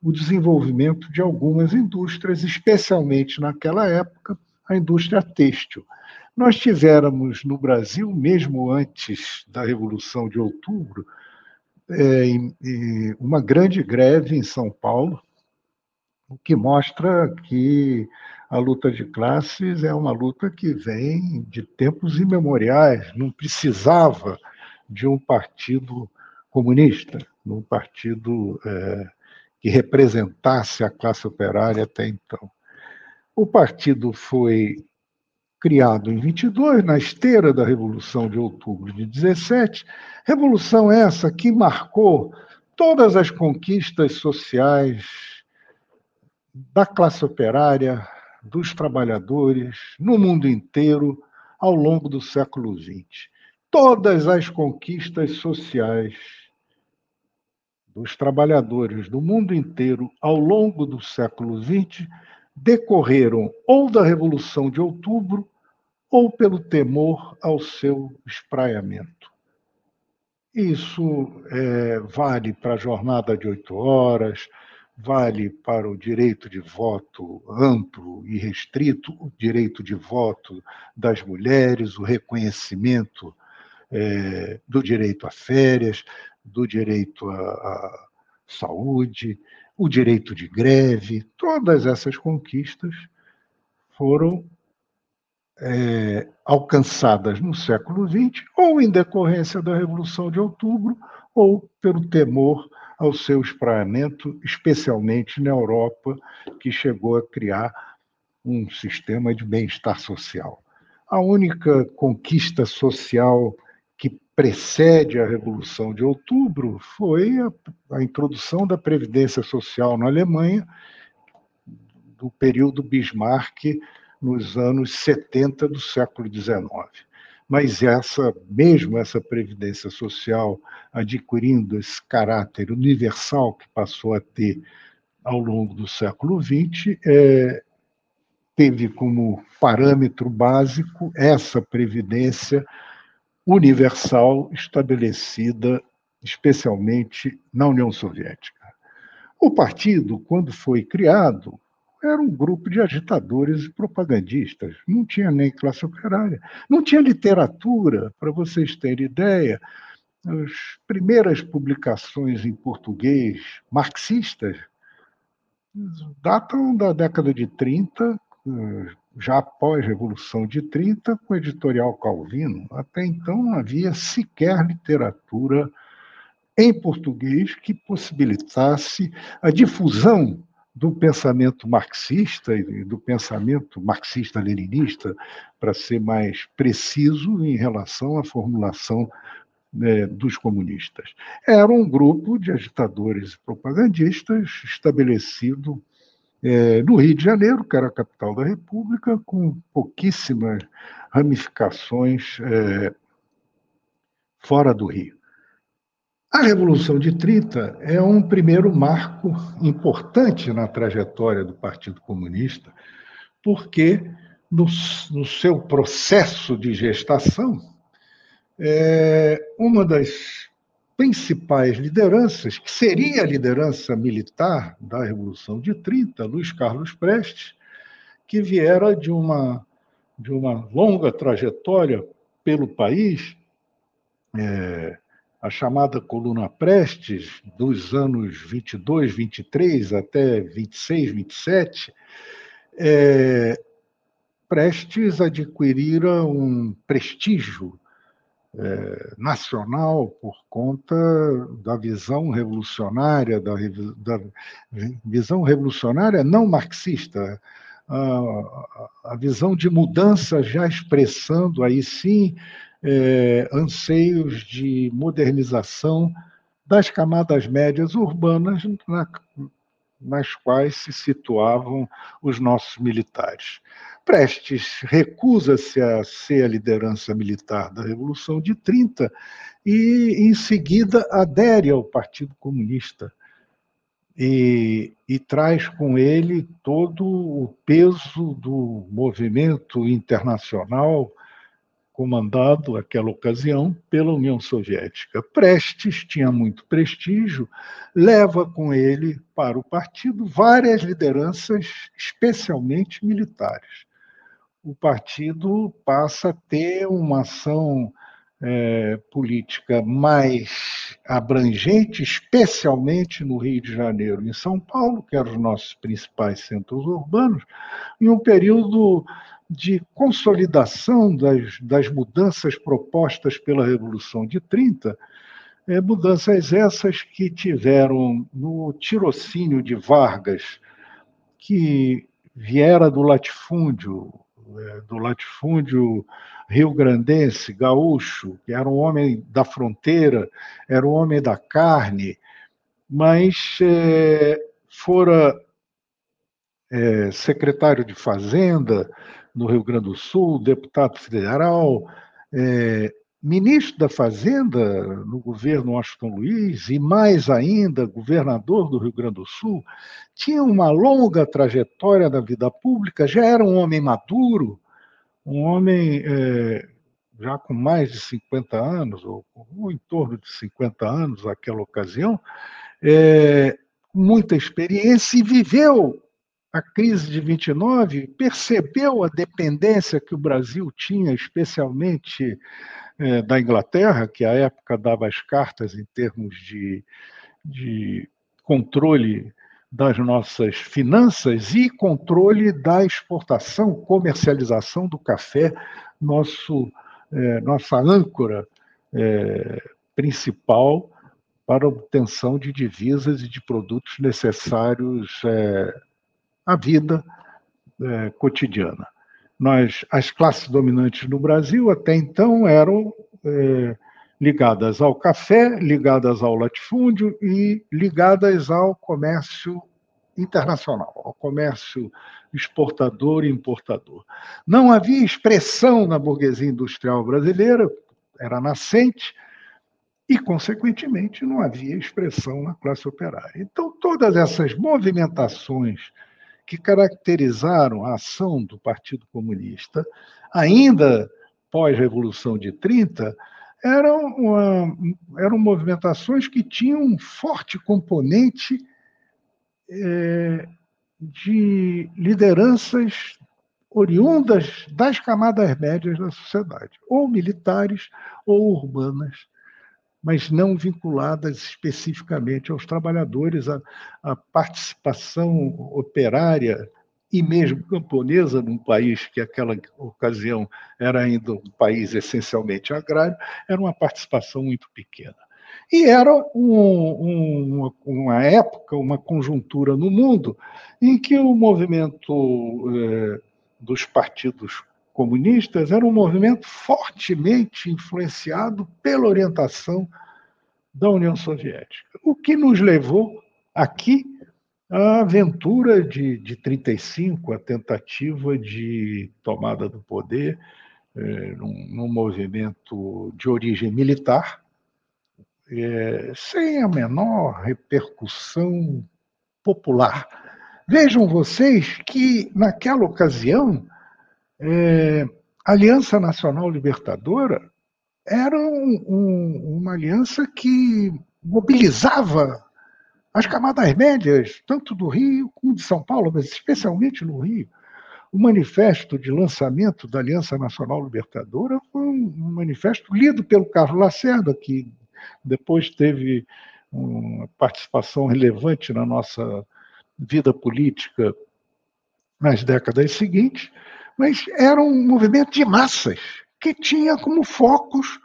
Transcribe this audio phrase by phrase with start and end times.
[0.00, 4.38] o desenvolvimento de algumas indústrias, especialmente naquela época,
[4.68, 5.84] a indústria têxtil.
[6.36, 11.04] Nós tivéramos no Brasil, mesmo antes da Revolução de Outubro,
[11.90, 12.24] é,
[13.18, 15.20] uma grande greve em São Paulo,
[16.28, 18.08] o que mostra que
[18.48, 24.38] a luta de classes é uma luta que vem de tempos imemoriais, não precisava
[24.88, 26.08] de um partido
[26.50, 29.08] comunista, num partido é,
[29.60, 32.50] que representasse a classe operária até então.
[33.34, 34.76] O partido foi
[35.60, 39.84] criado em 22, na esteira da Revolução de Outubro de 17,
[40.24, 42.32] revolução essa que marcou
[42.76, 45.04] todas as conquistas sociais
[46.54, 48.06] da classe operária,
[48.42, 51.22] dos trabalhadores, no mundo inteiro,
[51.58, 53.28] ao longo do século XX.
[53.70, 56.16] Todas as conquistas sociais
[57.94, 62.08] dos trabalhadores do mundo inteiro ao longo do século XX
[62.56, 65.46] decorreram ou da Revolução de Outubro
[66.10, 69.30] ou pelo temor ao seu espraiamento.
[70.54, 74.48] Isso é, vale para a jornada de oito horas,
[74.96, 80.62] vale para o direito de voto amplo e restrito, o direito de voto
[80.96, 83.34] das mulheres, o reconhecimento
[83.90, 86.04] é, do direito a férias,
[86.44, 88.08] do direito à,
[88.46, 89.38] saúde,
[89.76, 92.94] o direito de greve, todas essas conquistas
[93.96, 94.44] foram
[95.60, 100.96] é, alcançadas no século XX, ou em decorrência da Revolução de Outubro,
[101.34, 102.68] ou pelo temor
[102.98, 106.16] ao seu espraiamento, especialmente na Europa,
[106.60, 107.72] que chegou a criar
[108.44, 110.62] um sistema de bem-estar social.
[111.08, 113.54] A única conquista social
[114.38, 117.52] precede a Revolução de Outubro foi a,
[117.96, 120.64] a introdução da Previdência Social na Alemanha,
[122.16, 123.80] do período Bismarck,
[124.22, 126.68] nos anos 70 do século XIX.
[127.48, 130.60] Mas essa, mesmo essa previdência social
[130.92, 134.62] adquirindo esse caráter universal que passou a ter
[135.24, 137.60] ao longo do século XX, é,
[138.54, 142.64] teve como parâmetro básico essa previdência
[143.48, 145.82] universal estabelecida
[146.22, 148.58] especialmente na União Soviética.
[149.40, 151.58] O partido, quando foi criado,
[152.04, 154.76] era um grupo de agitadores e propagandistas.
[154.86, 156.38] Não tinha nem classe operária,
[156.68, 159.58] não tinha literatura, para vocês terem ideia.
[160.26, 160.52] As
[160.86, 163.40] primeiras publicações em português
[163.70, 164.58] marxistas
[166.22, 168.20] datam da década de 30,
[169.18, 172.66] já após a Revolução de 30, com o editorial Calvino.
[172.70, 175.70] Até então não havia sequer literatura
[176.56, 180.42] em português que possibilitasse a difusão
[180.74, 185.14] do pensamento marxista e do pensamento marxista-leninista,
[185.58, 189.10] para ser mais preciso em relação à formulação
[189.72, 191.14] né, dos comunistas.
[191.46, 195.82] Era um grupo de agitadores e propagandistas estabelecido
[196.42, 200.62] é, no Rio de Janeiro, que era a capital da República, com pouquíssimas
[201.10, 202.94] ramificações é,
[204.38, 205.16] fora do Rio.
[206.30, 212.72] A Revolução de 30 é um primeiro marco importante na trajetória do Partido Comunista,
[213.42, 214.10] porque
[214.50, 214.66] no,
[215.10, 217.60] no seu processo de gestação,
[218.58, 220.47] é, uma das
[220.98, 227.54] principais lideranças, que seria a liderança militar da Revolução de 30, Luiz Carlos Prestes,
[228.26, 229.64] que viera de uma,
[230.18, 232.04] de uma longa trajetória
[232.42, 233.36] pelo país,
[234.36, 234.98] é,
[235.40, 241.94] a chamada coluna Prestes, dos anos 22, 23 até 26, 27,
[242.76, 243.56] é,
[244.48, 247.78] Prestes adquirira um prestígio
[248.58, 250.96] é, nacional por conta
[251.64, 253.54] da visão revolucionária, da,
[253.96, 254.20] da
[255.04, 257.40] visão revolucionária não marxista,
[257.88, 262.34] a, a, visão de mudança já expressando aí sim
[262.82, 266.12] é, anseios de modernização
[266.66, 269.08] das camadas médias urbanas na,
[270.00, 271.88] nas quais se situavam
[272.22, 273.60] os nossos militares.
[274.04, 279.12] Prestes recusa-se a ser a liderança militar da Revolução de 30
[279.64, 283.12] e, em seguida, adere ao Partido Comunista.
[284.16, 291.12] E, e, traz com ele todo o peso do movimento internacional
[291.98, 295.20] comandado, naquela ocasião, pela União Soviética.
[295.20, 297.48] Prestes tinha muito prestígio,
[297.92, 301.66] leva com ele para o partido várias lideranças,
[301.98, 303.84] especialmente militares.
[304.62, 307.92] O partido passa a ter uma ação
[308.40, 315.32] é, política mais abrangente, especialmente no Rio de Janeiro e em São Paulo, que eram
[315.32, 317.42] os nossos principais centros urbanos,
[318.00, 319.04] em um período
[319.48, 324.96] de consolidação das, das mudanças propostas pela Revolução de 30,
[325.66, 330.60] é, mudanças essas que tiveram no tirocínio de Vargas,
[331.38, 334.12] que viera do latifúndio,
[334.56, 336.04] é, do latifúndio
[336.48, 340.28] rio-grandense, gaúcho, que era um homem da fronteira,
[340.68, 342.18] era um homem da carne,
[342.88, 344.40] mas é,
[344.70, 345.38] fora
[346.70, 348.90] é, secretário de Fazenda,
[349.38, 351.88] no Rio Grande do Sul, deputado federal,
[352.32, 352.92] é,
[353.22, 359.26] ministro da Fazenda no governo Washington Luiz e, mais ainda, governador do Rio Grande do
[359.26, 359.62] Sul,
[360.12, 364.58] tinha uma longa trajetória na vida pública, já era um homem maduro,
[365.24, 366.68] um homem é,
[367.20, 369.24] já com mais de 50 anos, ou,
[369.56, 372.18] ou, em torno de 50 anos naquela ocasião,
[372.82, 373.56] é,
[373.94, 376.02] muita experiência e viveu
[376.58, 382.36] a crise de 29 percebeu a dependência que o Brasil tinha, especialmente
[382.98, 386.84] é, da Inglaterra, que à época dava as cartas em termos de,
[387.44, 388.08] de
[388.42, 389.32] controle
[389.70, 395.52] das nossas finanças e controle da exportação, comercialização do café,
[396.00, 396.72] nosso,
[397.12, 398.46] é, nossa âncora
[398.92, 399.62] é,
[399.94, 400.90] principal
[401.46, 405.22] para obtenção de divisas e de produtos necessários
[406.48, 407.04] a vida
[407.78, 408.86] é, cotidiana.
[409.38, 412.90] Nós, as classes dominantes no Brasil até então eram
[413.22, 413.76] é,
[414.18, 419.62] ligadas ao café, ligadas ao latifúndio e ligadas ao comércio
[420.16, 421.92] internacional, ao comércio
[422.32, 424.02] exportador e importador.
[424.46, 427.70] Não havia expressão na burguesia industrial brasileira,
[428.18, 429.14] era nascente,
[430.08, 433.34] e, consequentemente, não havia expressão na classe operária.
[433.36, 435.92] Então, todas essas movimentações
[436.48, 439.84] que caracterizaram a ação do Partido Comunista,
[440.32, 441.08] ainda
[441.50, 443.14] pós-Revolução de 30,
[443.62, 444.76] eram, uma,
[445.18, 448.58] eram movimentações que tinham um forte componente
[449.70, 450.48] é,
[450.98, 453.18] de lideranças
[453.70, 457.90] oriundas das camadas médias da sociedade, ou militares
[458.24, 459.26] ou urbanas,
[460.02, 463.60] mas não vinculadas especificamente aos trabalhadores, a,
[464.02, 466.70] a participação operária
[467.12, 473.16] e mesmo camponesa num país que naquela ocasião era ainda um país essencialmente agrário,
[473.48, 475.16] era uma participação muito pequena.
[475.72, 480.36] E era um, um, uma época, uma conjuntura no mundo
[480.80, 483.20] em que o movimento eh,
[483.60, 484.62] dos partidos
[484.98, 489.88] comunistas era um movimento fortemente influenciado pela orientação
[490.74, 493.22] da União Soviética, o que nos levou
[493.54, 494.04] aqui
[494.68, 500.36] à aventura de, de 35, a tentativa de tomada do poder
[500.96, 504.42] eh, num, num movimento de origem militar,
[505.48, 508.84] é, sem a menor repercussão
[509.44, 510.08] popular.
[510.68, 513.64] Vejam vocês que, naquela ocasião,
[514.40, 515.04] é,
[515.44, 517.50] a Aliança Nacional Libertadora
[518.06, 520.92] era um, um, uma aliança que
[521.22, 522.42] mobilizava
[523.12, 527.48] as camadas médias, tanto do Rio como de São Paulo, mas especialmente no Rio.
[528.10, 534.34] O manifesto de lançamento da Aliança Nacional Libertadora foi um manifesto lido pelo Carlos Lacerda,
[534.34, 534.70] que
[535.22, 536.26] depois teve
[536.72, 539.44] uma participação relevante na nossa
[539.98, 541.14] vida política
[542.20, 543.50] nas décadas seguintes,
[543.98, 545.98] mas era um movimento de massas
[546.40, 547.98] que tinha como focos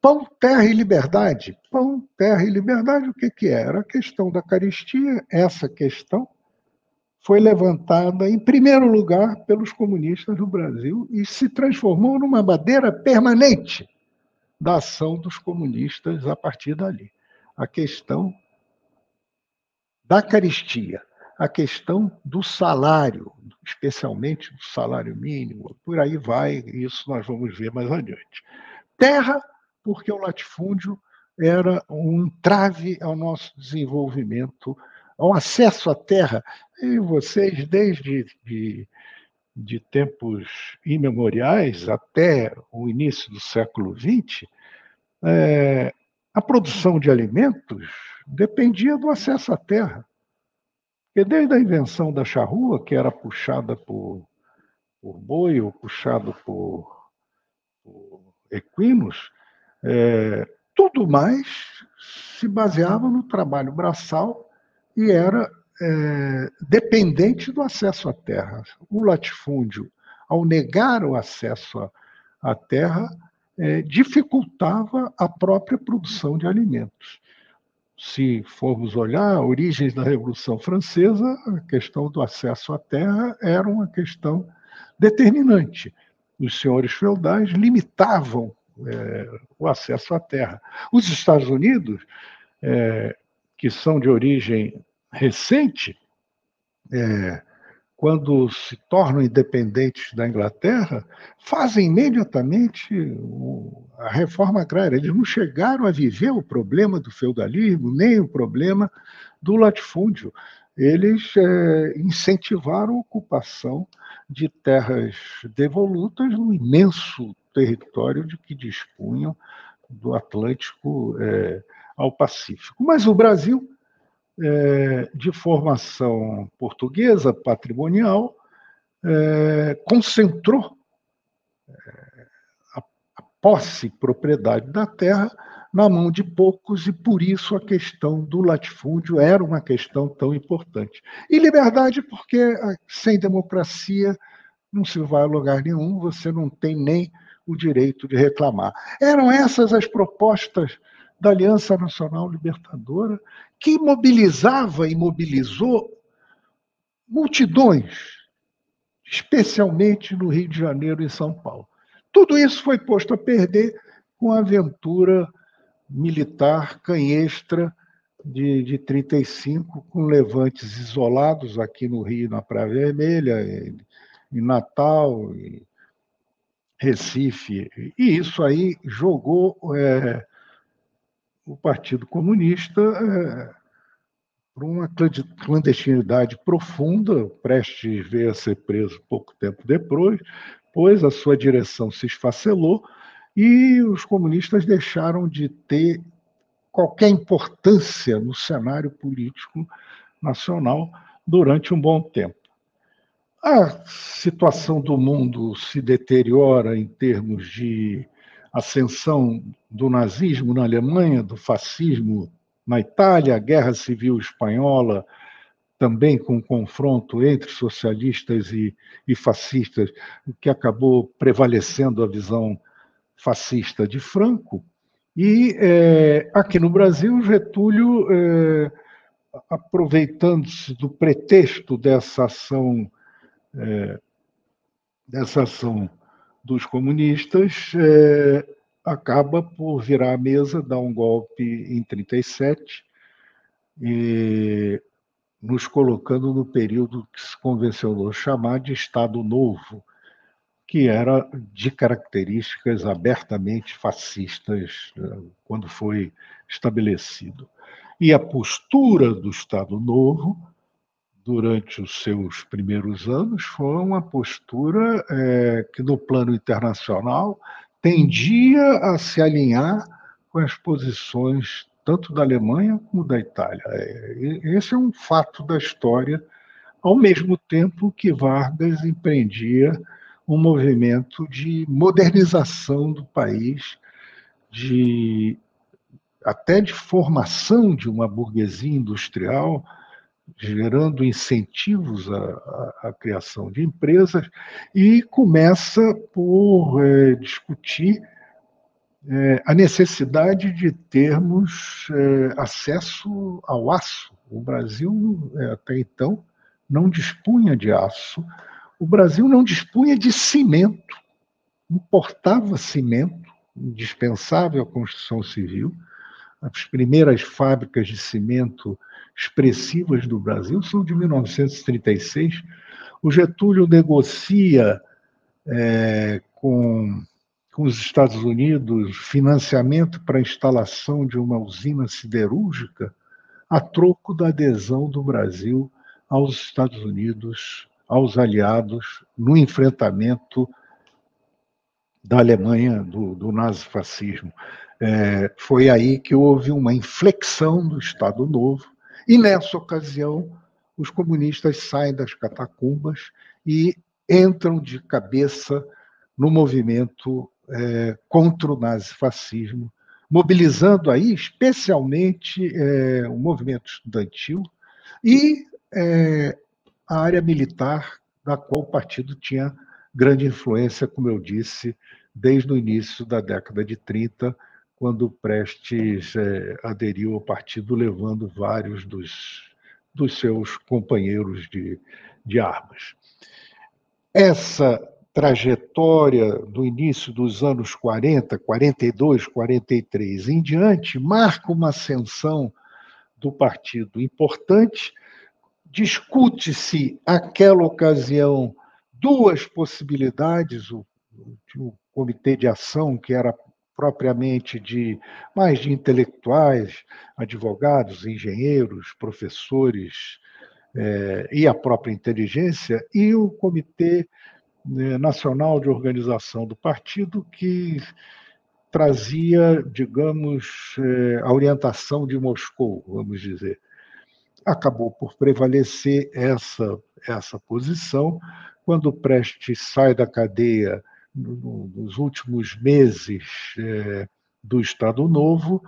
[0.00, 1.56] pão, terra e liberdade.
[1.70, 3.80] Pão, terra e liberdade, o que, que era?
[3.80, 6.28] A questão da caristia, essa questão
[7.24, 13.88] foi levantada em primeiro lugar pelos comunistas do Brasil e se transformou numa bandeira permanente
[14.60, 17.12] da ação dos comunistas a partir dali.
[17.56, 18.32] A questão
[20.04, 21.02] da caristia,
[21.38, 23.32] a questão do salário,
[23.64, 28.42] especialmente do salário mínimo, por aí vai, isso nós vamos ver mais adiante.
[28.96, 29.40] Terra,
[29.84, 30.98] porque o latifúndio
[31.40, 34.76] era um entrave ao nosso desenvolvimento,
[35.16, 36.42] ao acesso à terra.
[36.82, 38.88] E vocês, desde de,
[39.54, 40.48] de tempos
[40.84, 44.44] imemoriais até o início do século XX,
[45.24, 45.94] é,
[46.34, 47.88] a produção de alimentos
[48.26, 50.04] dependia do acesso à terra.
[51.18, 54.24] Porque desde a invenção da charrua, que era puxada por,
[55.02, 57.10] por boi ou puxado por,
[57.82, 59.28] por equinos,
[59.82, 61.44] é, tudo mais
[62.38, 64.48] se baseava no trabalho braçal
[64.96, 65.50] e era
[65.82, 68.62] é, dependente do acesso à terra.
[68.88, 69.90] O latifúndio,
[70.28, 71.90] ao negar o acesso
[72.40, 73.10] à, terra,
[73.58, 77.20] é, dificultava a própria produção de alimentos.
[77.98, 83.88] Se formos olhar origens da Revolução Francesa, a questão do acesso à terra era uma
[83.88, 84.48] questão
[84.96, 85.92] determinante.
[86.38, 88.54] Os senhores feudais limitavam
[88.86, 90.62] é, o acesso à terra.
[90.92, 92.06] Os Estados Unidos,
[92.62, 93.16] é,
[93.56, 94.80] que são de origem
[95.12, 95.98] recente,
[96.92, 97.42] é,
[97.98, 101.04] quando se tornam independentes da Inglaterra,
[101.36, 102.94] fazem imediatamente
[103.98, 104.94] a reforma agrária.
[104.94, 108.88] Eles não chegaram a viver o problema do feudalismo, nem o problema
[109.42, 110.32] do latifúndio.
[110.76, 113.84] Eles é, incentivaram a ocupação
[114.30, 115.16] de terras
[115.56, 119.36] devolutas no imenso território de que dispunham
[119.90, 121.64] do Atlântico é,
[121.96, 122.84] ao Pacífico.
[122.84, 123.68] Mas o Brasil
[124.40, 128.34] é, de formação portuguesa, patrimonial,
[129.04, 130.76] é, concentrou
[131.68, 132.26] é,
[132.76, 132.80] a,
[133.16, 135.30] a posse, propriedade da terra
[135.72, 140.34] na mão de poucos e por isso a questão do latifúndio era uma questão tão
[140.34, 141.02] importante.
[141.28, 144.16] E liberdade porque ah, sem democracia
[144.72, 147.10] não se vai a lugar nenhum, você não tem nem
[147.46, 148.72] o direito de reclamar.
[149.00, 150.78] Eram essas as propostas
[151.20, 153.18] da Aliança Nacional Libertadora,
[153.60, 155.90] que mobilizava e mobilizou
[157.08, 157.94] multidões,
[159.04, 161.66] especialmente no Rio de Janeiro e São Paulo.
[162.12, 163.74] Tudo isso foi posto a perder
[164.16, 165.28] com a aventura
[165.88, 167.74] militar canhestra
[168.24, 173.78] de, de 35, com levantes isolados aqui no Rio, na Praia Vermelha, em,
[174.32, 175.66] em Natal, em
[176.78, 177.70] Recife.
[177.98, 180.24] E isso aí jogou é,
[181.48, 183.50] o Partido Comunista é,
[184.54, 184.90] por uma
[185.46, 187.26] clandestinidade profunda.
[187.42, 190.20] Prestes veio a ser preso pouco tempo depois,
[190.74, 192.84] pois a sua direção se esfacelou
[193.34, 196.02] e os comunistas deixaram de ter
[196.70, 199.66] qualquer importância no cenário político
[200.20, 200.90] nacional
[201.26, 202.36] durante um bom tempo.
[203.42, 208.06] A situação do mundo se deteriora em termos de
[208.52, 212.30] ascensão do nazismo na Alemanha, do fascismo
[212.66, 215.04] na Itália, a Guerra Civil Espanhola,
[215.78, 219.90] também com um confronto entre socialistas e, e fascistas,
[220.40, 222.60] que acabou prevalecendo a visão
[223.16, 224.64] fascista de Franco,
[225.16, 228.72] E é, aqui no Brasil, Getúlio, é,
[229.50, 232.88] aproveitando-se do pretexto dessa ação,
[233.56, 233.98] é,
[235.06, 235.90] dessa ação
[236.48, 238.48] dos comunistas, é,
[238.82, 242.82] acaba por virar a mesa, dar um golpe em 37,
[243.80, 244.82] e
[245.40, 249.84] nos colocando no período que se convencionou chamar de Estado Novo,
[250.66, 256.12] que era de características abertamente fascistas eh, quando foi
[256.48, 257.48] estabelecido.
[258.00, 260.36] E a postura do Estado Novo,
[261.28, 267.38] durante os seus primeiros anos, foi uma postura é, que, no plano internacional,
[267.82, 269.84] tendia a se alinhar
[270.30, 273.62] com as posições tanto da Alemanha como da Itália.
[273.66, 276.24] É, esse é um fato da história,
[276.80, 279.78] ao mesmo tempo que Vargas empreendia
[280.26, 283.76] um movimento de modernização do país,
[284.50, 285.36] de
[286.24, 289.62] até de formação de uma burguesia industrial,
[290.36, 294.28] gerando incentivos à, à, à criação de empresas,
[294.74, 298.02] e começa por é, discutir
[299.08, 304.12] é, a necessidade de termos é, acesso ao aço.
[304.30, 306.22] O Brasil, até então,
[306.68, 308.22] não dispunha de aço,
[308.78, 310.94] o Brasil não dispunha de cimento,
[311.70, 315.74] importava cimento, indispensável à construção civil.
[316.40, 318.78] As primeiras fábricas de cimento
[319.18, 322.42] expressivas do Brasil são de 1936.
[323.02, 324.80] O Getúlio negocia
[325.46, 327.02] é, com
[327.58, 332.94] com os Estados Unidos financiamento para a instalação de uma usina siderúrgica
[333.50, 335.68] a troco da adesão do Brasil
[336.08, 340.48] aos Estados Unidos, aos aliados, no enfrentamento
[342.04, 344.32] da Alemanha, do, do nazifascismo.
[344.80, 348.66] É, foi aí que houve uma inflexão do Estado Novo,
[349.08, 350.30] e nessa ocasião
[350.76, 353.10] os comunistas saem das catacumbas
[353.44, 353.74] e
[354.08, 355.66] entram de cabeça
[356.16, 359.72] no movimento é, contra o nazifascismo,
[360.10, 364.42] mobilizando aí especialmente é, o movimento estudantil
[365.02, 366.36] e é,
[366.86, 369.54] a área militar, da qual o partido tinha
[369.94, 371.74] grande influência, como eu disse,
[372.14, 374.36] desde o início da década de 30,
[374.78, 379.42] quando Prestes é, aderiu ao partido, levando vários dos,
[379.92, 381.80] dos seus companheiros de,
[382.24, 382.94] de armas.
[384.14, 384.80] Essa
[385.12, 392.52] trajetória do início dos anos 40, 42, 43 em diante, marca uma ascensão
[393.16, 394.92] do partido importante.
[395.66, 398.54] Discute-se, aquela ocasião,
[398.92, 400.86] duas possibilidades: o,
[401.56, 403.34] o comitê de ação, que era
[403.78, 404.98] propriamente de
[405.36, 406.82] mais de intelectuais,
[407.16, 410.18] advogados, engenheiros, professores
[410.76, 414.08] eh, e a própria inteligência, e o comitê
[414.66, 417.76] né, nacional de organização do partido que
[418.68, 423.60] trazia, digamos, é, a orientação de Moscou, vamos dizer.
[424.44, 428.18] Acabou por prevalecer essa, essa posição.
[428.66, 430.82] Quando Prestes sai da cadeia
[431.18, 433.24] nos últimos meses
[433.58, 434.08] é,
[434.42, 435.62] do Estado Novo,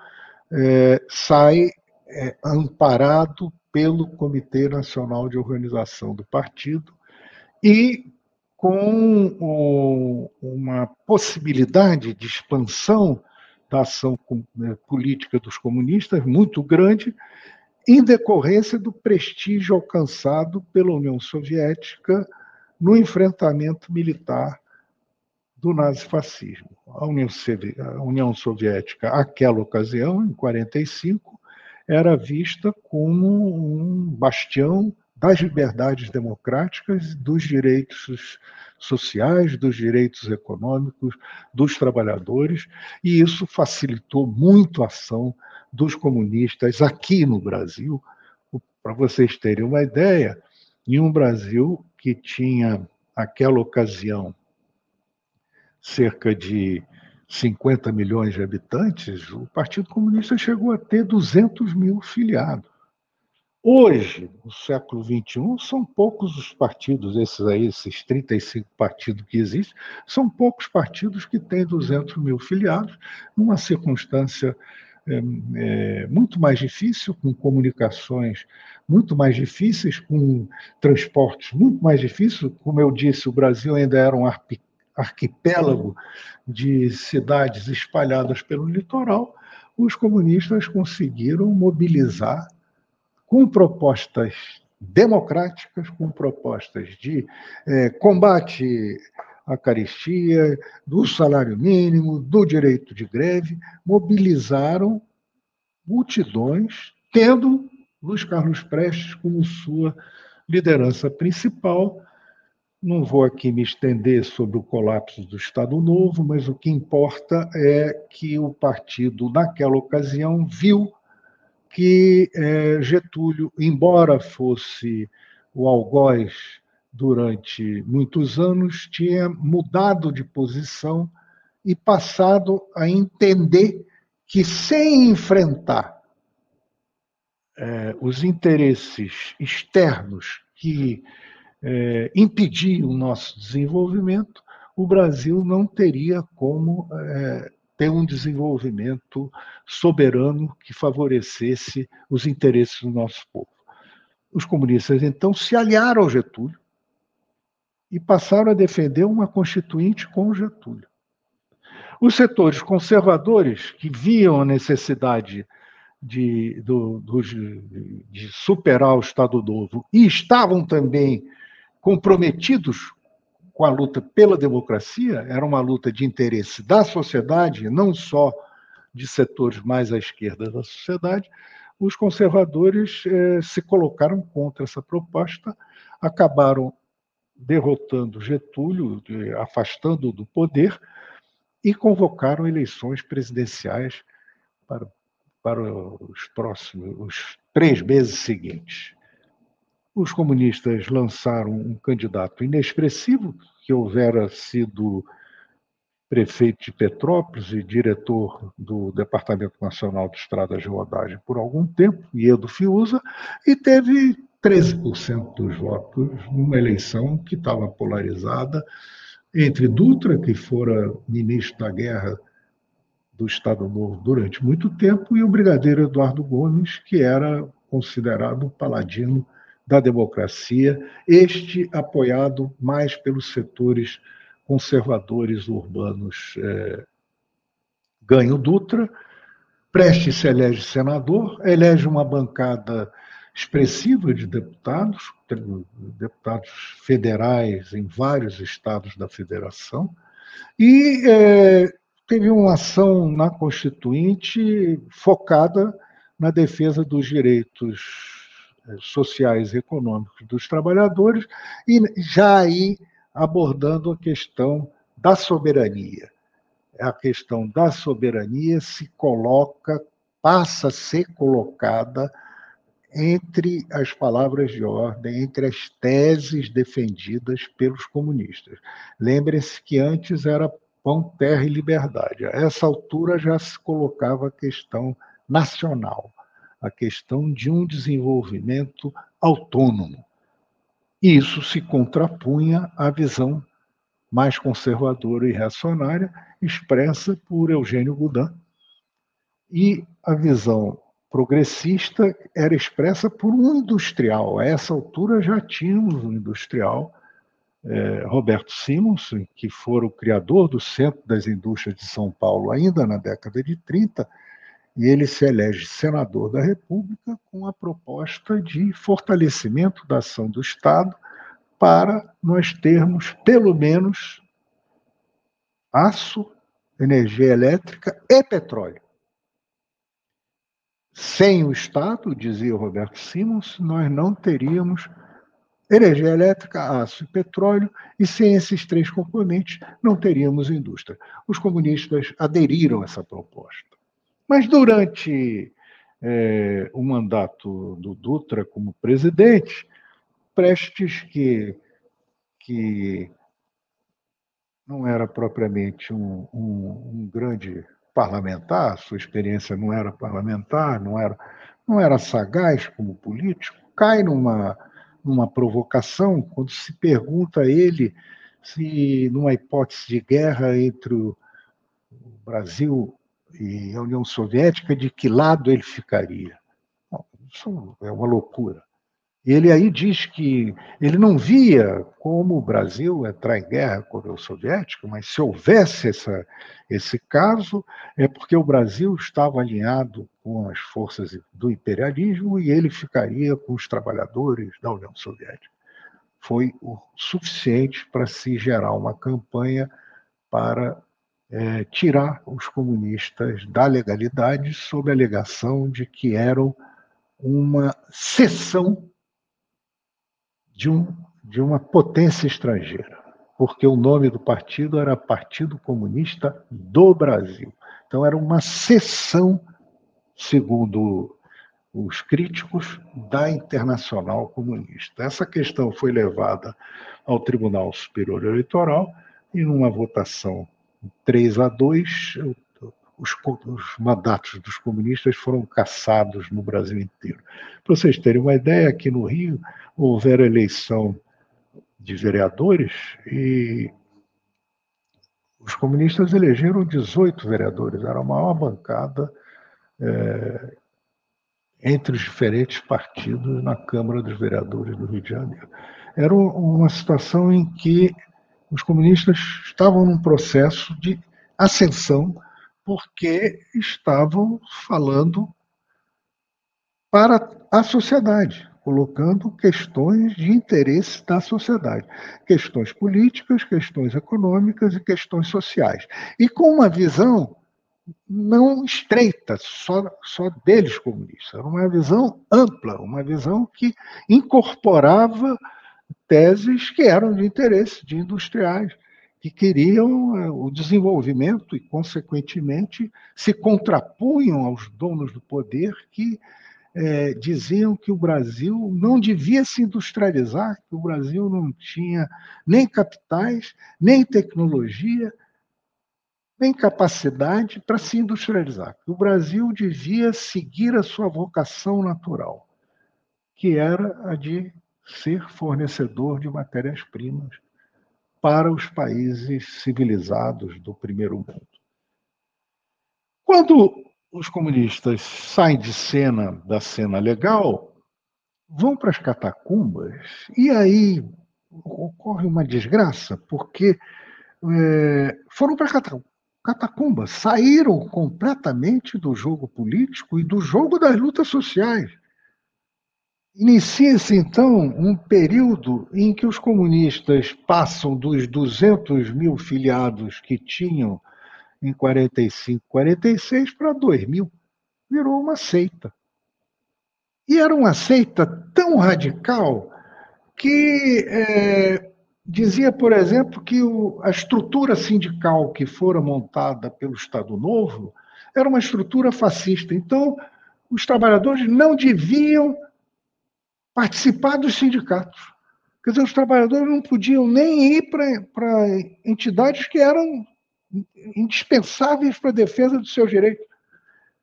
[0.53, 1.71] é, sai
[2.45, 6.93] amparado pelo Comitê Nacional de Organização do Partido
[7.63, 8.13] e
[8.57, 13.23] com uma possibilidade de expansão
[13.71, 14.19] da ação
[14.55, 17.15] né, política dos comunistas muito grande,
[17.89, 22.29] em decorrência do prestígio alcançado pela União Soviética
[22.79, 24.61] no enfrentamento militar
[25.61, 26.71] do nazifascismo.
[26.87, 27.29] A União,
[27.79, 31.39] a União Soviética, àquela ocasião, em 1945,
[31.87, 33.27] era vista como
[33.77, 38.39] um bastião das liberdades democráticas, dos direitos
[38.79, 41.15] sociais, dos direitos econômicos
[41.53, 42.67] dos trabalhadores,
[43.05, 45.35] e isso facilitou muito a ação
[45.71, 48.03] dos comunistas aqui no Brasil.
[48.83, 50.41] Para vocês terem uma ideia,
[50.89, 54.35] em um Brasil que tinha, naquela ocasião,
[55.81, 56.83] cerca de
[57.29, 62.69] 50 milhões de habitantes, o Partido Comunista chegou a ter 200 mil filiados.
[63.63, 69.77] Hoje, no século XXI, são poucos os partidos, esses aí, esses 35 partidos que existem,
[70.07, 72.99] são poucos partidos que têm 200 mil filiados,
[73.37, 74.57] numa circunstância
[75.07, 75.23] é,
[75.55, 78.47] é, muito mais difícil, com comunicações
[78.89, 80.49] muito mais difíceis, com
[80.81, 82.51] transportes muito mais difíceis.
[82.61, 84.27] Como eu disse, o Brasil ainda era um
[85.01, 85.97] arquipélago
[86.47, 89.35] de cidades espalhadas pelo litoral,
[89.77, 92.47] os comunistas conseguiram mobilizar
[93.27, 94.35] com propostas
[94.81, 97.27] democráticas, com propostas de
[97.67, 98.99] é, combate
[99.47, 105.03] à caristia, do salário mínimo, do direito de greve, mobilizaram
[105.87, 107.69] multidões, tendo
[108.03, 109.95] Luiz Carlos Prestes como sua
[110.49, 112.01] liderança principal.
[112.83, 117.51] Não vou aqui me estender sobre o colapso do Estado Novo, mas o que importa
[117.55, 120.91] é que o partido, naquela ocasião, viu
[121.69, 125.11] que é, Getúlio, embora fosse
[125.55, 126.33] o algoz
[126.91, 131.09] durante muitos anos, tinha mudado de posição
[131.63, 133.87] e passado a entender
[134.27, 136.01] que, sem enfrentar
[137.59, 141.05] é, os interesses externos que
[141.63, 144.43] é, impediam o nosso desenvolvimento,
[144.77, 149.31] o Brasil não teria como é, ter um desenvolvimento
[149.67, 153.49] soberano que favorecesse os interesses do nosso povo.
[154.33, 156.59] Os comunistas, então, se aliaram ao Getúlio
[157.91, 160.87] e passaram a defender uma constituinte com o Getúlio.
[162.01, 165.47] Os setores conservadores, que viam a necessidade
[166.03, 171.25] de, do, do, de superar o Estado Novo e estavam também
[171.81, 172.93] comprometidos
[173.53, 178.33] com a luta pela democracia, era uma luta de interesse da sociedade, não só
[178.93, 181.29] de setores mais à esquerda da sociedade,
[181.79, 185.57] os conservadores eh, se colocaram contra essa proposta,
[186.01, 186.73] acabaram
[187.35, 189.03] derrotando Getúlio,
[189.41, 190.79] afastando do poder,
[191.65, 194.03] e convocaram eleições presidenciais
[194.67, 194.87] para,
[195.43, 198.95] para os próximos, os três meses seguintes
[199.95, 205.05] os comunistas lançaram um candidato inexpressivo, que houvera sido
[206.09, 212.05] prefeito de Petrópolis e diretor do Departamento Nacional de Estradas de Rodagem por algum tempo,
[212.13, 213.01] Iedo Fiuza,
[213.47, 218.65] e teve 13% dos votos numa eleição que estava polarizada
[219.33, 222.19] entre Dutra, que fora ministro da Guerra
[223.13, 229.25] do Estado Novo durante muito tempo, e o brigadeiro Eduardo Gomes, que era considerado paladino
[229.71, 234.01] da democracia, este apoiado mais pelos setores
[234.45, 236.35] conservadores urbanos.
[236.39, 236.85] É,
[238.03, 238.91] ganha o Dutra,
[239.71, 242.93] Prestes se elege senador, elege uma bancada
[243.33, 245.13] expressiva de deputados,
[245.97, 246.51] deputados
[246.83, 249.95] federais em vários estados da federação,
[250.59, 251.73] e é,
[252.09, 255.73] teve uma ação na Constituinte focada
[256.19, 258.20] na defesa dos direitos
[258.81, 261.27] sociais e econômicos dos trabalhadores,
[261.67, 262.79] e já aí
[263.15, 266.11] abordando a questão da soberania.
[266.79, 269.83] A questão da soberania se coloca,
[270.23, 272.13] passa a ser colocada
[272.95, 278.59] entre as palavras de ordem, entre as teses defendidas pelos comunistas.
[278.99, 280.53] Lembrem-se que antes era
[280.83, 282.27] pão, terra e liberdade.
[282.27, 284.97] A essa altura já se colocava a questão
[285.29, 286.13] nacional
[286.61, 290.05] a questão de um desenvolvimento autônomo.
[291.03, 293.43] Isso se contrapunha à visão
[294.11, 298.29] mais conservadora e reacionária expressa por Eugênio Goudin.
[299.51, 300.79] E a visão
[301.11, 304.39] progressista era expressa por um industrial.
[304.39, 306.95] A essa altura já tínhamos um industrial,
[307.65, 312.87] é, Roberto Simons, que foi o criador do Centro das Indústrias de São Paulo ainda
[312.87, 314.09] na década de 30,
[314.77, 320.41] e ele se elege senador da República com a proposta de fortalecimento da ação do
[320.41, 320.95] Estado
[321.59, 324.23] para nós termos, pelo menos,
[325.73, 326.31] aço,
[326.79, 328.81] energia elétrica e petróleo.
[330.95, 334.89] Sem o Estado, dizia Roberto Simons, nós não teríamos
[335.71, 340.99] energia elétrica, aço e petróleo, e sem esses três componentes não teríamos indústria.
[341.29, 343.80] Os comunistas aderiram a essa proposta.
[344.31, 345.53] Mas durante
[346.01, 349.67] é, o mandato do Dutra como presidente,
[350.33, 351.59] Prestes, que,
[352.39, 353.11] que
[354.65, 361.19] não era propriamente um, um, um grande parlamentar, sua experiência não era parlamentar, não era,
[361.67, 364.57] não era sagaz como político, cai numa,
[365.05, 367.93] numa provocação quando se pergunta a ele
[368.45, 371.17] se, numa hipótese de guerra entre o
[372.25, 372.97] Brasil
[373.39, 376.39] e a União Soviética, de que lado ele ficaria.
[377.29, 378.63] isso é uma loucura.
[379.25, 384.01] Ele aí diz que ele não via como o Brasil entrar em guerra com a
[384.01, 386.27] União Soviética, mas se houvesse essa,
[386.71, 387.63] esse caso,
[387.99, 393.53] é porque o Brasil estava alinhado com as forças do imperialismo e ele ficaria com
[393.53, 395.53] os trabalhadores da União Soviética.
[396.19, 399.71] Foi o suficiente para se gerar uma campanha
[400.31, 400.83] para
[401.31, 406.55] é, tirar os comunistas da legalidade sob a alegação de que eram
[407.19, 408.91] uma seção
[410.53, 410.87] de, um,
[411.23, 412.99] de uma potência estrangeira,
[413.39, 417.53] porque o nome do partido era Partido Comunista do Brasil.
[417.87, 419.41] Então, era uma seção,
[420.17, 421.17] segundo
[421.73, 425.05] os críticos, da Internacional Comunista.
[425.05, 426.55] Essa questão foi levada
[427.07, 428.93] ao Tribunal Superior Eleitoral
[429.33, 430.47] e, numa votação
[431.05, 432.19] 3 a 2,
[432.99, 437.23] os, os, mandatos dos comunistas foram cassados no Brasil inteiro.
[437.65, 439.41] Para vocês terem uma ideia, aqui no Rio
[439.77, 440.99] houveram eleição
[441.79, 442.73] de vereadores
[443.07, 443.71] e
[445.41, 449.11] os comunistas elegeram 18 vereadores, era a maior bancada
[449.81, 450.57] é,
[451.63, 455.49] entre os diferentes partidos na Câmara dos Vereadores do Rio de Janeiro.
[455.97, 457.91] Era uma situação em que
[458.51, 460.99] os comunistas estavam num processo de
[461.39, 462.15] ascensão
[462.65, 465.29] porque estavam falando
[466.91, 471.87] para a sociedade, colocando questões de interesse da sociedade,
[472.27, 475.87] questões políticas, questões econômicas e questões sociais.
[476.19, 477.37] E com uma visão
[478.09, 483.75] não estreita, só, só deles comunistas, era uma visão ampla, uma visão que
[484.09, 485.37] incorporava
[486.11, 488.77] teses que eram de interesse de industriais,
[489.21, 496.19] que queriam eh, o desenvolvimento e, consequentemente, se contrapunham aos donos do poder que
[496.75, 502.09] é, diziam que o Brasil não devia se industrializar, que o Brasil não tinha
[502.45, 505.13] nem capitais, nem tecnologia,
[506.39, 512.49] nem capacidade para se industrializar, que o Brasil devia seguir a sua vocação natural,
[513.37, 514.53] que era a de
[514.87, 517.39] ser fornecedor de matérias-primas
[518.21, 521.47] para os países civilizados do primeiro mundo.
[523.25, 523.73] Quando
[524.13, 527.73] os comunistas saem de cena, da cena legal,
[528.49, 529.95] vão para as catacumbas,
[530.37, 531.03] e aí
[531.51, 533.79] ocorre uma desgraça, porque
[534.43, 536.03] é, foram para as
[536.43, 541.91] catacumbas, saíram completamente do jogo político e do jogo das lutas sociais.
[543.35, 551.01] Inicia-se, então, um período em que os comunistas passam dos 200 mil filiados que tinham
[551.63, 554.31] em 45, 46 para 2 mil.
[554.91, 555.93] Virou uma seita.
[557.29, 559.71] E era uma seita tão radical
[560.37, 561.93] que é,
[562.27, 567.95] dizia, por exemplo, que o, a estrutura sindical que fora montada pelo Estado Novo
[568.35, 569.73] era uma estrutura fascista.
[569.73, 570.17] Então,
[570.69, 572.57] os trabalhadores não deviam
[573.81, 575.33] participar dos sindicatos.
[575.83, 578.67] Quer dizer, os trabalhadores não podiam nem ir para
[579.03, 580.27] entidades que eram
[581.17, 583.43] indispensáveis para a defesa dos seus direitos.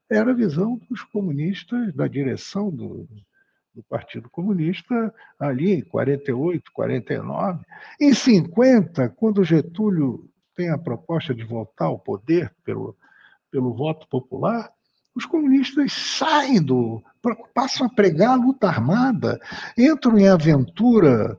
[0.08, 3.08] Era a visão dos comunistas, da direção do,
[3.74, 7.66] do Partido Comunista, ali em 48, 49.
[8.00, 12.96] Em 50, quando Getúlio tem a proposta de voltar ao poder pelo,
[13.50, 14.72] pelo voto popular,
[15.18, 17.02] os comunistas saem do.
[17.54, 19.40] passam a pregar a luta armada,
[19.76, 21.38] entram em aventura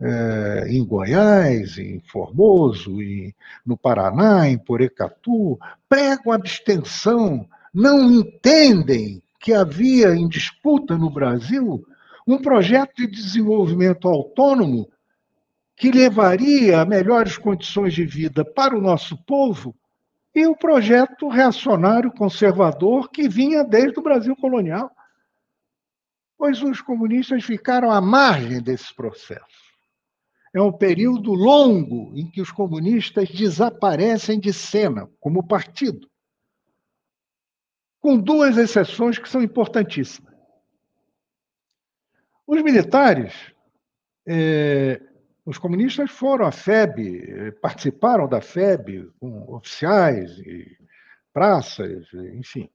[0.00, 3.34] é, em Goiás, em Formoso, em,
[3.64, 5.58] no Paraná, em Porecatu,
[5.88, 11.84] pregam abstenção, não entendem que havia em disputa no Brasil
[12.26, 14.88] um projeto de desenvolvimento autônomo
[15.76, 19.74] que levaria a melhores condições de vida para o nosso povo
[20.36, 24.94] e o projeto reacionário conservador que vinha desde o Brasil colonial.
[26.36, 29.66] Pois os comunistas ficaram à margem desse processo.
[30.52, 36.06] É um período longo em que os comunistas desaparecem de cena como partido,
[37.98, 40.34] com duas exceções que são importantíssimas.
[42.46, 43.32] Os militares
[44.28, 45.00] é,
[45.46, 50.76] os comunistas foram à FEB, participaram da FEB com oficiais e
[51.32, 52.68] praças, enfim.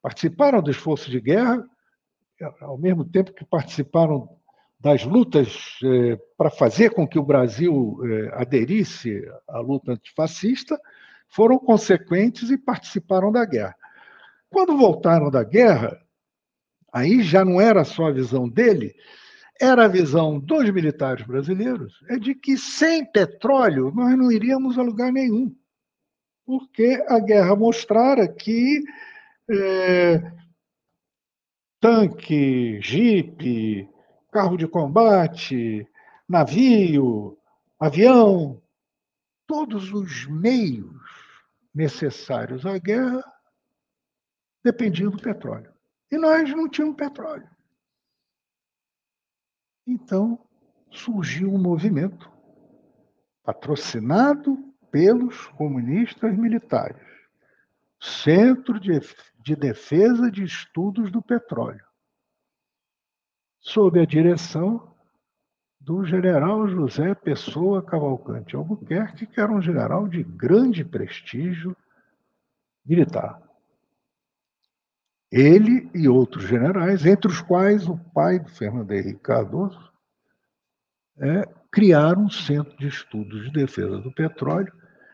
[0.00, 1.62] Participaram do esforço de guerra,
[2.62, 4.28] ao mesmo tempo que participaram
[4.80, 10.80] das lutas eh, para fazer com que o Brasil eh, aderisse à luta antifascista,
[11.28, 13.76] foram consequentes e participaram da guerra.
[14.48, 16.00] Quando voltaram da guerra,
[16.90, 18.94] aí já não era só a visão dele,
[19.60, 24.82] era a visão dos militares brasileiros, é de que sem petróleo nós não iríamos a
[24.82, 25.54] lugar nenhum.
[26.46, 28.82] Porque a guerra mostrara que
[29.50, 30.32] é,
[31.78, 33.86] tanque, jipe,
[34.32, 35.86] carro de combate,
[36.26, 37.36] navio,
[37.78, 38.62] avião,
[39.46, 40.96] todos os meios
[41.74, 43.22] necessários à guerra
[44.64, 45.72] dependiam do petróleo.
[46.10, 47.48] E nós não tínhamos petróleo.
[49.90, 50.38] Então
[50.88, 52.30] surgiu um movimento
[53.42, 54.56] patrocinado
[54.88, 57.10] pelos comunistas militares
[58.00, 59.00] Centro de,
[59.42, 61.84] de Defesa de Estudos do Petróleo,
[63.58, 64.94] sob a direção
[65.80, 71.76] do general José Pessoa Cavalcante Albuquerque, que era um general de grande prestígio
[72.86, 73.42] militar.
[75.30, 79.90] Ele e outros generais, entre os quais o pai do Fernando Henrique Cardoso,
[81.18, 84.72] é, criaram um centro de estudos de defesa do petróleo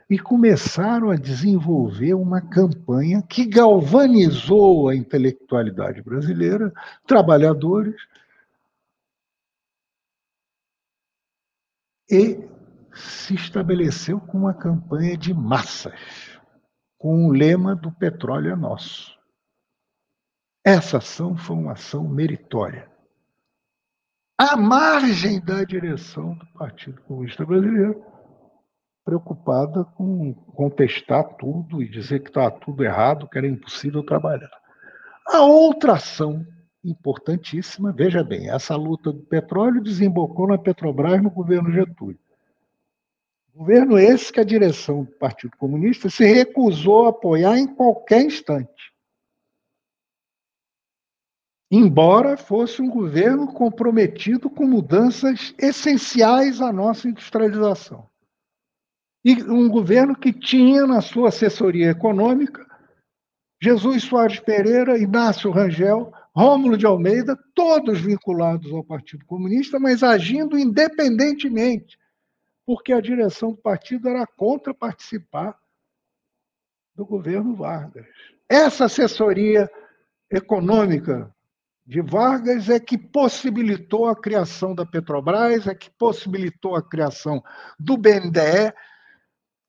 [0.08, 6.72] e começaram a desenvolver uma campanha que galvanizou a intelectualidade brasileira,
[7.06, 8.00] trabalhadores,
[12.08, 12.48] e
[12.94, 16.38] se estabeleceu com uma campanha de massas,
[16.96, 19.15] com o lema do petróleo é nosso.
[20.68, 22.90] Essa ação foi uma ação meritória.
[24.36, 28.04] À margem da direção do Partido Comunista Brasileiro,
[29.04, 34.50] preocupada com contestar tudo e dizer que estava tudo errado, que era impossível trabalhar.
[35.28, 36.44] A outra ação
[36.82, 42.18] importantíssima, veja bem, essa luta do petróleo desembocou na Petrobras no governo Getúlio.
[43.54, 48.95] Governo esse que a direção do Partido Comunista se recusou a apoiar em qualquer instante
[51.70, 58.08] embora fosse um governo comprometido com mudanças essenciais à nossa industrialização.
[59.24, 62.64] E um governo que tinha na sua assessoria econômica
[63.60, 70.58] Jesus Soares Pereira, Inácio Rangel, Rômulo de Almeida, todos vinculados ao Partido Comunista, mas agindo
[70.58, 71.98] independentemente,
[72.66, 75.58] porque a direção do partido era contra participar
[76.94, 78.06] do governo Vargas.
[78.48, 79.70] Essa assessoria
[80.30, 81.34] econômica
[81.86, 87.42] de Vargas é que possibilitou a criação da Petrobras, é que possibilitou a criação
[87.78, 88.74] do BNDE,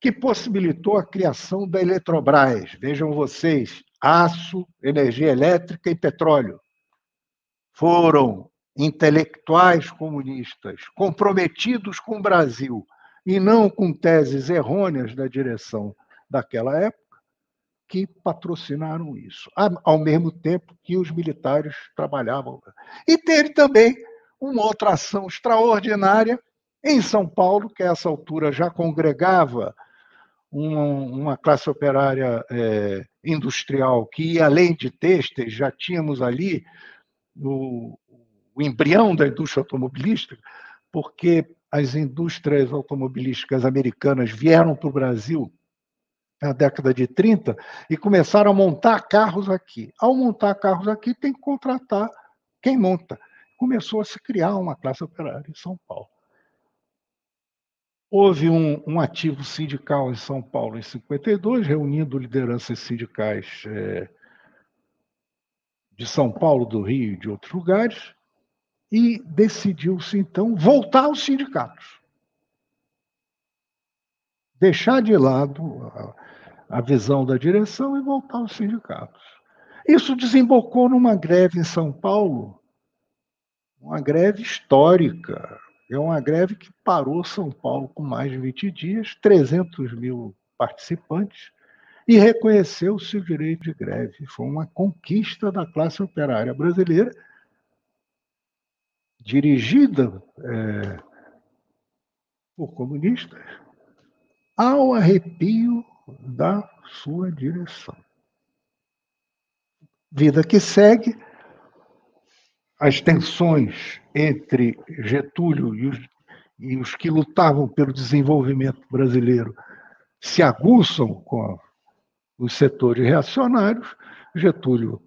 [0.02, 2.72] que possibilitou a criação da Eletrobras.
[2.82, 6.60] Vejam vocês, aço, energia elétrica e petróleo.
[7.74, 12.86] Foram intelectuais comunistas comprometidos com o Brasil
[13.26, 15.96] e não com teses errôneas da direção
[16.30, 17.07] daquela época
[17.88, 22.62] que patrocinaram isso, ao mesmo tempo que os militares trabalhavam.
[23.08, 23.96] E teve também
[24.40, 26.40] uma outra ação extraordinária
[26.84, 29.74] em São Paulo, que a essa altura já congregava
[30.52, 36.66] uma, uma classe operária é, industrial que além de têxteis, já tínhamos ali
[37.36, 37.98] o,
[38.54, 40.38] o embrião da indústria automobilística,
[40.92, 45.52] porque as indústrias automobilísticas americanas vieram para o Brasil
[46.42, 47.56] na década de 30
[47.90, 49.92] e começaram a montar carros aqui.
[50.00, 52.10] Ao montar carros aqui, tem que contratar
[52.62, 53.20] quem monta.
[53.58, 56.08] Começou a se criar uma classe operária em São Paulo.
[58.10, 64.10] Houve um, um ativo sindical em São Paulo em 52, reunindo lideranças sindicais é,
[65.92, 68.14] de São Paulo, do Rio e de outros lugares,
[68.90, 72.00] e decidiu-se então voltar aos sindicatos
[74.60, 76.16] deixar de lado
[76.70, 79.22] a, visão da direção e voltar aos sindicatos.
[79.88, 82.62] Isso desembocou numa greve em São Paulo,
[83.80, 85.60] uma greve histórica.
[85.90, 91.52] É uma greve que parou São Paulo com mais de 20 dias, 300 mil participantes,
[92.06, 94.26] e reconheceu o seu direito de greve.
[94.28, 97.12] Foi uma conquista da classe operária brasileira,
[99.20, 101.00] dirigida é,
[102.56, 103.42] por comunistas,
[104.58, 105.86] ao arrepio
[106.20, 106.68] da
[107.04, 107.96] sua direção.
[110.12, 111.16] Vida que segue,
[112.80, 116.00] as tensões entre Getúlio e os,
[116.60, 119.56] e os que lutavam pelo desenvolvimento brasileiro
[120.20, 121.60] se aguçam com
[122.38, 123.96] os setores reacionários.
[124.36, 125.02] Getúlio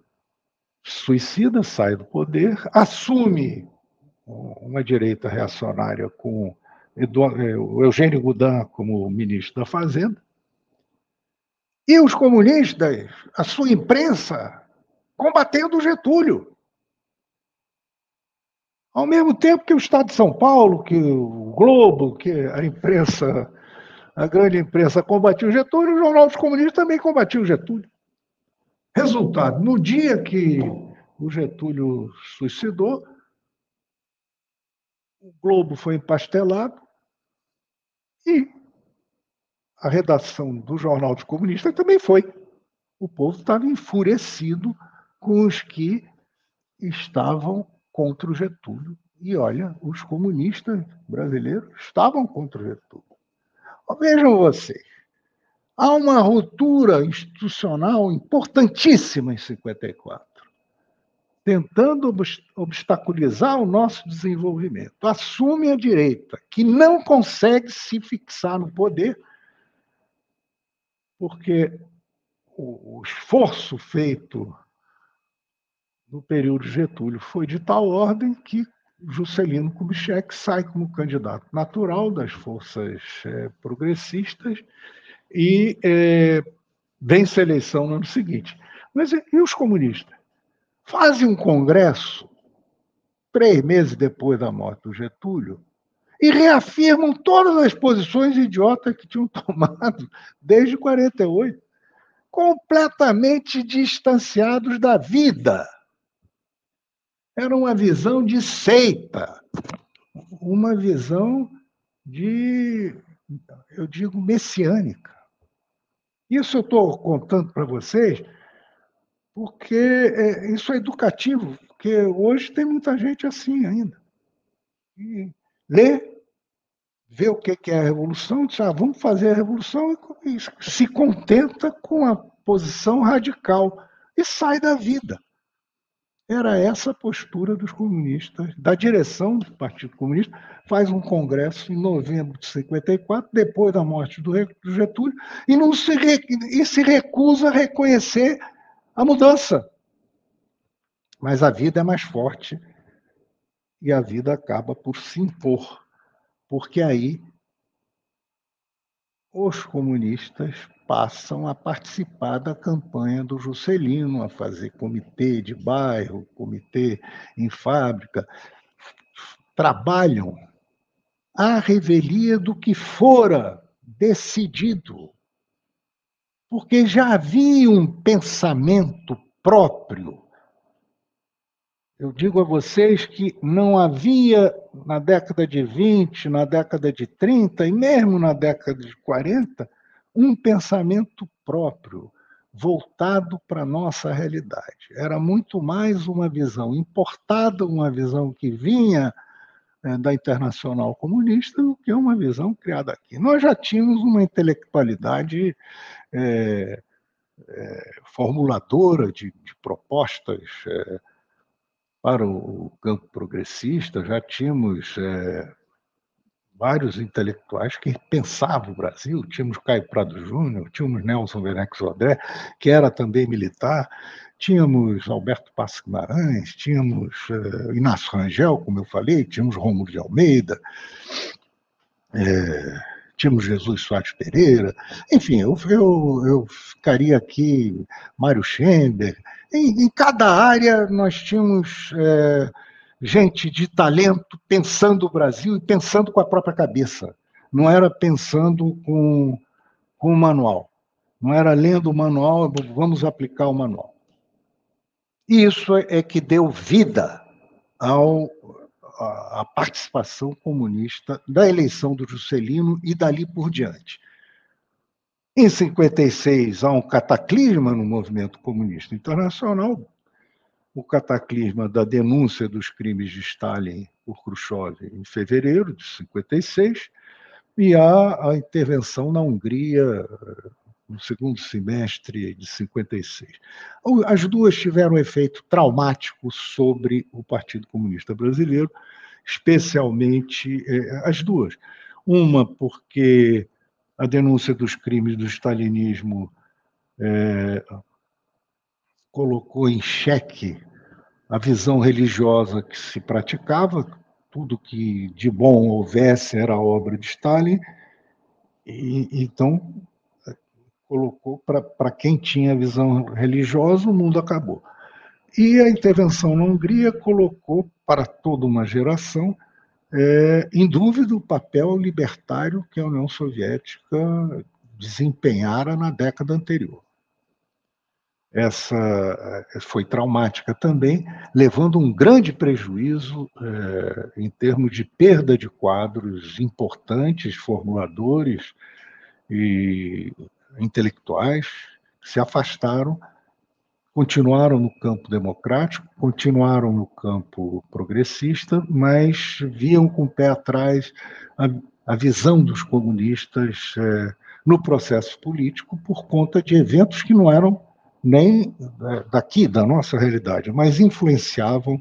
[0.83, 3.69] suicida, sai do poder, assume
[4.25, 6.55] uma direita reacionária com
[6.95, 10.21] o Eugênio Goudin como ministro da Fazenda,
[11.87, 14.61] e os comunistas, a sua imprensa,
[15.17, 16.55] combatendo Getúlio.
[18.93, 23.51] Ao mesmo tempo que o Estado de São Paulo, que o Globo, que a imprensa,
[24.15, 27.89] a grande imprensa combatia o Getúlio, o Jornal dos Comunistas também combatia o Getúlio.
[28.95, 30.59] Resultado, no dia que
[31.17, 33.05] o Getúlio suicidou,
[35.21, 36.80] o Globo foi empastelado
[38.25, 38.51] e
[39.77, 42.23] a redação do Jornal dos Comunistas também foi.
[42.99, 44.75] O povo estava enfurecido
[45.19, 46.07] com os que
[46.79, 48.97] estavam contra o Getúlio.
[49.19, 53.05] E olha, os comunistas brasileiros estavam contra o Getúlio.
[53.99, 54.83] Vejam vocês,
[55.75, 60.25] há uma ruptura institucional importantíssima em 54,
[61.43, 62.13] tentando
[62.55, 64.93] obstaculizar o nosso desenvolvimento.
[65.01, 69.19] Assume a direita, que não consegue se fixar no poder,
[71.17, 71.79] porque
[72.57, 74.55] o esforço feito
[76.11, 78.63] no período Getúlio foi de tal ordem que
[79.09, 84.59] Juscelino Kubitschek sai como candidato natural das forças é, progressistas
[85.33, 86.43] e é,
[86.99, 88.55] vence a eleição no ano seguinte.
[88.93, 90.20] Mas e, e os comunistas?
[90.91, 92.29] Fazem um congresso
[93.31, 95.63] três meses depois da morte do Getúlio
[96.21, 100.11] e reafirmam todas as posições idiotas que tinham tomado
[100.41, 101.57] desde 48,
[102.29, 105.65] completamente distanciados da vida.
[107.37, 109.41] Era uma visão de seita,
[110.41, 111.49] uma visão
[112.05, 112.93] de,
[113.77, 115.15] eu digo, messiânica.
[116.29, 118.21] Isso eu estou contando para vocês
[119.33, 123.99] porque é, isso é educativo, porque hoje tem muita gente assim ainda.
[124.97, 125.31] E
[125.69, 126.21] lê,
[127.09, 131.71] vê o que é a revolução, diz, ah, vamos fazer a revolução, e se contenta
[131.71, 133.77] com a posição radical
[134.17, 135.19] e sai da vida.
[136.29, 141.75] Era essa a postura dos comunistas, da direção do Partido Comunista, faz um congresso em
[141.75, 144.33] novembro de 54, depois da morte do
[144.71, 145.13] Getúlio,
[145.45, 148.39] e, não se, e se recusa a reconhecer
[148.95, 149.69] a mudança.
[151.19, 152.59] Mas a vida é mais forte
[153.81, 155.83] e a vida acaba por se impor,
[156.47, 157.21] porque aí
[159.33, 160.55] os comunistas
[160.87, 166.99] passam a participar da campanha do Juscelino, a fazer comitê de bairro, comitê
[167.37, 168.27] em fábrica,
[169.55, 170.35] trabalham
[171.33, 175.11] à revelia do que fora decidido,
[176.51, 180.21] porque já havia um pensamento próprio.
[181.97, 184.53] Eu digo a vocês que não havia
[184.85, 189.69] na década de 20, na década de 30 e mesmo na década de 40
[190.13, 192.11] um pensamento próprio,
[192.53, 194.89] voltado para a nossa realidade.
[194.93, 199.13] Era muito mais uma visão importada, uma visão que vinha
[199.85, 203.17] é, da internacional comunista, do que uma visão criada aqui.
[203.17, 205.55] Nós já tínhamos uma intelectualidade
[206.13, 206.81] é,
[207.49, 210.99] é, formuladora de, de propostas é,
[212.01, 215.53] para o campo progressista, já tínhamos é,
[216.61, 219.23] vários intelectuais que pensavam o Brasil.
[219.27, 222.19] Tínhamos Caio Prado Júnior, tínhamos Nelson Werneck Sodré,
[222.59, 223.89] que era também militar,
[224.37, 230.59] tínhamos Alberto Passos Guimarães, tínhamos uh, Inácio Rangel, como eu falei, tínhamos Rômulo de Almeida,
[232.13, 232.90] é,
[233.21, 234.75] tínhamos Jesus Soares Pereira,
[235.11, 237.85] enfim, eu, eu, eu ficaria aqui,
[238.17, 239.17] Mário Schember,
[239.53, 241.93] em, em cada área nós tínhamos...
[241.95, 242.51] É,
[243.01, 247.15] gente de talento pensando o Brasil e pensando com a própria cabeça.
[247.51, 249.37] Não era pensando com,
[249.97, 250.69] com o manual.
[251.19, 253.93] Não era lendo o manual, vamos aplicar o manual.
[255.27, 257.21] Isso é que deu vida
[257.79, 258.29] ao,
[259.01, 263.99] à participação comunista da eleição do Juscelino e dali por diante.
[265.35, 269.89] Em 56, há um cataclisma no movimento comunista internacional,
[270.73, 276.89] o cataclisma da denúncia dos crimes de Stalin por Khrushchev em fevereiro de 56
[277.57, 280.07] e a, a intervenção na Hungria
[280.91, 283.39] no segundo semestre de 56.
[284.05, 288.69] As duas tiveram um efeito traumático sobre o Partido Comunista Brasileiro,
[289.25, 291.57] especialmente eh, as duas.
[292.05, 293.47] Uma porque
[293.97, 296.31] a denúncia dos crimes do stalinismo
[296.99, 297.63] eh,
[299.11, 300.57] colocou em xeque
[301.29, 303.87] a visão religiosa que se praticava,
[304.29, 307.59] tudo que de bom houvesse era obra de Stalin,
[308.65, 309.73] e então
[310.91, 311.41] colocou
[311.77, 314.61] para quem tinha visão religiosa, o mundo acabou.
[315.37, 319.33] e a intervenção na Hungria colocou para toda uma geração
[319.93, 324.45] é, em dúvida o papel libertário que a União Soviética
[324.77, 326.83] desempenhara na década anterior.
[328.33, 335.49] Essa eh, foi traumática também, levando um grande prejuízo é, em termos de perda de
[335.49, 338.53] quadros importantes, formuladores
[339.29, 340.13] e
[340.59, 341.47] intelectuais
[342.03, 342.99] se afastaram
[343.93, 350.93] continuaram no campo democrático, continuaram no campo progressista, mas viam com o pé atrás
[351.37, 351.49] a,
[351.85, 354.13] a visão dos comunistas é,
[354.45, 357.61] no processo político por conta de eventos que não eram
[358.03, 361.79] nem é, daqui, da nossa realidade, mas influenciavam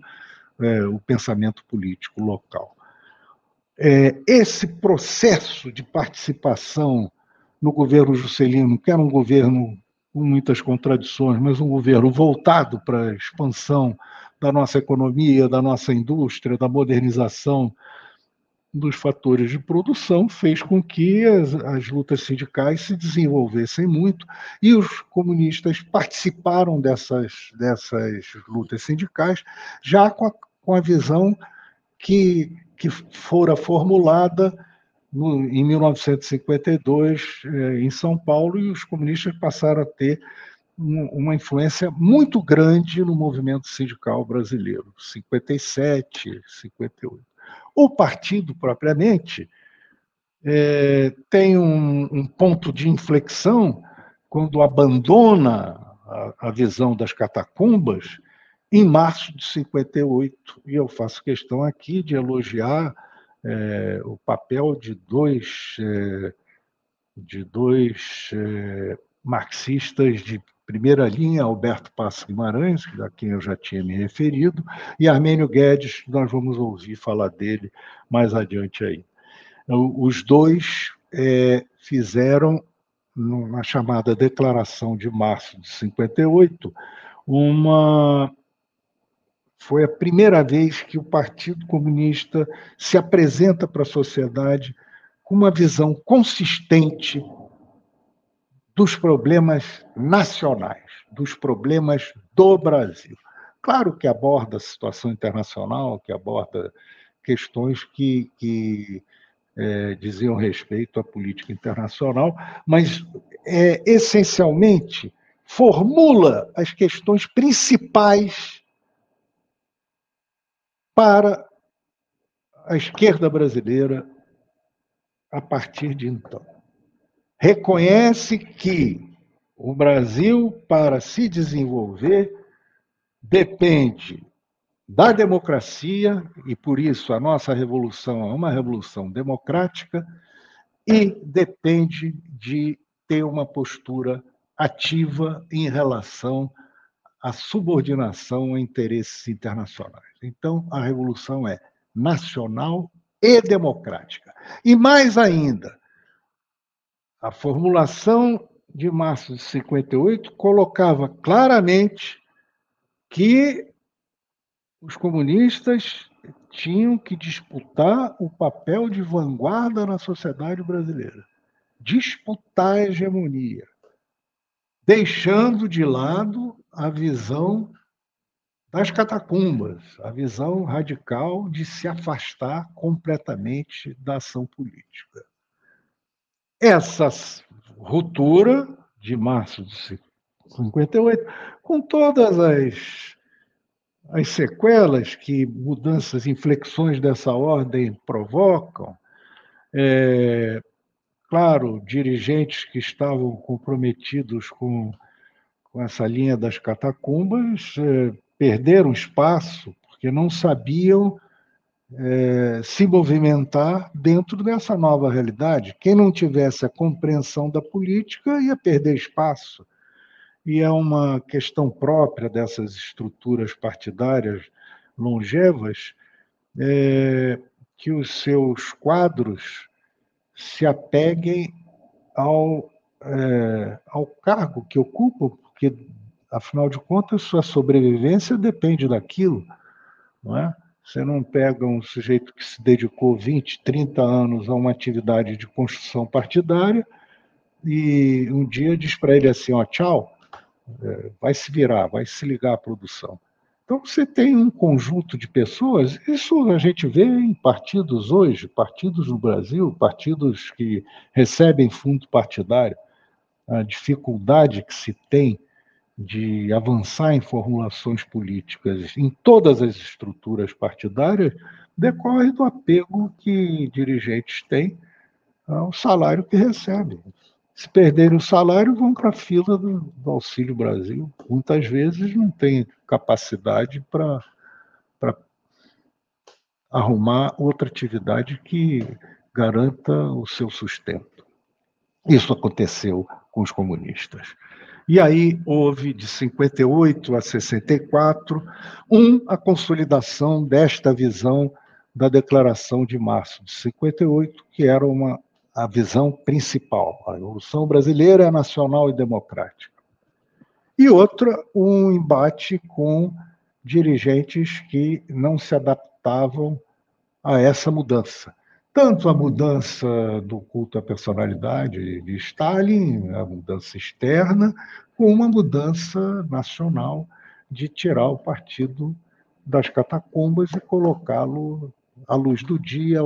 [0.61, 2.77] é, o pensamento político local.
[3.79, 7.11] É, esse processo de participação
[7.61, 9.77] no governo Juscelino, que era um governo
[10.13, 13.97] com muitas contradições, mas um governo voltado para a expansão
[14.41, 17.73] da nossa economia, da nossa indústria, da modernização
[18.73, 24.25] dos fatores de produção, fez com que as, as lutas sindicais se desenvolvessem muito
[24.63, 29.43] e os comunistas participaram dessas, dessas lutas sindicais
[29.83, 30.33] já com a,
[30.63, 31.37] com a visão
[31.99, 34.57] que, que fora formulada
[35.13, 40.21] no, em 1952 eh, em São Paulo e os comunistas passaram a ter
[40.79, 47.21] um, uma influência muito grande no movimento sindical brasileiro, 57, 58.
[47.75, 49.49] O partido propriamente
[50.45, 53.83] é, tem um, um, ponto de inflexão
[54.29, 58.19] quando abandona a, a visão das catacumbas
[58.73, 62.95] em março de 58 e eu faço questão aqui de elogiar
[63.45, 66.33] é, o papel de dois, é,
[67.17, 73.83] de dois é, marxistas de primeira linha, Alberto Passo Guimarães, a quem eu já tinha
[73.83, 74.65] me referido,
[75.01, 77.73] e Armênio Guedes, nós vamos ouvir falar dele
[78.09, 79.05] mais adiante aí.
[79.69, 82.63] Os dois é, fizeram,
[83.17, 86.73] na chamada Declaração de Março de 58,
[87.27, 88.33] uma
[89.61, 92.49] foi a primeira vez que o Partido Comunista
[92.79, 94.75] se apresenta para a sociedade
[95.23, 97.23] com uma visão consistente
[98.75, 103.17] dos problemas nacionais, dos problemas do Brasil.
[103.61, 106.73] Claro que aborda a situação internacional, que aborda
[107.23, 109.03] questões que, que
[109.57, 112.35] é, diziam respeito à política internacional,
[112.67, 113.05] mas
[113.47, 115.13] é, essencialmente
[115.45, 118.60] formula as questões principais
[120.95, 121.47] para
[122.67, 124.09] a esquerda brasileira
[125.31, 126.45] a partir de então.
[127.39, 129.11] Reconhece que
[129.57, 132.33] o Brasil, para se desenvolver,
[133.23, 134.27] depende
[134.89, 140.05] da democracia, e por isso a nossa revolução é uma revolução democrática,
[140.87, 144.23] e depende de ter uma postura
[144.57, 146.51] ativa em relação
[147.23, 150.05] à subordinação a interesses internacionais.
[150.23, 151.61] Então, a revolução é
[151.95, 152.91] nacional
[153.23, 154.35] e democrática.
[154.65, 155.79] E mais ainda,
[157.21, 162.19] a formulação de março de 58 colocava claramente
[163.11, 163.73] que
[164.81, 166.09] os comunistas
[166.51, 171.25] tinham que disputar o papel de vanguarda na sociedade brasileira,
[171.79, 173.67] disputar a hegemonia,
[174.87, 177.73] deixando de lado a visão
[178.73, 185.25] das catacumbas, a visão radical de se afastar completamente da ação política.
[186.61, 187.09] Essa
[187.77, 188.69] ruptura
[189.01, 189.99] de março de
[190.55, 191.25] 58,
[191.63, 193.17] com todas as,
[194.11, 198.97] as sequelas que mudanças, inflexões dessa ordem provocam,
[199.73, 200.61] é,
[201.29, 204.93] claro, dirigentes que estavam comprometidos com,
[205.73, 211.21] com essa linha das catacumbas é, perderam espaço porque não sabiam
[211.93, 215.77] é, se movimentar dentro dessa nova realidade.
[215.81, 219.67] Quem não tivesse a compreensão da política ia perder espaço.
[220.47, 224.43] E é uma questão própria dessas estruturas partidárias
[224.97, 225.93] longevas
[226.59, 227.39] é,
[227.77, 229.69] que os seus quadros
[230.35, 231.53] se apeguem
[232.17, 232.71] ao,
[233.03, 235.77] é, ao cargo que ocupam, porque
[236.31, 239.45] Afinal de contas, sua sobrevivência depende daquilo,
[240.23, 240.55] não é?
[240.85, 245.47] Você não pega um sujeito que se dedicou 20, 30 anos a uma atividade de
[245.47, 246.87] construção partidária
[247.65, 250.17] e um dia diz para ele assim, ó, tchau,
[250.81, 253.19] é, vai se virar, vai se ligar à produção.
[253.65, 259.09] Então, você tem um conjunto de pessoas, isso a gente vê em partidos hoje, partidos
[259.09, 262.77] no Brasil, partidos que recebem fundo partidário,
[263.49, 265.39] a dificuldade que se tem
[266.01, 271.35] de avançar em formulações políticas em todas as estruturas partidárias
[271.77, 274.79] decorre do apego que dirigentes têm
[275.47, 276.99] ao salário que recebem.
[277.55, 281.13] Se perderem o salário, vão para a fila do, do, Auxílio Brasil.
[281.29, 284.25] Muitas vezes não tem capacidade para
[286.71, 288.87] arrumar outra atividade que
[289.35, 291.27] garanta o seu sustento.
[292.09, 294.35] Isso aconteceu com os comunistas.
[294.91, 298.45] E aí houve, de 58 a 64,
[298.91, 301.53] um, a consolidação desta visão
[301.95, 305.21] da Declaração de Março de 58, que era uma
[305.55, 307.05] a visão principal.
[307.07, 309.73] A Revolução Brasileira é nacional e democrática.
[310.77, 313.15] E outra, um embate com
[313.63, 316.61] dirigentes que não se adaptavam
[317.23, 318.35] a essa mudança.
[318.73, 324.55] Tanto a mudança do culto à personalidade de Stalin, a mudança externa,
[324.97, 327.09] como a mudança nacional
[327.51, 328.97] de tirar o partido
[329.45, 331.73] das catacumbas e colocá-lo
[332.07, 333.01] à luz do dia,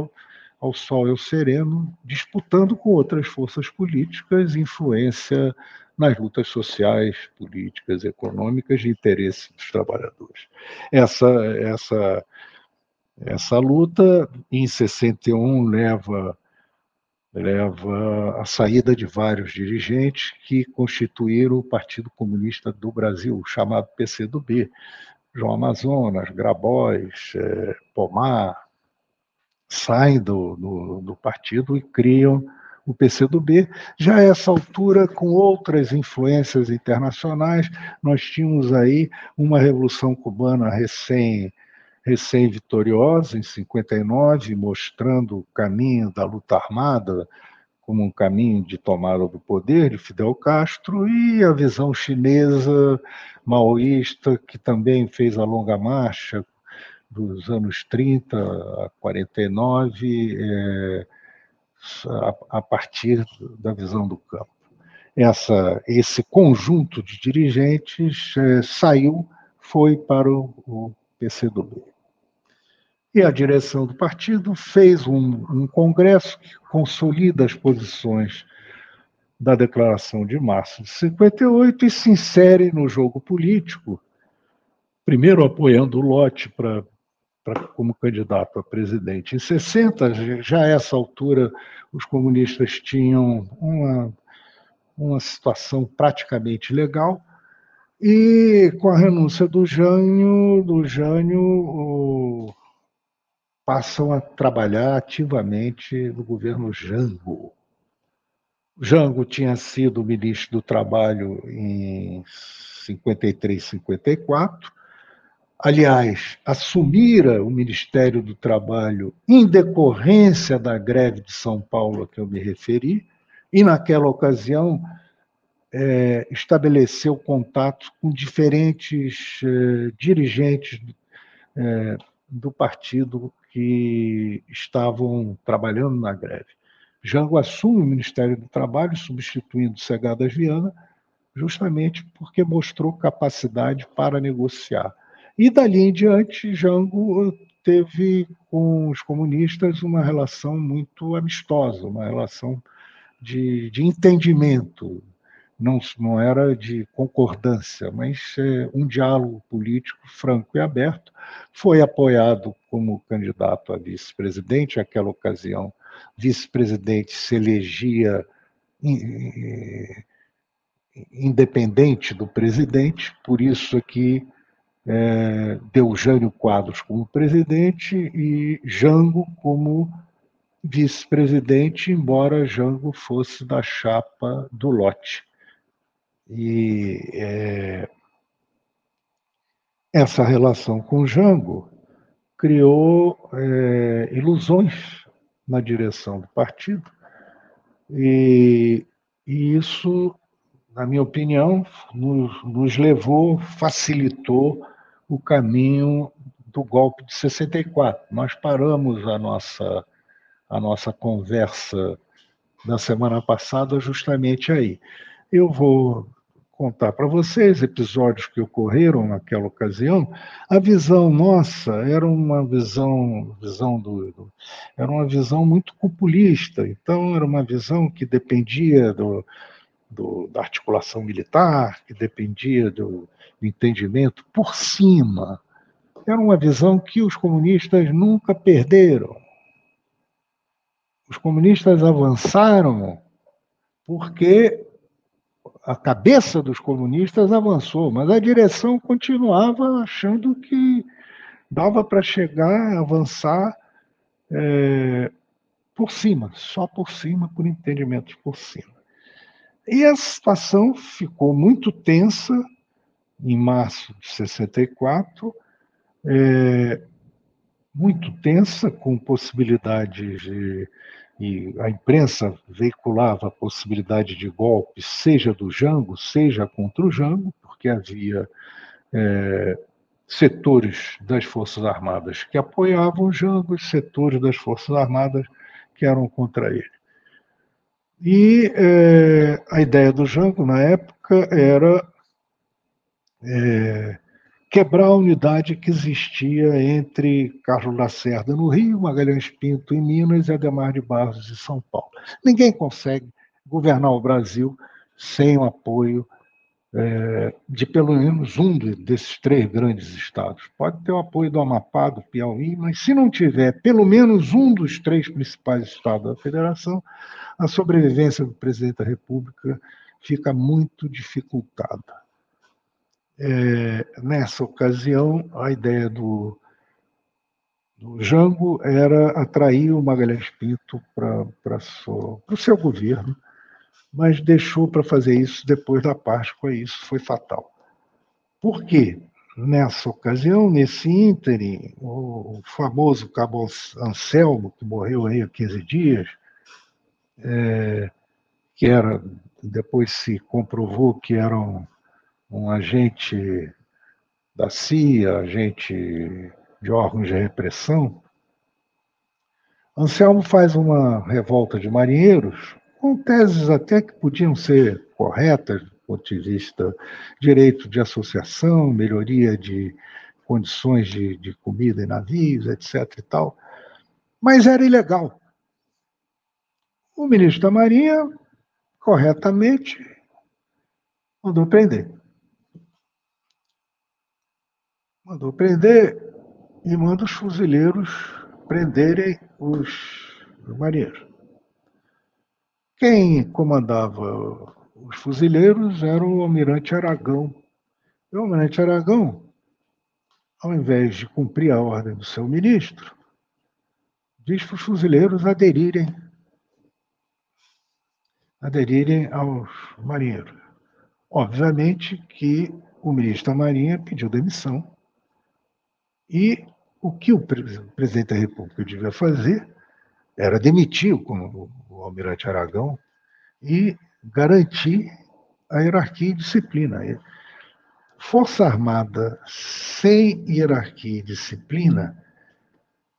[0.61, 5.55] ao sol e ao sereno, disputando com outras forças políticas influência
[5.97, 10.47] nas lutas sociais, políticas, econômicas de interesse dos trabalhadores.
[10.93, 12.25] Essa, essa,
[13.21, 16.37] essa luta, em 61, leva,
[17.33, 24.71] leva à saída de vários dirigentes que constituíram o Partido Comunista do Brasil, chamado PCdoB.
[25.35, 28.57] João Amazonas, Grabois, eh, Pomar,
[29.69, 32.45] saem do, do, do partido e criam
[32.87, 33.69] o PCdoB.
[33.99, 37.69] Já a essa altura, com outras influências internacionais,
[38.03, 41.53] nós tínhamos aí uma Revolução Cubana recém
[42.05, 47.27] recém-vitoriosa, em 59, mostrando o caminho da luta armada
[47.81, 53.01] como um caminho de tomada do poder de Fidel Castro, e a visão chinesa
[53.45, 56.45] maoísta, que também fez a longa marcha
[57.11, 61.07] dos anos 30 a 49, é,
[62.09, 63.25] a, a partir
[63.59, 64.49] da visão do campo.
[65.15, 69.29] Essa, esse conjunto de dirigentes é, saiu,
[69.61, 71.94] foi para o, o PCdoB.
[73.15, 78.45] E a direção do partido fez um, um congresso que consolida as posições
[79.39, 84.01] da Declaração de Março de 58 e se insere no jogo político,
[85.07, 86.83] primeiro apoiando o lote para
[87.77, 89.37] como candidato a presidente.
[89.37, 91.53] Em 60, já a essa altura,
[91.93, 94.13] os comunistas tinham uma,
[94.97, 97.21] uma situação praticamente legal,
[98.01, 102.55] e com a renúncia do Jânio, do Jânio o,
[103.65, 107.53] passam a trabalhar ativamente no governo Jango.
[108.81, 114.71] Jango tinha sido ministro do Trabalho em 53, 54,
[115.59, 122.19] aliás, assumira o Ministério do Trabalho em decorrência da greve de São Paulo a que
[122.19, 123.07] eu me referi,
[123.53, 124.83] e naquela ocasião
[125.73, 130.81] é, estabeleceu contato com diferentes é, dirigentes
[131.57, 131.97] é,
[132.35, 136.47] do partido que estavam trabalhando na greve.
[137.03, 140.75] Jango assume o Ministério do Trabalho, substituindo Segadas Viana,
[141.37, 144.93] justamente porque mostrou capacidade para negociar.
[145.39, 147.33] E dali em diante, Jango
[147.63, 152.61] teve com os comunistas uma relação muito amistosa, uma relação
[153.21, 155.03] de, de entendimento.
[155.59, 161.13] Não, não era de concordância, mas é, um diálogo político franco e aberto.
[161.53, 165.73] Foi apoiado como candidato a vice-presidente, naquela ocasião,
[166.17, 168.27] vice-presidente se elegia
[171.13, 174.27] independente do presidente, por isso aqui
[174.87, 179.91] é, deu Jânio Quadros como presidente e Jango como
[180.63, 185.25] vice-presidente, embora Jango fosse da chapa do lote.
[186.29, 187.89] E é,
[189.93, 191.69] essa relação com Jango
[192.37, 195.05] criou é, ilusões
[195.47, 196.91] na direção do partido,
[197.91, 198.87] e,
[199.27, 200.15] e isso,
[200.75, 204.67] na minha opinião, nos, nos levou, facilitou
[205.09, 206.11] o caminho
[206.47, 208.03] do golpe de 64.
[208.11, 209.85] Nós paramos a nossa,
[210.49, 211.99] a nossa conversa
[212.65, 214.81] da semana passada justamente aí.
[215.35, 216.07] Eu vou
[216.53, 220.09] contar para vocês episódios que ocorreram naquela ocasião.
[220.49, 224.33] A visão nossa era uma visão, visão do, do
[224.77, 226.65] era uma visão muito populista.
[226.69, 229.27] Então era uma visão que dependia do,
[229.91, 233.09] do da articulação militar, que dependia do,
[233.41, 235.41] do entendimento por cima.
[236.07, 239.17] Era uma visão que os comunistas nunca perderam.
[241.09, 243.03] Os comunistas avançaram
[243.85, 244.65] porque
[245.65, 250.85] a cabeça dos comunistas avançou, mas a direção continuava achando que
[251.51, 253.57] dava para chegar, avançar
[254.31, 255.11] é,
[255.75, 258.75] por cima, só por cima, por entendimentos por cima.
[259.67, 262.35] E a situação ficou muito tensa
[263.23, 265.35] em março de 64,
[266.05, 266.83] é,
[267.75, 270.69] muito tensa, com possibilidades de
[271.19, 277.33] e a imprensa veiculava a possibilidade de golpe, seja do Jango, seja contra o Jango,
[277.41, 278.29] porque havia
[278.93, 279.59] é,
[280.07, 285.27] setores das Forças Armadas que apoiavam o Jango e setores das Forças Armadas
[285.75, 286.71] que eram contra ele.
[288.01, 291.87] E é, a ideia do Jango, na época, era
[293.23, 293.99] é,
[294.55, 300.33] quebrar a unidade que existia entre Carlos Lacerda no Rio, Magalhães Pinto em Minas e
[300.33, 301.91] Ademar de Barros em São Paulo.
[302.25, 303.09] Ninguém consegue
[303.45, 304.57] governar o Brasil
[304.97, 306.07] sem o apoio
[306.73, 310.49] é, de pelo menos um desses três grandes estados.
[310.57, 314.55] Pode ter o apoio do Amapá, do Piauí, mas se não tiver pelo menos um
[314.55, 316.81] dos três principais estados da federação,
[317.37, 319.61] a sobrevivência do presidente da República
[320.01, 322.04] fica muito dificultada.
[323.19, 326.39] É, nessa ocasião, a ideia do,
[327.79, 331.59] do Jango era atrair o Magalhães Pinto para
[332.29, 333.17] o seu governo,
[333.93, 337.53] mas deixou para fazer isso depois da Páscoa, e isso foi fatal.
[338.41, 339.01] Por quê?
[339.37, 343.47] Nessa ocasião, nesse ínterim, o famoso cabo
[343.79, 346.09] Anselmo, que morreu aí há 15 dias,
[347.19, 347.91] é,
[348.55, 349.03] que era,
[349.43, 351.67] depois se comprovou que era um
[352.35, 353.53] um agente
[354.35, 358.03] da CIA, agente de órgãos de repressão,
[359.77, 366.05] Anselmo faz uma revolta de marinheiros, com teses até que podiam ser corretas do ponto
[366.05, 366.75] de vista
[367.21, 369.75] direito de associação, melhoria de
[370.25, 372.99] condições de, de comida em navios, etc.
[372.99, 373.37] e tal,
[374.21, 375.21] mas era ilegal.
[376.97, 378.11] O ministro da Marinha,
[378.79, 379.79] corretamente,
[381.23, 382.04] mandou prender.
[385.05, 386.15] Mandou prender
[386.65, 387.91] e manda os fuzileiros
[388.49, 389.69] prenderem os
[390.59, 391.07] marinheiros.
[392.79, 397.35] Quem comandava os fuzileiros era o almirante Aragão.
[398.11, 399.31] E o almirante Aragão,
[400.41, 402.97] ao invés de cumprir a ordem do seu ministro,
[404.21, 405.87] diz para os fuzileiros aderirem
[408.41, 410.35] aderirem aos marinheiros.
[411.11, 412.51] Obviamente que
[412.81, 414.74] o ministro da Marinha pediu demissão
[416.09, 416.45] e
[416.81, 419.49] o que o presidente da República devia fazer
[420.17, 422.79] era demitir o, o almirante Aragão
[423.43, 424.91] e garantir
[425.51, 427.01] a hierarquia e disciplina.
[427.99, 431.97] Força Armada sem hierarquia e disciplina,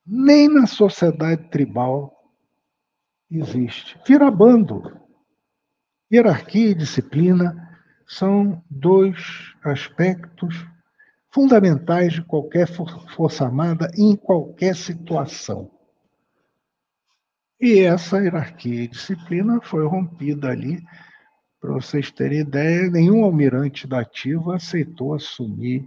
[0.06, 2.12] nem na sociedade tribal
[3.30, 4.00] existe.
[4.08, 4.84] Vira bando.
[6.12, 10.66] Hierarquia e disciplina são dois aspectos
[11.36, 15.70] fundamentais de qualquer força armada em qualquer situação.
[17.60, 20.82] E essa hierarquia e disciplina foi rompida ali.
[21.60, 25.86] Para vocês terem ideia, nenhum almirante da ativa aceitou assumir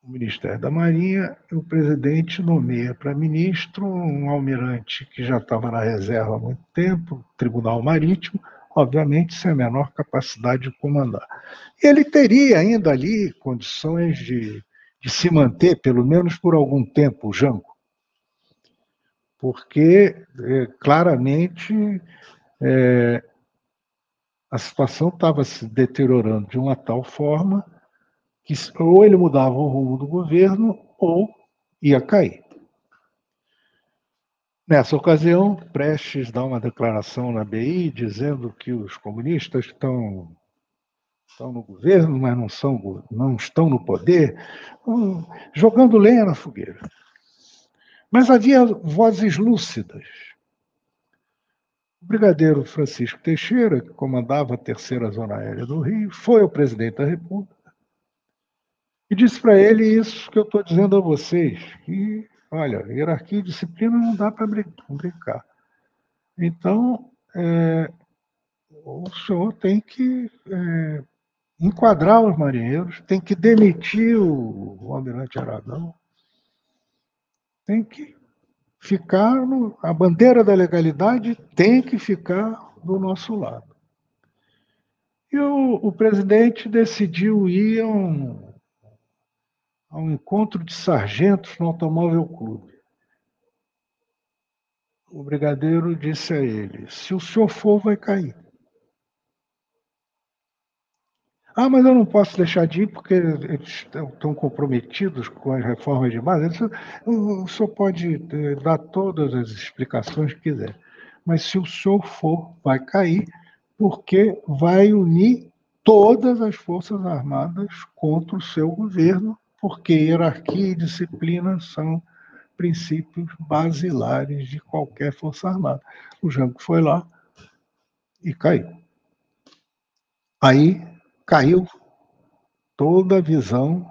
[0.00, 1.36] o Ministério da Marinha.
[1.52, 7.24] O presidente nomeia para ministro um almirante que já estava na reserva há muito tempo,
[7.36, 8.40] Tribunal Marítimo,
[8.74, 11.26] obviamente sem a menor capacidade de comandar.
[11.82, 14.62] Ele teria ainda ali condições de,
[15.00, 17.74] de se manter, pelo menos por algum tempo, o Jango,
[19.38, 21.74] porque é, claramente
[22.60, 23.22] é,
[24.50, 27.64] a situação estava se deteriorando de uma tal forma
[28.44, 31.28] que ou ele mudava o rumo do governo ou
[31.80, 32.43] ia cair.
[34.66, 40.34] Nessa ocasião, Prestes dá uma declaração na BI dizendo que os comunistas estão,
[41.28, 44.34] estão no governo, mas não, são, não estão no poder,
[45.52, 46.80] jogando lenha na fogueira.
[48.10, 50.06] Mas havia vozes lúcidas.
[52.00, 56.96] O brigadeiro Francisco Teixeira, que comandava a terceira zona aérea do Rio, foi ao presidente
[56.96, 57.54] da República
[59.10, 63.42] e disse para ele isso que eu estou dizendo a vocês, que, olha, hierarquia e
[63.42, 65.44] disciplina não dá para brincar.
[66.38, 67.90] Então, é,
[68.84, 71.02] o senhor tem que é,
[71.60, 75.94] enquadrar os marinheiros, tem que demitir o, o almirante Aragão,
[77.66, 78.14] tem que
[78.78, 83.74] ficar no, a bandeira da legalidade tem que ficar do nosso lado.
[85.32, 88.53] E o, o presidente decidiu ir a um,
[89.94, 92.74] a um encontro de sargentos no Automóvel Clube.
[95.08, 98.34] O brigadeiro disse a ele: se o senhor for, vai cair.
[101.56, 106.10] Ah, mas eu não posso deixar de ir porque eles estão comprometidos com as reformas
[106.10, 106.58] de base.
[107.06, 110.76] O senhor pode eh, dar todas as explicações que quiser.
[111.24, 113.24] Mas se o senhor for, vai cair,
[113.78, 115.52] porque vai unir
[115.84, 122.02] todas as Forças Armadas contra o seu governo, porque hierarquia e disciplina são
[122.54, 125.80] princípios basilares de qualquer Força Armada.
[126.20, 127.08] O Jango foi lá
[128.22, 128.68] e caiu.
[130.38, 130.86] Aí
[131.24, 131.66] caiu
[132.76, 133.90] toda a visão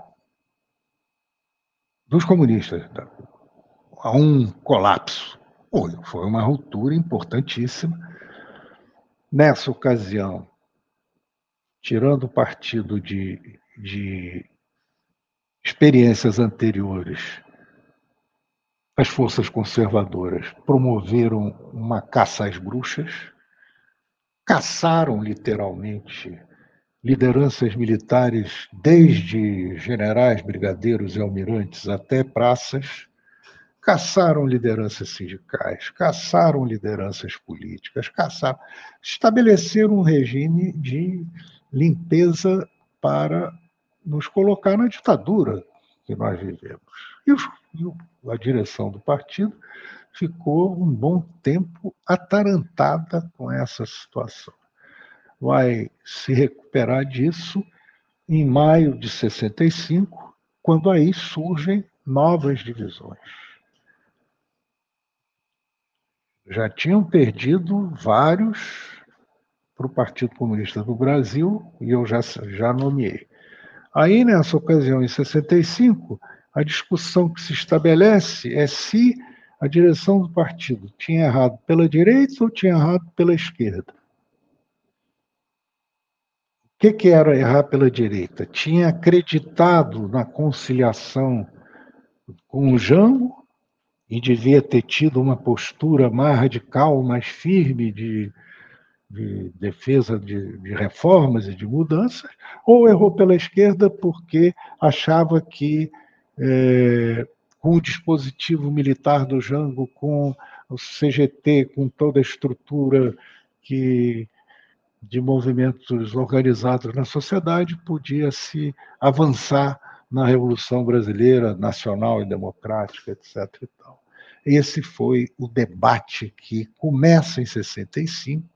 [2.06, 2.88] dos comunistas.
[3.98, 5.40] Há um colapso.
[6.04, 7.98] Foi uma ruptura importantíssima.
[9.32, 10.48] Nessa ocasião,
[11.82, 14.53] tirando partido de, de
[15.64, 17.42] experiências anteriores,
[18.98, 23.12] as forças conservadoras promoveram uma caça às bruxas,
[24.46, 26.38] caçaram literalmente
[27.04, 33.08] lideranças militares, desde generais, brigadeiros e almirantes até praças,
[33.82, 38.58] caçaram lideranças sindicais, caçaram lideranças políticas, caçaram,
[39.02, 41.26] estabeleceram um regime de
[41.72, 42.68] limpeza
[43.02, 43.52] para
[44.06, 45.64] nos colocar na ditadura
[46.06, 46.82] que nós vivemos.
[47.26, 47.32] E,
[48.30, 49.56] a direção do partido
[50.12, 54.54] ficou um bom tempo atarantada com essa situação
[55.44, 57.62] vai se recuperar disso
[58.30, 63.20] em maio de 65, quando aí surgem novas divisões.
[66.48, 69.04] Já tinham perdido vários
[69.76, 73.28] para o Partido Comunista do Brasil, e eu já, já nomeei.
[73.94, 76.20] Aí, nessa ocasião, em 65,
[76.54, 79.16] a discussão que se estabelece é se
[79.62, 83.94] a direção do partido tinha errado pela direita ou tinha errado pela esquerda
[86.84, 88.46] que, que era errar pela direita?
[88.46, 91.48] Tinha acreditado na conciliação
[92.46, 93.48] com o Jango
[94.10, 98.34] e devia ter tido uma postura mais radical, mais firme de,
[99.10, 102.30] de defesa de, de, reformas e de mudanças,
[102.66, 105.92] ou errou pela esquerda porque achava que
[106.40, 107.28] é,
[107.60, 110.36] com o dispositivo militar do Jango, com
[110.70, 113.16] o CGT, com toda a estrutura
[113.62, 114.28] que
[115.02, 119.80] de movimentos organizados na sociedade, podia se avançar
[120.10, 123.68] na Revolução Brasileira nacional e democrática, etc.
[124.46, 128.48] Esse foi o debate que começa em 65,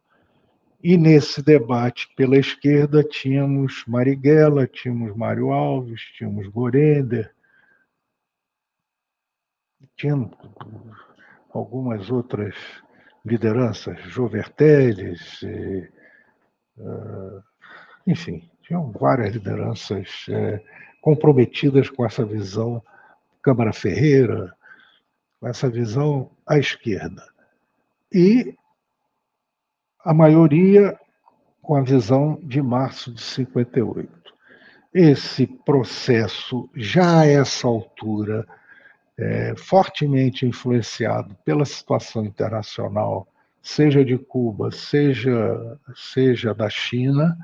[0.88, 7.30] e nesse debate pela esquerda tínhamos Marighella, tínhamos Mário Alves, tínhamos Gorender,
[9.98, 10.32] tínhamos
[11.54, 12.56] algumas outras
[13.26, 15.42] lideranças, Jovertelles,
[16.80, 17.44] ah,
[18.08, 20.64] enfim, tinham várias lideranças é,
[21.02, 22.82] comprometidas com essa visão
[23.42, 24.56] Câmara Ferreira,
[25.38, 27.28] com essa visão à esquerda.
[28.10, 28.56] E
[30.08, 30.98] a maioria
[31.62, 34.10] com a visão de março de 58.
[34.94, 38.48] Esse processo, já a essa altura,
[39.18, 43.28] é, fortemente influenciado pela situação internacional
[43.62, 47.38] seja de Cuba, seja, seja da China,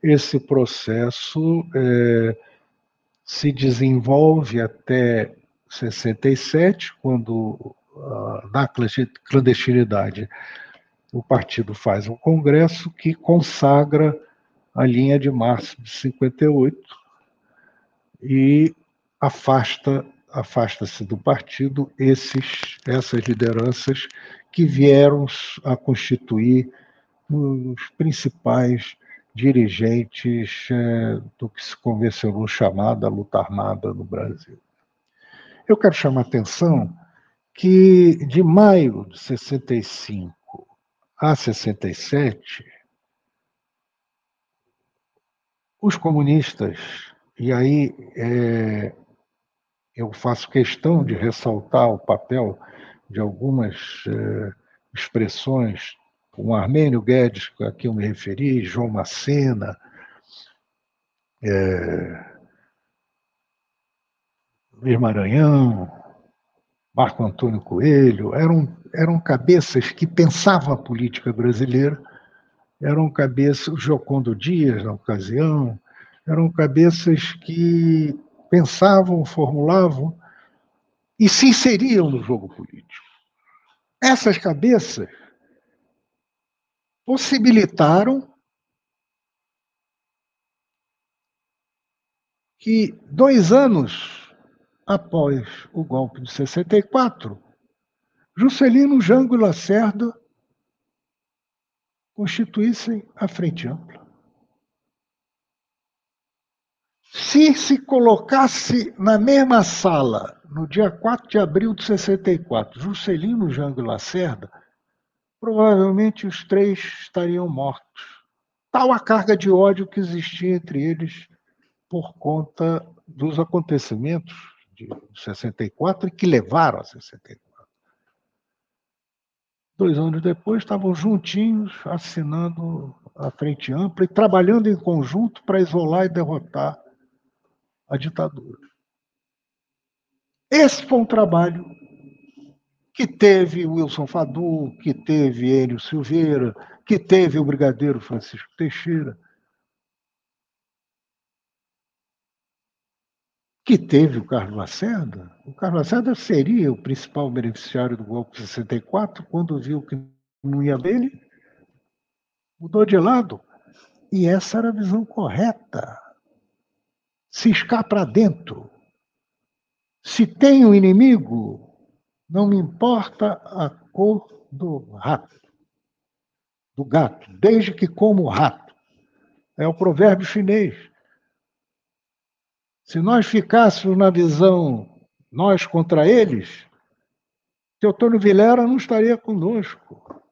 [0.00, 2.36] esse processo é,
[3.24, 5.34] se desenvolve até
[5.68, 7.74] 67, quando,
[8.52, 10.28] na clandestinidade,
[11.12, 14.18] o partido faz um congresso que consagra
[14.74, 16.78] a linha de março de 58
[18.22, 18.74] e
[19.20, 24.06] afasta afasta-se do partido esses essas lideranças
[24.52, 25.24] que vieram
[25.64, 26.70] a constituir
[27.30, 28.94] os principais
[29.34, 34.58] dirigentes é, do que se convencionou chamada luta armada no Brasil.
[35.66, 36.92] Eu quero chamar a atenção
[37.54, 40.37] que de maio de 65
[41.20, 42.64] a 67,
[45.80, 46.78] os comunistas,
[47.38, 48.94] e aí é,
[49.96, 52.58] eu faço questão de ressaltar o papel
[53.10, 54.52] de algumas é,
[54.94, 55.96] expressões,
[56.30, 59.76] como Armênio Guedes, a que eu me referi, João Macena,
[61.42, 62.38] é,
[64.72, 65.90] Luiz Maranhão,
[66.98, 72.02] Marco Antônio Coelho, eram, eram cabeças que pensavam a política brasileira,
[72.82, 75.78] eram cabeças, Jocondo Dias, na ocasião,
[76.26, 78.18] eram cabeças que
[78.50, 80.18] pensavam, formulavam
[81.20, 83.06] e se inseriam no jogo político.
[84.02, 85.08] Essas cabeças
[87.06, 88.28] possibilitaram
[92.58, 94.17] que dois anos
[94.88, 97.38] após o golpe de 64,
[98.34, 100.18] Juscelino Jango e Lacerda
[102.14, 104.08] constituíssem a Frente Ampla.
[107.12, 113.82] Se se colocasse na mesma sala, no dia 4 de abril de 64, Juscelino Jango
[113.82, 114.50] e Lacerda,
[115.38, 118.24] provavelmente os três estariam mortos.
[118.72, 121.28] Tal a carga de ódio que existia entre eles
[121.90, 127.48] por conta dos acontecimentos de 64 e que levaram a 64.
[129.76, 136.06] Dois anos depois, estavam juntinhos assinando a Frente Ampla e trabalhando em conjunto para isolar
[136.06, 136.78] e derrotar
[137.88, 138.58] a ditadura.
[140.50, 141.64] Esse foi um trabalho
[142.94, 146.54] que teve Wilson Fadu, que teve Enio Silveira,
[146.84, 149.16] que teve o brigadeiro Francisco Teixeira,
[153.68, 158.46] que teve o Carlos Lacerda, o Carlos Lacerda seria o principal beneficiário do golpe de
[158.46, 159.94] 64, quando viu que
[160.42, 161.12] não ia dele,
[162.58, 163.38] mudou de lado.
[164.10, 166.00] E essa era a visão correta.
[167.30, 168.70] Se escar para dentro.
[170.02, 171.76] Se tem um inimigo,
[172.26, 175.38] não me importa a cor do rato,
[176.74, 178.74] do gato, desde que como rato.
[179.58, 180.87] É o provérbio chinês.
[182.88, 184.98] Se nós ficássemos na visão
[185.30, 186.66] nós contra eles,
[187.78, 190.24] Teotônio Vilera não estaria conosco.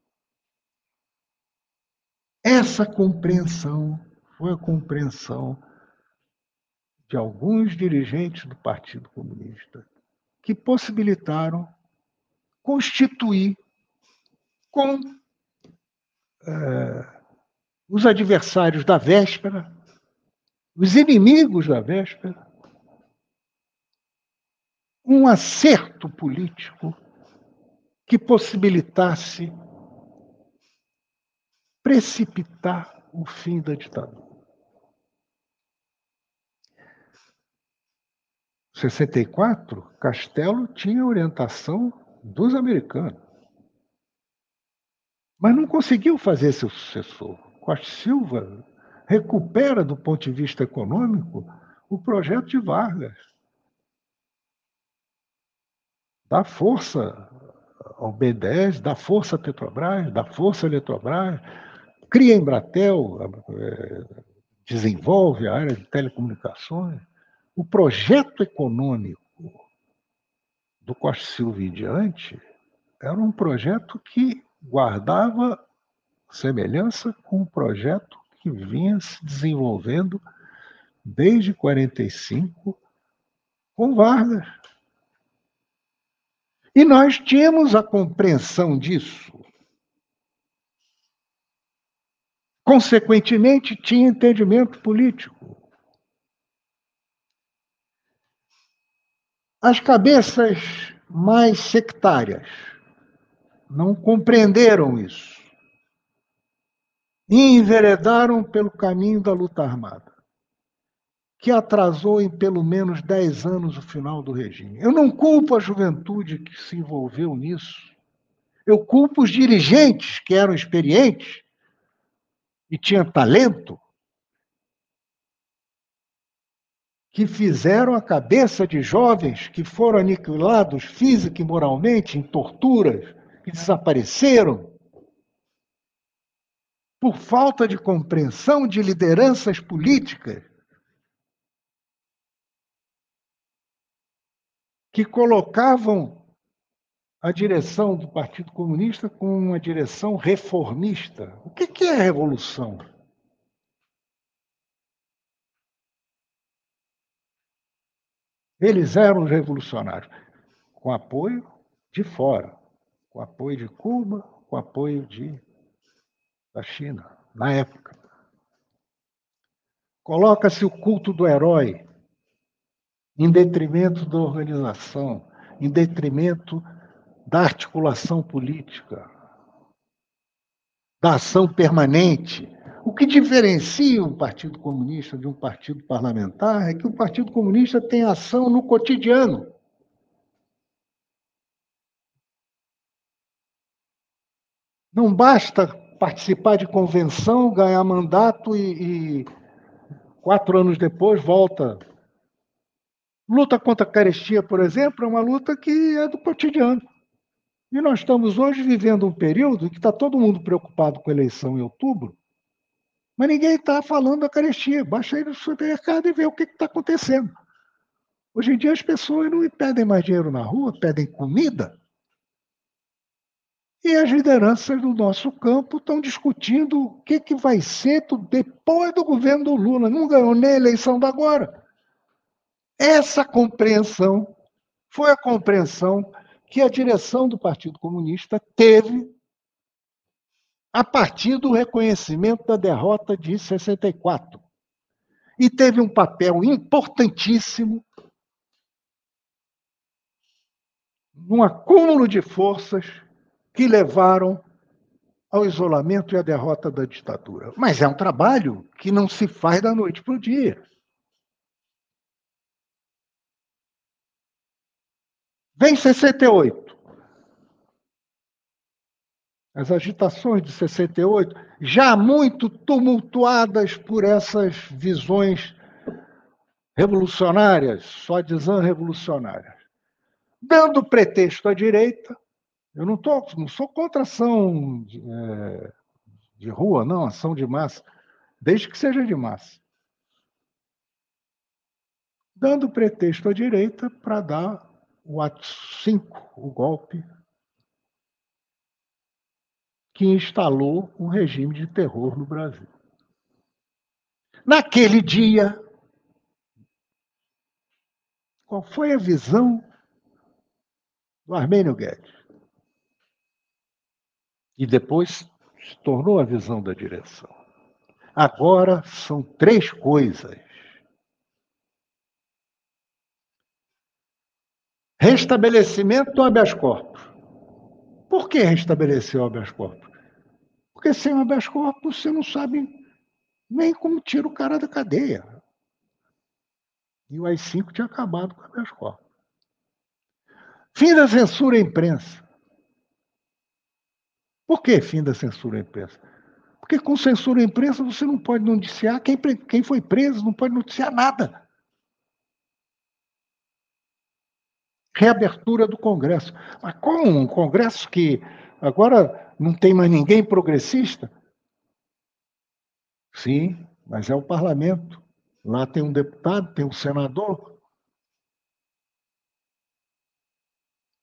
[2.43, 4.01] Essa compreensão
[4.39, 5.63] foi a compreensão
[7.11, 9.87] de alguns dirigentes do Partido Comunista
[10.43, 11.69] que possibilitaram
[12.63, 13.55] constituir
[14.71, 14.99] com
[16.47, 17.23] é,
[17.87, 19.71] os adversários da véspera,
[20.75, 22.46] os inimigos da véspera,
[25.07, 26.93] um acerto político
[28.05, 29.53] que possibilitasse
[31.83, 34.27] precipitar o fim da ditadura.
[38.75, 41.93] 64, Castelo tinha orientação
[42.23, 43.23] dos americanos.
[45.39, 47.37] Mas não conseguiu fazer seu sucessor.
[47.61, 48.67] Costa Silva
[49.07, 51.47] recupera, do ponto de vista econômico,
[51.89, 53.36] o projeto de Vargas
[56.29, 57.29] dá força
[57.97, 61.41] ao B10, dá força à Petrobras, dá força à Eletrobras,
[62.11, 63.19] cria a Embratel,
[63.51, 64.05] é,
[64.67, 67.01] desenvolve a área de telecomunicações.
[67.55, 69.21] O projeto econômico
[70.83, 72.41] do Costa Silva em diante
[73.01, 75.59] era um projeto que guardava
[76.31, 80.21] semelhança com o projeto que vinha se desenvolvendo
[81.05, 82.79] desde 45
[83.75, 84.47] com Vargas.
[86.77, 89.33] E nós tínhamos a compreensão disso.
[92.63, 95.57] Consequentemente, tinha entendimento político.
[99.63, 100.59] As cabeças
[101.09, 102.47] mais sectárias
[103.71, 105.43] não compreenderam isso
[107.27, 110.16] e enveredaram pelo caminho da luta armada
[111.39, 114.81] que atrasou em pelo menos 10 anos o final do regime.
[114.81, 117.95] Eu não culpo a juventude que se envolveu nisso.
[118.67, 121.43] Eu culpo os dirigentes que eram experientes
[122.71, 123.79] e tinham talento,
[127.13, 133.15] que fizeram a cabeça de jovens que foram aniquilados física e moralmente em torturas,
[133.45, 134.71] que desapareceram
[137.01, 140.43] por falta de compreensão de lideranças políticas
[144.97, 146.27] que colocavam
[147.21, 151.39] a direção do Partido Comunista como uma direção reformista.
[151.45, 152.79] O que é revolução?
[158.59, 160.11] Eles eram os revolucionários,
[160.73, 161.47] com apoio
[161.93, 162.59] de fora,
[163.11, 165.39] com apoio de Cuba, com apoio de,
[166.55, 167.95] da China, na época.
[170.03, 171.87] Coloca-se o culto do herói
[173.19, 175.27] em detrimento da organização,
[175.61, 176.63] em detrimento
[177.27, 179.11] da articulação política,
[181.03, 182.49] da ação permanente.
[182.85, 187.81] O que diferencia um partido comunista de um partido parlamentar é que o Partido Comunista
[187.81, 189.53] tem ação no cotidiano.
[194.93, 195.67] Não basta
[195.99, 199.25] participar de convenção, ganhar mandato e, e
[200.23, 201.79] quatro anos depois volta.
[203.29, 206.81] Luta contra a carestia, por exemplo, é uma luta que é do cotidiano.
[207.73, 211.59] E nós estamos hoje vivendo um período que está todo mundo preocupado com a eleição
[211.59, 212.17] em outubro,
[213.17, 214.85] mas ninguém está falando da carestia.
[214.85, 217.33] Basta ir no supermercado e ver o que está acontecendo.
[218.35, 221.81] Hoje em dia as pessoas não pedem mais dinheiro na rua, pedem comida.
[223.83, 229.05] E as lideranças do nosso campo estão discutindo o que, que vai ser depois do
[229.05, 229.89] governo do Lula.
[229.89, 231.66] Não ganhou nem a eleição da agora.
[232.79, 234.37] Essa compreensão
[234.91, 236.13] foi a compreensão
[236.51, 239.15] que a direção do Partido Comunista teve
[240.73, 244.39] a partir do reconhecimento da derrota de 64.
[245.39, 247.85] E teve um papel importantíssimo
[251.15, 252.87] num acúmulo de forças
[253.55, 254.43] que levaram
[255.31, 257.53] ao isolamento e à derrota da ditadura.
[257.57, 260.63] Mas é um trabalho que não se faz da noite para o dia.
[265.57, 266.77] Vem 68.
[269.55, 275.57] As agitações de 68, já muito tumultuadas por essas visões
[276.77, 279.55] revolucionárias, só dizendo revolucionárias,
[280.43, 282.15] dando pretexto à direita
[282.77, 285.73] eu não, tô, não sou contra ação de, é,
[286.37, 287.83] de rua, não, ação de massa,
[288.39, 289.59] desde que seja de massa.
[292.35, 294.66] Dando pretexto à direita para dar
[295.07, 295.45] o ato
[295.83, 297.03] 5, o golpe,
[299.95, 302.69] que instalou um regime de terror no Brasil.
[304.45, 305.59] Naquele dia,
[308.45, 309.65] qual foi a visão
[311.27, 312.15] do Armênio Guedes?
[314.59, 315.29] E depois
[315.61, 317.35] se tornou a visão da direção.
[318.15, 320.46] Agora são três coisas.
[325.01, 327.03] Restabelecimento do habeas corpus.
[328.09, 329.91] Por que restabelecer o habeas corpus?
[330.73, 332.67] Porque sem o habeas corpus você não sabe
[333.49, 335.25] nem como tira o cara da cadeia.
[337.11, 339.07] E o AI-5 tinha acabado com o habeas corpus.
[340.75, 342.27] Fim da censura à imprensa.
[344.47, 345.99] Por que fim da censura à imprensa?
[346.61, 350.55] Porque com censura à imprensa você não pode noticiar quem, quem foi preso, não pode
[350.55, 351.46] noticiar nada.
[354.97, 356.33] Reabertura do Congresso.
[356.63, 358.21] Mas como um Congresso que
[358.61, 361.13] agora não tem mais ninguém progressista?
[363.13, 365.03] Sim, mas é o parlamento.
[365.45, 367.57] Lá tem um deputado, tem um senador,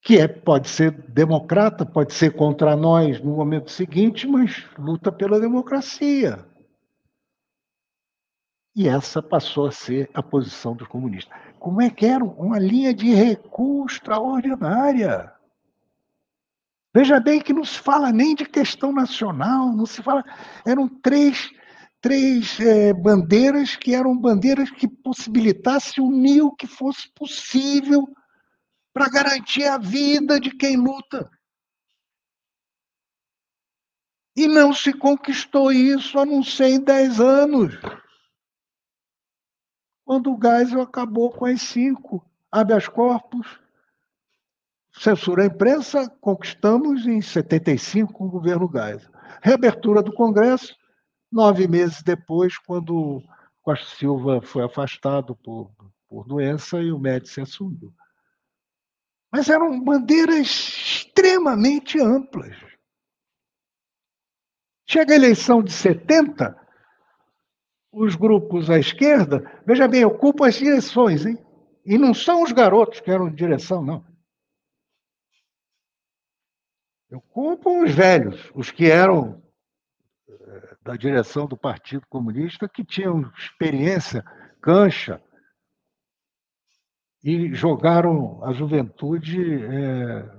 [0.02, 5.40] que é, pode ser democrata, pode ser contra nós no momento seguinte, mas luta pela
[5.40, 6.45] democracia.
[8.76, 11.38] E essa passou a ser a posição dos comunistas.
[11.64, 12.22] Como é que era?
[12.22, 15.34] Uma linha de recuo extraordinária.
[16.94, 20.26] Veja bem que não se fala nem de questão nacional, não se fala.
[20.68, 21.49] Eram três,
[22.02, 28.14] três é, bandeiras que eram bandeiras que possibilitassem unir o que fosse possível
[28.94, 31.31] para garantir a vida de quem luta.
[34.35, 38.03] E não se conquistou isso a não ser em 10 anos.
[40.06, 43.60] Quando o Geisel acabou com as cinco habeas corpus,
[44.92, 49.12] censura a imprensa, conquistamos em 75 com o governo Geisel.
[49.42, 50.76] Reabertura do Congresso,
[51.32, 53.24] nove meses depois, quando
[53.62, 55.72] Costa Silva foi afastado por,
[56.08, 57.94] por doença e o Médici assumiu.
[59.32, 62.56] Mas eram bandeiras extremamente amplas.
[64.86, 66.56] Chega a eleição de 70,
[67.94, 71.38] os grupos à esquerda, veja bem, ocupam as direções, hein?
[71.86, 74.03] E não são os garotos que eram direção, não.
[77.30, 79.41] Culpo os velhos, os que eram
[80.28, 84.24] eh, da direção do Partido Comunista, que tinham experiência,
[84.61, 85.22] cancha,
[87.24, 90.30] e jogaram a juventude é,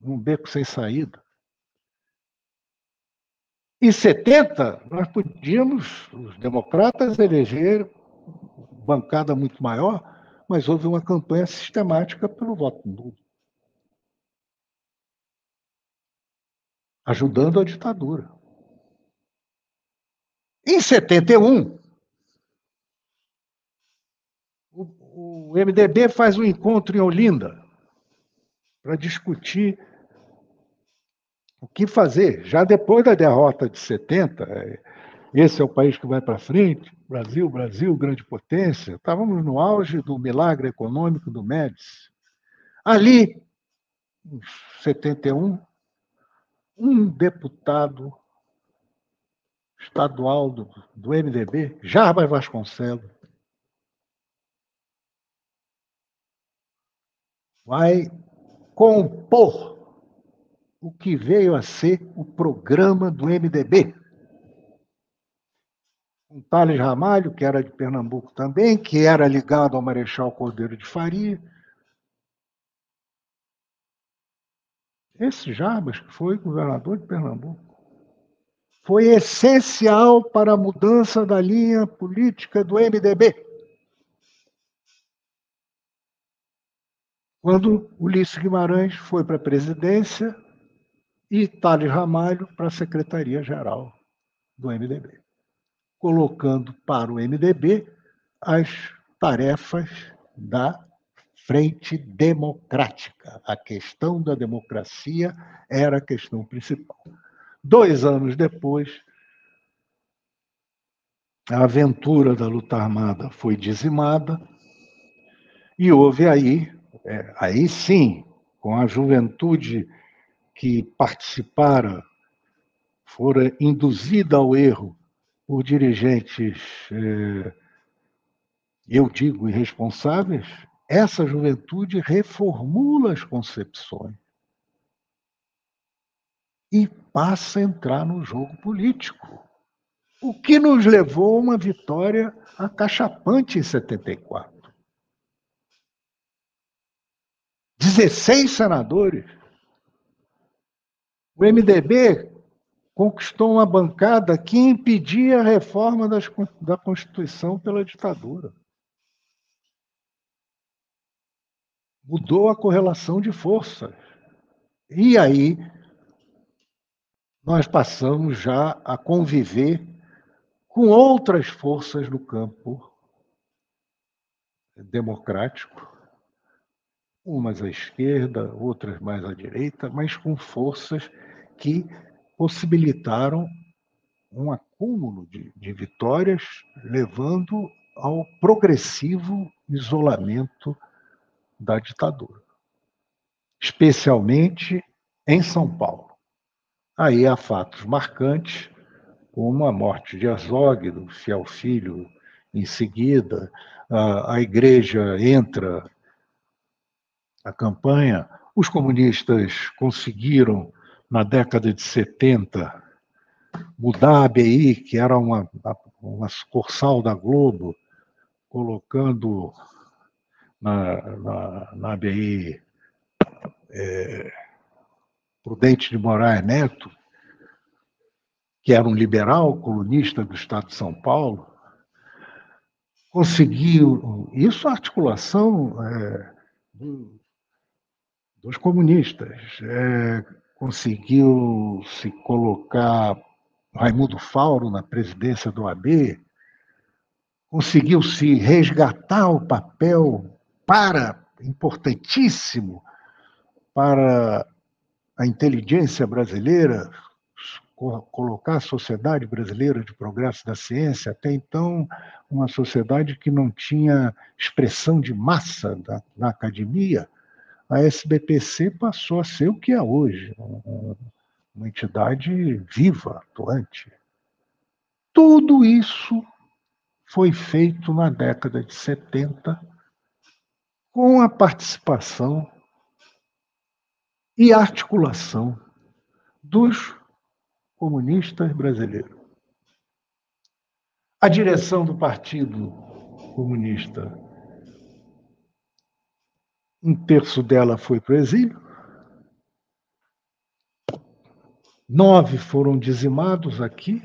[0.00, 1.22] num beco sem saída.
[3.82, 7.90] Em 70, nós podíamos, os democratas, eleger
[8.84, 10.04] bancada muito maior,
[10.46, 13.16] mas houve uma campanha sistemática pelo voto nulo.
[17.06, 18.30] Ajudando a ditadura.
[20.66, 21.78] Em 71,
[24.72, 27.64] o, o MDB faz um encontro em Olinda
[28.82, 29.78] para discutir
[31.60, 32.44] o que fazer.
[32.44, 34.80] Já depois da derrota de 70, é,
[35.34, 38.94] esse é o país que vai para frente, Brasil, Brasil, grande potência.
[38.94, 42.10] Estávamos no auge do milagre econômico do Médici.
[42.84, 43.42] Ali,
[44.24, 44.40] em
[44.80, 45.58] 71,
[46.76, 48.12] um deputado
[49.78, 53.10] estadual do, do MDB, Jarbas Vasconcelos,
[57.64, 58.10] vai
[58.74, 59.79] compor
[60.80, 63.94] o que veio a ser o programa do MDB.
[66.30, 70.86] Um Thales Ramalho, que era de Pernambuco também, que era ligado ao Marechal Cordeiro de
[70.86, 71.42] Faria.
[75.18, 77.76] Esse Jarbas, que foi governador de Pernambuco,
[78.84, 83.34] foi essencial para a mudança da linha política do MDB.
[87.42, 90.34] Quando Ulisses Guimarães foi para a presidência
[91.30, 93.92] e Thales Ramalho para a secretaria-geral
[94.58, 95.20] do MDB,
[95.98, 97.86] colocando para o MDB
[98.40, 98.68] as
[99.20, 99.88] tarefas
[100.36, 100.78] da
[101.46, 103.40] frente democrática.
[103.44, 105.36] A questão da democracia
[105.70, 106.98] era a questão principal.
[107.62, 109.00] Dois anos depois,
[111.50, 114.40] a aventura da luta armada foi dizimada
[115.78, 116.72] e houve aí,
[117.04, 118.24] é, aí sim,
[118.58, 119.88] com a juventude
[120.60, 122.04] que participara,
[123.06, 124.94] fora induzida ao erro
[125.46, 126.60] por dirigentes,
[126.92, 127.54] é,
[128.86, 130.46] eu digo, irresponsáveis,
[130.86, 134.14] essa juventude reformula as concepções
[136.70, 139.42] e passa a entrar no jogo político.
[140.20, 144.74] O que nos levou a uma vitória acachapante em 74.
[147.78, 149.39] 16 senadores.
[151.40, 152.30] O MDB
[152.94, 156.30] conquistou uma bancada que impedia a reforma das,
[156.60, 158.52] da Constituição pela ditadura.
[162.04, 163.94] Mudou a correlação de forças.
[164.90, 165.56] E aí
[167.42, 169.82] nós passamos já a conviver
[170.68, 172.86] com outras forças no campo
[174.76, 175.90] democrático,
[177.24, 181.10] umas à esquerda, outras mais à direita, mas com forças
[181.60, 181.86] que
[182.36, 183.46] possibilitaram
[184.32, 186.42] um acúmulo de, de vitórias,
[186.82, 190.76] levando ao progressivo isolamento
[191.58, 192.40] da ditadura,
[193.62, 194.82] especialmente
[195.26, 196.10] em São Paulo.
[196.96, 198.70] Aí há fatos marcantes,
[199.32, 202.08] como a morte de Azog, do fiel filho,
[202.52, 203.50] em seguida,
[203.88, 205.88] a, a igreja entra
[207.44, 210.72] a campanha, os comunistas conseguiram,
[211.10, 212.82] na década de 70,
[213.78, 215.50] mudar a ABI, que era uma,
[216.00, 217.74] uma sucursal da Globo,
[218.48, 219.52] colocando
[220.60, 222.62] na, na, na ABI
[223.70, 224.32] é,
[225.42, 226.90] Prudente de Moraes Neto,
[228.62, 231.46] que era um liberal, colunista do Estado de São Paulo,
[233.10, 236.34] conseguiu, isso articulação é,
[238.42, 240.24] dos comunistas, é,
[240.60, 243.16] conseguiu se colocar
[243.74, 246.20] Raimundo Fauro na presidência do AB,
[247.48, 252.84] conseguiu se resgatar o papel para importantíssimo
[253.72, 254.46] para
[255.16, 256.90] a inteligência brasileira,
[258.12, 261.88] colocar a sociedade brasileira de progresso da ciência, até então
[262.30, 267.08] uma sociedade que não tinha expressão de massa da, na academia,
[267.70, 270.34] a SBPC passou a ser o que é hoje,
[271.54, 273.92] uma entidade viva, atuante.
[275.12, 276.24] Tudo isso
[277.06, 279.60] foi feito na década de 70
[280.90, 282.50] com a participação
[284.36, 285.56] e articulação
[286.42, 286.96] dos
[287.76, 289.16] comunistas brasileiros.
[291.20, 292.72] A direção do Partido
[293.34, 294.19] Comunista,
[296.82, 298.60] um terço dela foi para o exílio,
[301.88, 304.00] nove foram dizimados aqui,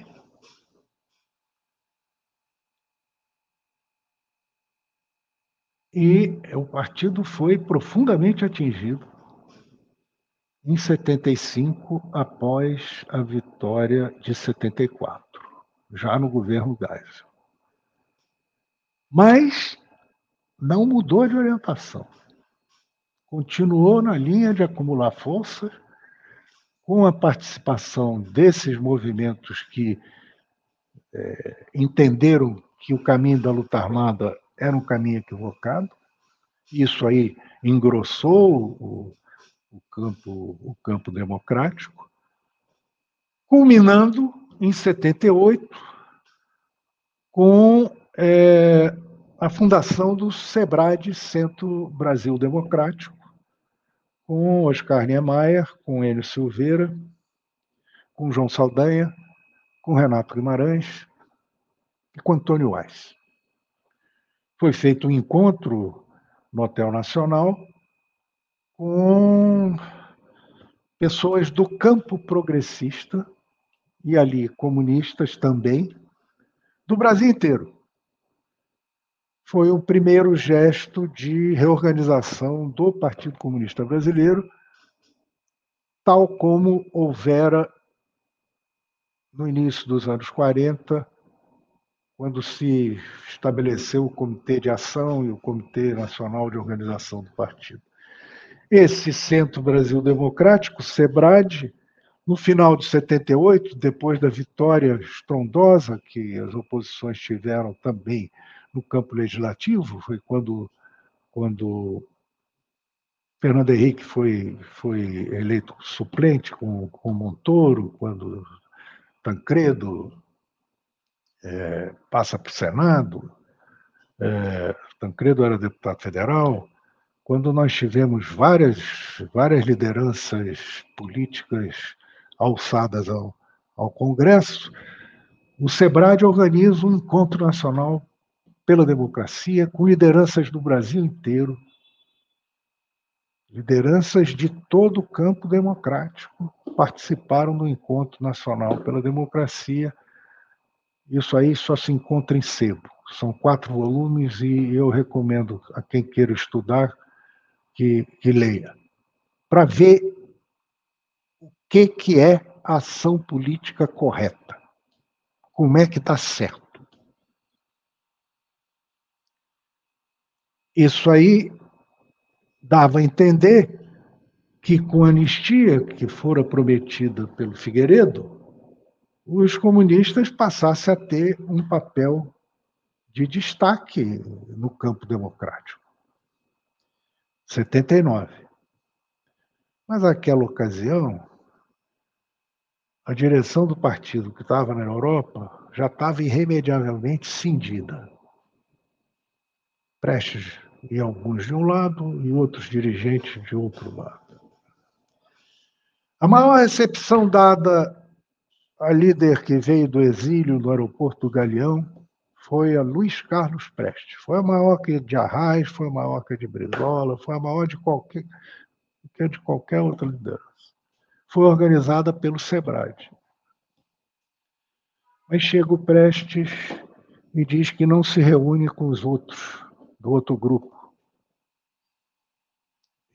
[5.93, 9.07] e o partido foi profundamente atingido
[10.65, 15.23] em 75, após a vitória de 74,
[15.93, 17.27] já no governo Geisel.
[19.09, 19.77] Mas
[20.59, 22.07] não mudou de orientação.
[23.35, 25.69] Continuou na linha de acumular força,
[26.85, 29.99] com a participação desses movimentos que
[31.13, 35.89] é, entenderam que o caminho da luta armada era um caminho equivocado.
[36.71, 39.17] Isso aí engrossou o,
[39.69, 42.09] o campo, o campo democrático,
[43.47, 45.77] culminando em 78
[47.33, 48.95] com é,
[49.37, 53.24] a fundação do SEBRAD, Centro Brasil Democrático,
[54.25, 56.95] com Oscar Niemeyer, com Enio Silveira,
[58.13, 59.13] com João Saldanha,
[59.81, 61.07] com Renato Guimarães
[62.15, 63.15] e com Antônio Weiss.
[64.59, 66.05] Foi feito um encontro
[66.51, 67.57] no Hotel Nacional
[68.77, 69.75] com
[70.97, 73.25] pessoas do campo progressista
[74.03, 75.95] e ali comunistas também,
[76.87, 77.74] do Brasil inteiro.
[79.47, 84.43] Foi o primeiro gesto de reorganização do Partido Comunista Brasileiro,
[86.03, 87.71] tal como houvera
[89.31, 91.07] no início dos anos 40
[92.17, 97.81] quando se estabeleceu o Comitê de Ação e o Comitê Nacional de Organização do Partido.
[98.71, 101.71] Esse Centro Brasil Democrático, SEBRAD,
[102.25, 108.31] no final de 78, depois da vitória estrondosa que as oposições tiveram também
[108.75, 110.69] no campo legislativo, foi quando,
[111.31, 112.05] quando
[113.41, 114.99] Fernando Henrique foi, foi
[115.33, 118.45] eleito suplente com, com Montoro, quando
[119.23, 120.11] Tancredo
[121.43, 123.31] é, passa para o Senado,
[124.19, 126.67] é, Tancredo era deputado federal,
[127.23, 128.79] quando nós tivemos várias,
[129.33, 131.95] várias lideranças políticas
[132.37, 133.33] alçadas ao,
[133.75, 134.71] ao Congresso,
[135.59, 138.05] o SEBRAD organiza um encontro nacional
[138.65, 141.57] pela democracia com lideranças do Brasil inteiro,
[143.49, 149.93] lideranças de todo o campo democrático participaram do encontro nacional pela democracia
[151.09, 152.89] isso aí só se encontra em sebo.
[153.11, 156.95] São quatro volumes e eu recomendo a quem queira estudar
[157.75, 158.75] que, que leia.
[159.47, 160.01] Para ver
[161.39, 164.57] o que, que é a ação política correta.
[165.53, 166.64] Como é que está certo.
[170.75, 171.51] Isso aí
[172.61, 173.79] dava a entender
[174.61, 178.35] que com a anistia que fora prometida pelo Figueiredo,
[179.25, 182.35] os comunistas passassem a ter um papel
[183.09, 185.81] de destaque no campo democrático.
[187.47, 188.45] 79.
[189.87, 191.25] Mas naquela ocasião,
[193.05, 198.11] a direção do partido que estava na Europa já estava irremediavelmente cindida.
[200.01, 204.19] Prestes e alguns de um lado e outros dirigentes de outro lado.
[206.19, 208.03] A maior recepção dada
[208.79, 211.85] a líder que veio do exílio no aeroporto do Galeão
[212.45, 214.15] foi a Luiz Carlos Prestes.
[214.23, 217.67] Foi a maior que de Arraes, foi a maior que de Brizola, foi a maior
[217.67, 218.23] de qualquer,
[219.15, 220.43] que de qualquer outra liderança.
[221.27, 223.09] Foi organizada pelo SEBRAD.
[225.29, 226.51] Mas chega o Prestes
[227.33, 229.65] e diz que não se reúne com os outros,
[229.99, 230.74] do outro grupo.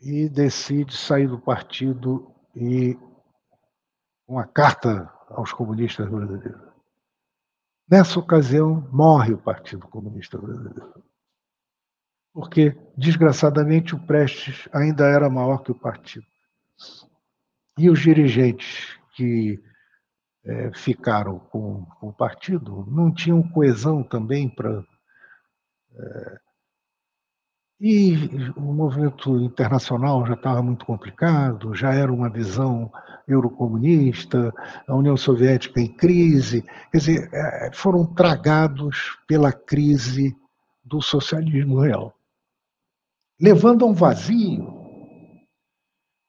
[0.00, 2.98] E decide sair do partido e
[4.26, 6.70] uma carta aos comunistas brasileiros.
[7.88, 11.02] Nessa ocasião, morre o Partido Comunista Brasileiro.
[12.32, 16.24] Porque, desgraçadamente, o Prestes ainda era maior que o partido.
[17.76, 19.60] E os dirigentes que
[20.44, 24.84] é, ficaram com, com, o partido não tinham coesão também para
[25.92, 26.40] é,
[27.80, 28.14] e
[28.56, 32.92] o movimento internacional já estava muito complicado, já era uma visão
[33.26, 34.52] eurocomunista,
[34.86, 36.62] a União Soviética em crise,
[36.92, 40.36] quer dizer, é, foram tragados pela crise
[40.84, 42.14] do socialismo real,
[43.40, 44.78] levando a um vazio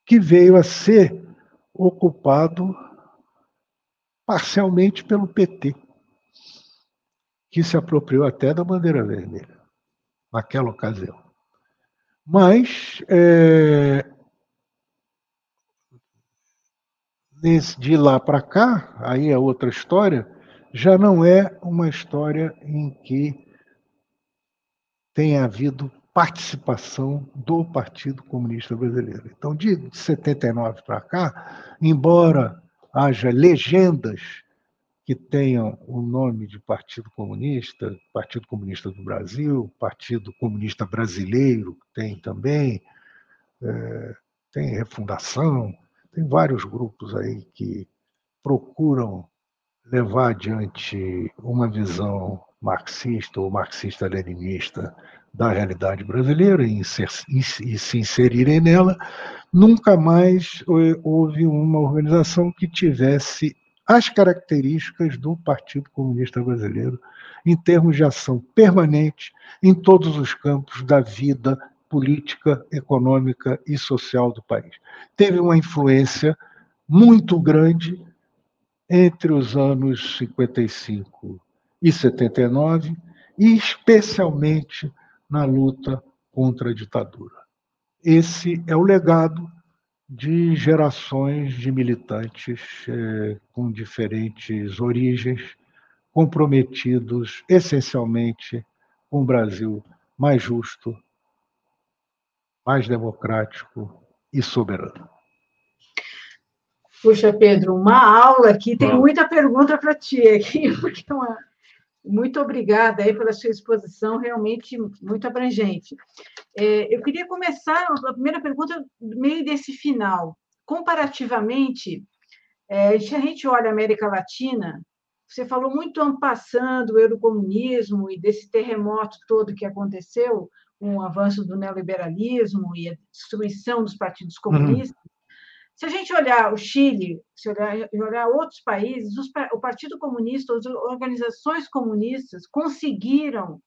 [0.06, 1.22] que veio a ser
[1.74, 2.74] ocupado
[4.26, 5.76] parcialmente pelo PT,
[7.50, 9.60] que se apropriou até da bandeira vermelha,
[10.32, 11.31] naquela ocasião.
[12.34, 14.06] Mas, é,
[17.78, 20.26] de lá para cá, aí é outra história,
[20.74, 23.54] já não é uma história em que
[25.14, 29.30] tem havido participação do Partido Comunista Brasileiro.
[29.38, 32.64] Então, de 79 para cá, embora
[32.94, 34.22] haja legendas
[35.06, 42.20] que tenham o nome de Partido Comunista, Partido Comunista do Brasil, Partido Comunista Brasileiro, tem
[42.20, 42.82] também,
[43.62, 44.16] é,
[44.54, 45.74] tem Refundação,
[46.14, 47.88] tem vários grupos aí que
[48.44, 49.28] procuram
[49.86, 54.96] levar adiante uma visão marxista ou marxista-leninista
[55.34, 58.98] da realidade brasileira e, e, se inserirem nela,
[59.52, 60.64] nunca mais
[61.04, 63.56] houve uma organização que tivesse
[63.92, 66.98] as características do Partido Comunista Brasileiro
[67.46, 71.60] em termos de ação permanente em todos os campos da vida
[71.90, 74.78] política, econômica e social do país.
[75.18, 76.38] Teve uma influência
[76.88, 78.02] muito grande
[78.90, 81.38] entre os anos 55
[81.82, 82.96] e 79,
[83.38, 84.90] e especialmente
[85.30, 86.02] na luta
[86.32, 87.36] contra a ditadura.
[88.02, 89.52] Esse é o legado
[90.14, 95.56] de gerações de militantes eh, com diferentes origens,
[96.12, 98.66] comprometidos essencialmente
[99.10, 99.82] com um Brasil
[100.18, 100.94] mais justo,
[102.66, 105.10] mais democrático e soberano.
[107.02, 111.38] Puxa, Pedro, uma aula aqui, tem muita pergunta para ti aqui, porque é uma
[112.04, 115.96] muito obrigada aí pela sua exposição, realmente muito abrangente.
[116.58, 120.38] É, eu queria começar a primeira pergunta meio desse final.
[120.66, 122.04] Comparativamente,
[122.70, 124.82] é, se a gente olha a América Latina,
[125.28, 131.46] você falou muito ampassando o eurocomunismo e desse terremoto todo que aconteceu, com o avanço
[131.46, 134.52] do neoliberalismo e a destruição dos partidos uhum.
[134.52, 134.98] comunistas.
[134.98, 135.12] Uhum.
[135.76, 140.56] Se a gente olhar o Chile, se olhar, olhar outros países, os, o Partido Comunista,
[140.56, 143.62] as organizações comunistas conseguiram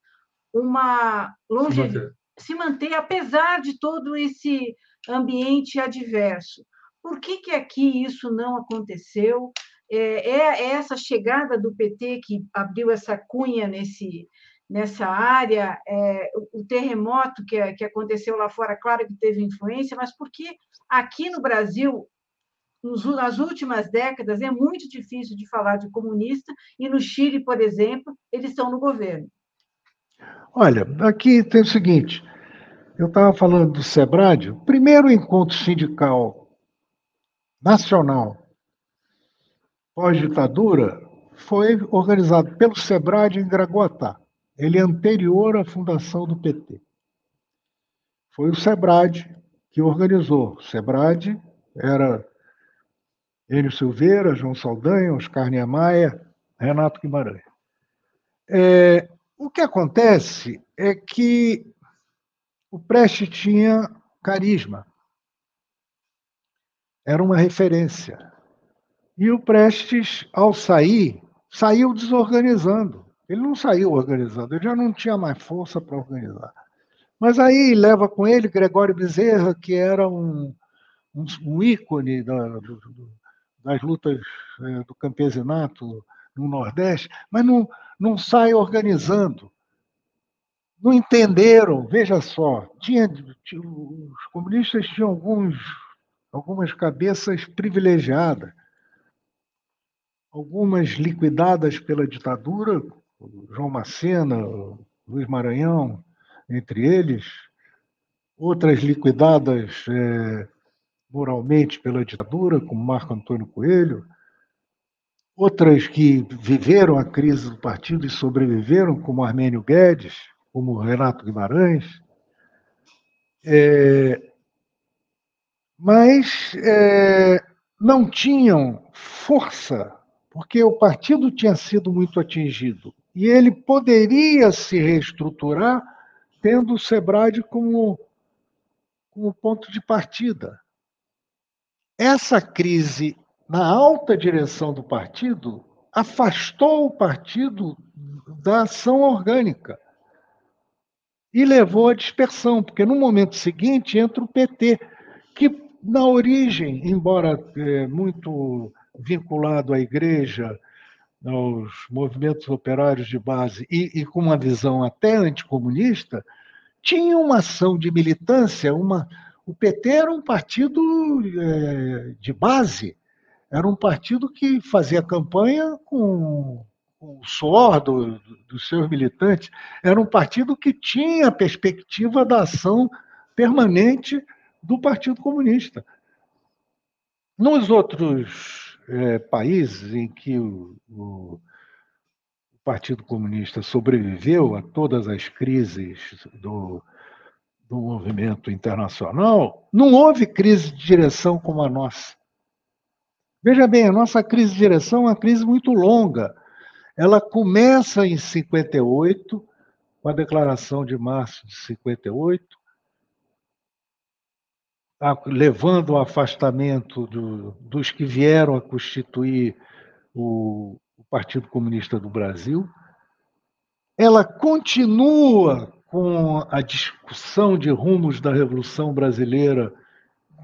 [0.52, 4.74] uma longevidade, se manter apesar de todo esse
[5.08, 6.64] ambiente adverso.
[7.02, 9.52] Por que, que aqui isso não aconteceu?
[9.90, 14.28] É, é, é essa chegada do PT que abriu essa cunha nesse,
[14.68, 20.16] nessa área, é, o terremoto que, que aconteceu lá fora, claro que teve influência, mas
[20.16, 20.56] porque
[20.88, 22.08] aqui no Brasil,
[22.82, 27.60] nos, nas últimas décadas, é muito difícil de falar de comunista, e no Chile, por
[27.60, 29.28] exemplo, eles estão no governo.
[30.54, 32.22] Olha, aqui tem o seguinte:
[32.98, 36.48] eu estava falando do SEBRAD, o primeiro encontro sindical
[37.60, 38.44] nacional
[39.94, 41.00] pós-ditadura
[41.36, 44.20] foi organizado pelo SEBRAD em Gragoatá.
[44.56, 46.80] Ele é anterior à fundação do PT.
[48.30, 49.28] Foi o SEBRAD
[49.72, 50.54] que organizou.
[50.54, 51.40] O SEBRAD
[51.76, 52.24] era
[53.48, 56.20] Enio Silveira, João Saldanha, Oscar Niemeyer,
[56.58, 57.42] Renato Guimarães.
[58.48, 61.66] É, o que acontece é que
[62.70, 63.90] o Preste tinha
[64.22, 64.86] carisma.
[67.06, 68.32] Era uma referência.
[69.16, 73.04] E o Prestes, ao sair, saiu desorganizando.
[73.28, 76.52] Ele não saiu organizando, ele já não tinha mais força para organizar.
[77.18, 80.54] Mas aí leva com ele Gregório Bezerra, que era um,
[81.14, 82.80] um, um ícone da, do,
[83.64, 84.20] das lutas
[84.60, 86.04] é, do campesinato
[86.36, 89.50] no Nordeste, mas não, não sai organizando.
[90.80, 93.08] Não entenderam, veja só, tinha,
[93.42, 95.56] tinha, os comunistas tinham alguns,
[96.30, 98.52] algumas cabeças privilegiadas,
[100.30, 102.82] algumas liquidadas pela ditadura,
[103.50, 104.36] João Macena,
[105.06, 106.04] Luiz Maranhão,
[106.50, 107.24] entre eles,
[108.36, 110.48] outras liquidadas é,
[111.10, 114.04] moralmente pela ditadura, como Marco Antônio Coelho,
[115.36, 120.16] outras que viveram a crise do partido e sobreviveram, como Armênio Guedes,
[120.52, 121.84] como Renato Guimarães.
[123.44, 124.20] É,
[125.78, 127.44] mas é,
[127.80, 129.94] não tinham força,
[130.30, 135.82] porque o partido tinha sido muito atingido e ele poderia se reestruturar
[136.40, 137.98] tendo o SEBRAD como,
[139.10, 140.60] como ponto de partida.
[141.96, 143.16] Essa crise
[143.48, 147.76] na alta direção do partido afastou o partido
[148.42, 149.78] da ação orgânica
[151.32, 154.78] e levou à dispersão, porque no momento seguinte entra o PT,
[155.34, 160.58] que na origem, embora é, muito vinculado à igreja,
[161.24, 166.24] aos movimentos operários de base e, e com uma visão até anticomunista,
[166.82, 169.08] tinha uma ação de militância, uma,
[169.46, 170.80] o PT era um partido
[171.40, 172.96] é, de base,
[173.50, 176.64] era um partido que fazia campanha com,
[176.98, 178.18] com o suor do,
[178.48, 179.50] dos seus militantes,
[179.82, 182.90] era um partido que tinha a perspectiva da ação
[183.36, 184.22] permanente
[184.62, 185.84] do Partido Comunista.
[187.38, 191.40] Nos outros é, países em que o, o,
[192.64, 196.82] Partido Comunista sobreviveu a todas as crises do,
[197.68, 202.16] do movimento internacional, não houve crise de direção como a nossa.
[203.44, 206.34] Veja bem, a nossa crise de direção é uma crise muito longa.
[206.96, 209.46] Ela começa em 58,
[210.00, 212.42] com a declaração de março de 58,
[215.26, 219.54] levando ao afastamento do, dos que vieram a constituir
[220.14, 222.66] o, o Partido Comunista do Brasil.
[223.98, 229.70] Ela continua com a discussão de rumos da Revolução Brasileira,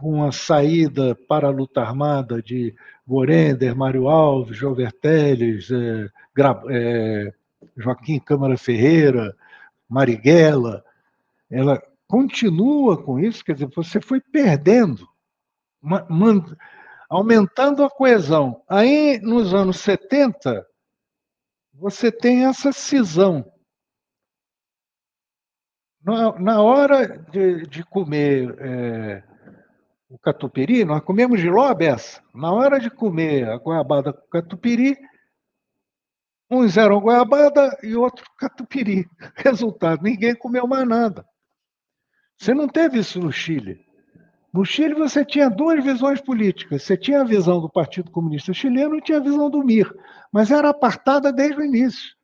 [0.00, 2.74] com a saída para a luta armada de
[3.06, 6.08] Gorender, Mário Alves, João Vertelles, é,
[6.70, 7.34] é,
[7.76, 9.36] Joaquim Câmara Ferreira,
[9.86, 10.82] Marighella,
[11.50, 15.06] ela continua com isso, quer dizer, você foi perdendo,
[17.08, 18.62] aumentando a coesão.
[18.68, 20.66] Aí, nos anos 70,
[21.74, 23.44] você tem essa cisão
[26.02, 29.29] na, na hora de, de comer é,
[30.10, 32.20] o catupiry, nós comemos giló beça.
[32.34, 34.98] Na hora de comer a goiabada com catupiry,
[36.50, 39.08] uns eram goiabada e outro catupiry.
[39.36, 41.24] Resultado, ninguém comeu mais nada.
[42.36, 43.86] Você não teve isso no Chile.
[44.52, 46.82] No Chile você tinha duas visões políticas.
[46.82, 49.94] Você tinha a visão do Partido Comunista Chileno e tinha a visão do MIR,
[50.32, 52.16] mas era apartada desde o início.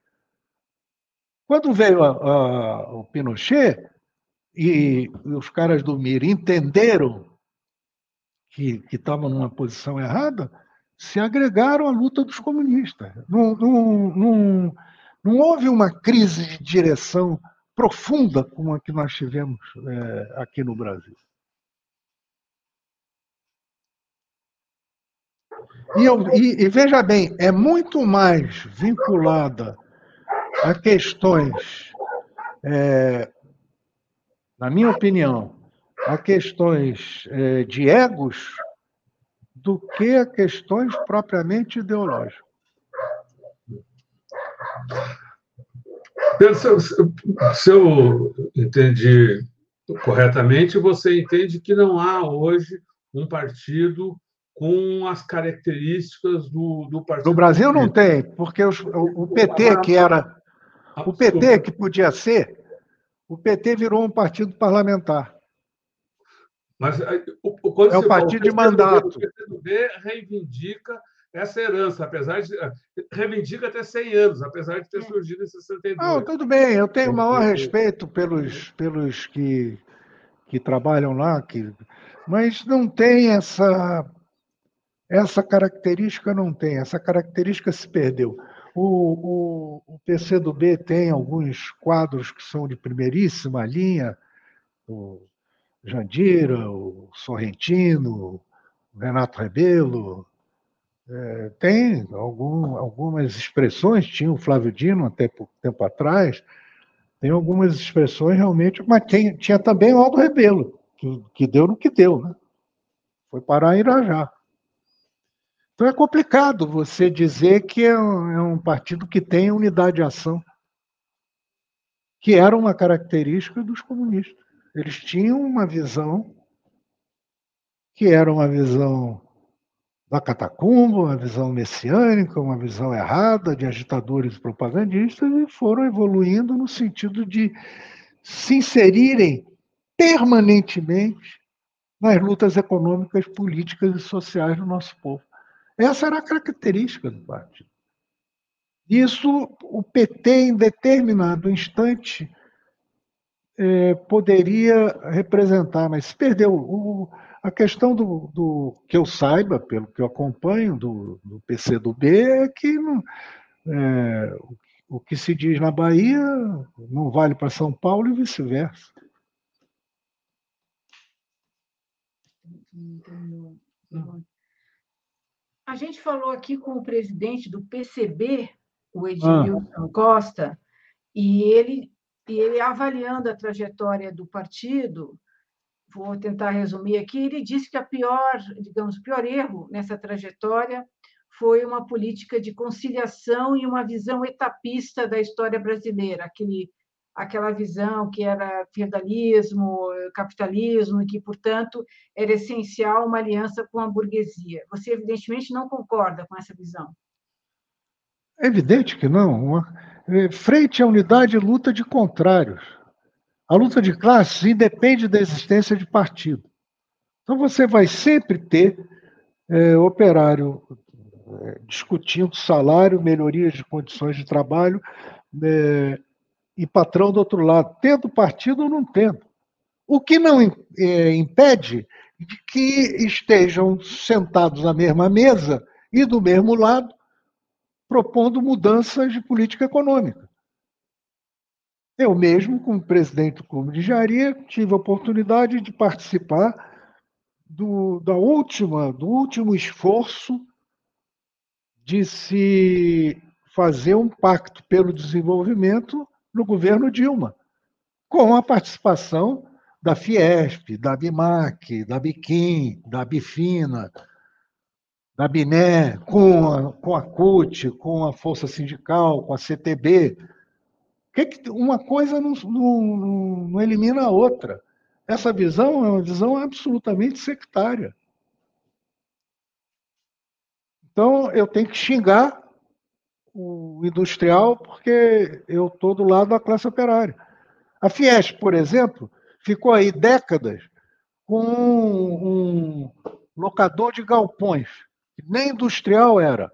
[1.47, 3.79] Quando veio a, a, o Pinochet
[4.53, 7.36] e os caras do MIR entenderam
[8.57, 10.51] que estavam numa posição errada,
[10.97, 13.13] se agregaram à luta dos comunistas.
[13.29, 14.77] Não, não, não,
[15.23, 17.39] não houve uma crise de direção
[17.75, 21.15] profunda como a que nós tivemos é, aqui no Brasil.
[25.97, 29.77] E, eu, e, e, veja bem, é muito mais vinculada
[30.65, 31.93] a questões,
[32.65, 33.31] é,
[34.59, 35.56] na minha opinião,
[36.07, 38.55] a questões é, de egos
[39.55, 42.47] do que a questões propriamente ideológicas.
[47.55, 49.45] Se eu entendi
[50.05, 52.81] corretamente, você entende que não há hoje
[53.13, 54.17] um partido
[54.55, 57.31] com as características do, do partido.
[57.31, 60.37] No Brasil não tem, porque os, o, o PT, que era
[61.05, 62.59] o PT, que podia ser,
[63.29, 65.36] o PT virou um partido parlamentar.
[66.79, 69.09] Mas é o partido de mandato.
[69.09, 71.01] O PCdoB reivindica
[71.33, 72.55] essa herança, apesar de.
[73.13, 75.97] reivindica até 100 anos, apesar de ter surgido em 62.
[75.97, 79.79] Não, tudo bem, eu tenho o maior respeito pelos, pelos que,
[80.49, 81.73] que trabalham lá, que,
[82.27, 84.11] mas não tem essa.
[85.09, 88.37] Essa característica não tem, essa característica se perdeu.
[88.75, 94.19] O, o, o PCdoB tem alguns quadros que são de primeiríssima linha,
[94.85, 95.23] o
[95.87, 98.41] Jandira, o Sorrentino,
[98.93, 100.27] o Renato Rebelo,
[101.09, 106.43] é, tem algum, algumas expressões, tinha o Flávio Dino até pouco tempo atrás,
[107.21, 111.77] tem algumas expressões realmente, mas tem, tinha também o Aldo Rebelo, que, que deu no
[111.77, 112.35] que deu, né?
[113.31, 114.33] Foi parar em Irajá.
[115.75, 120.03] Então é complicado você dizer que é um, é um partido que tem unidade de
[120.03, 120.43] ação,
[122.21, 124.46] que era uma característica dos comunistas.
[124.77, 126.37] Eles tinham uma visão
[127.95, 129.23] que era uma visão
[130.07, 136.69] da catacumba, uma visão messiânica, uma visão errada de agitadores propagandistas e foram evoluindo no
[136.69, 137.51] sentido de
[138.23, 139.47] se inserirem
[139.97, 141.41] permanentemente
[141.99, 145.23] nas lutas econômicas, políticas e sociais do nosso povo.
[145.79, 147.71] Essa era a característica do partido.
[148.91, 152.31] Isso o PT, em determinado instante,
[153.59, 156.55] é, poderia representar, mas se perdeu.
[156.55, 157.09] O,
[157.43, 162.49] a questão do, do, que eu saiba, pelo que eu acompanho do, do PCdoB, é
[162.49, 163.03] que não,
[163.69, 164.57] é, o,
[164.97, 166.21] o que se diz na Bahia
[166.91, 168.93] não vale para São Paulo e vice-versa.
[175.67, 178.49] A gente falou aqui com o presidente do PCB,
[178.93, 179.89] o Edmilson ah.
[179.93, 180.59] Costa,
[181.15, 181.93] e ele,
[182.29, 185.19] e ele avaliando a trajetória do partido,
[185.95, 190.85] vou tentar resumir aqui, ele disse que a pior, digamos, o pior erro nessa trajetória
[191.39, 196.71] foi uma política de conciliação e uma visão etapista da história brasileira, aquele,
[197.15, 201.85] aquela visão que era feudalismo, capitalismo, e que, portanto,
[202.17, 204.65] era essencial uma aliança com a burguesia.
[204.71, 206.95] Você, evidentemente, não concorda com essa visão.
[208.41, 209.63] É evidente que não.
[210.09, 212.63] É, frente à unidade, luta de contrários.
[213.49, 216.43] A luta de classes independe da existência de partido.
[217.23, 218.79] Então, você vai sempre ter
[219.49, 220.63] é, operário
[221.43, 224.81] é, discutindo salário, melhorias de condições de trabalho,
[225.43, 225.99] é,
[226.57, 229.21] e patrão do outro lado, tendo partido ou não tendo.
[229.87, 231.87] O que não é, impede
[232.19, 236.93] de que estejam sentados à mesma mesa e do mesmo lado,
[237.89, 240.29] propondo mudanças de política econômica.
[241.99, 246.55] Eu mesmo, como presidente do Clube de Engenharia, tive a oportunidade de participar
[247.49, 250.39] do, da última, do último esforço
[251.83, 253.23] de se
[253.55, 257.35] fazer um pacto pelo desenvolvimento no governo Dilma,
[258.09, 259.47] com a participação
[259.81, 263.91] da Fiesp, da Bimac, da Biquim, da Bifina,
[265.17, 270.17] da Biné, com a, com a CUT, com a Força Sindical, com a CTB.
[271.15, 272.83] Que uma coisa não, não,
[273.49, 274.61] não elimina a outra.
[275.09, 277.95] Essa visão é uma visão absolutamente sectária.
[280.93, 282.43] Então, eu tenho que xingar
[283.35, 287.15] o industrial porque eu estou do lado da classe operária.
[287.81, 289.11] A Fiesp, por exemplo,
[289.41, 290.63] ficou aí décadas
[291.27, 292.91] com um
[293.37, 294.86] locador de galpões, que
[295.25, 296.53] nem industrial era.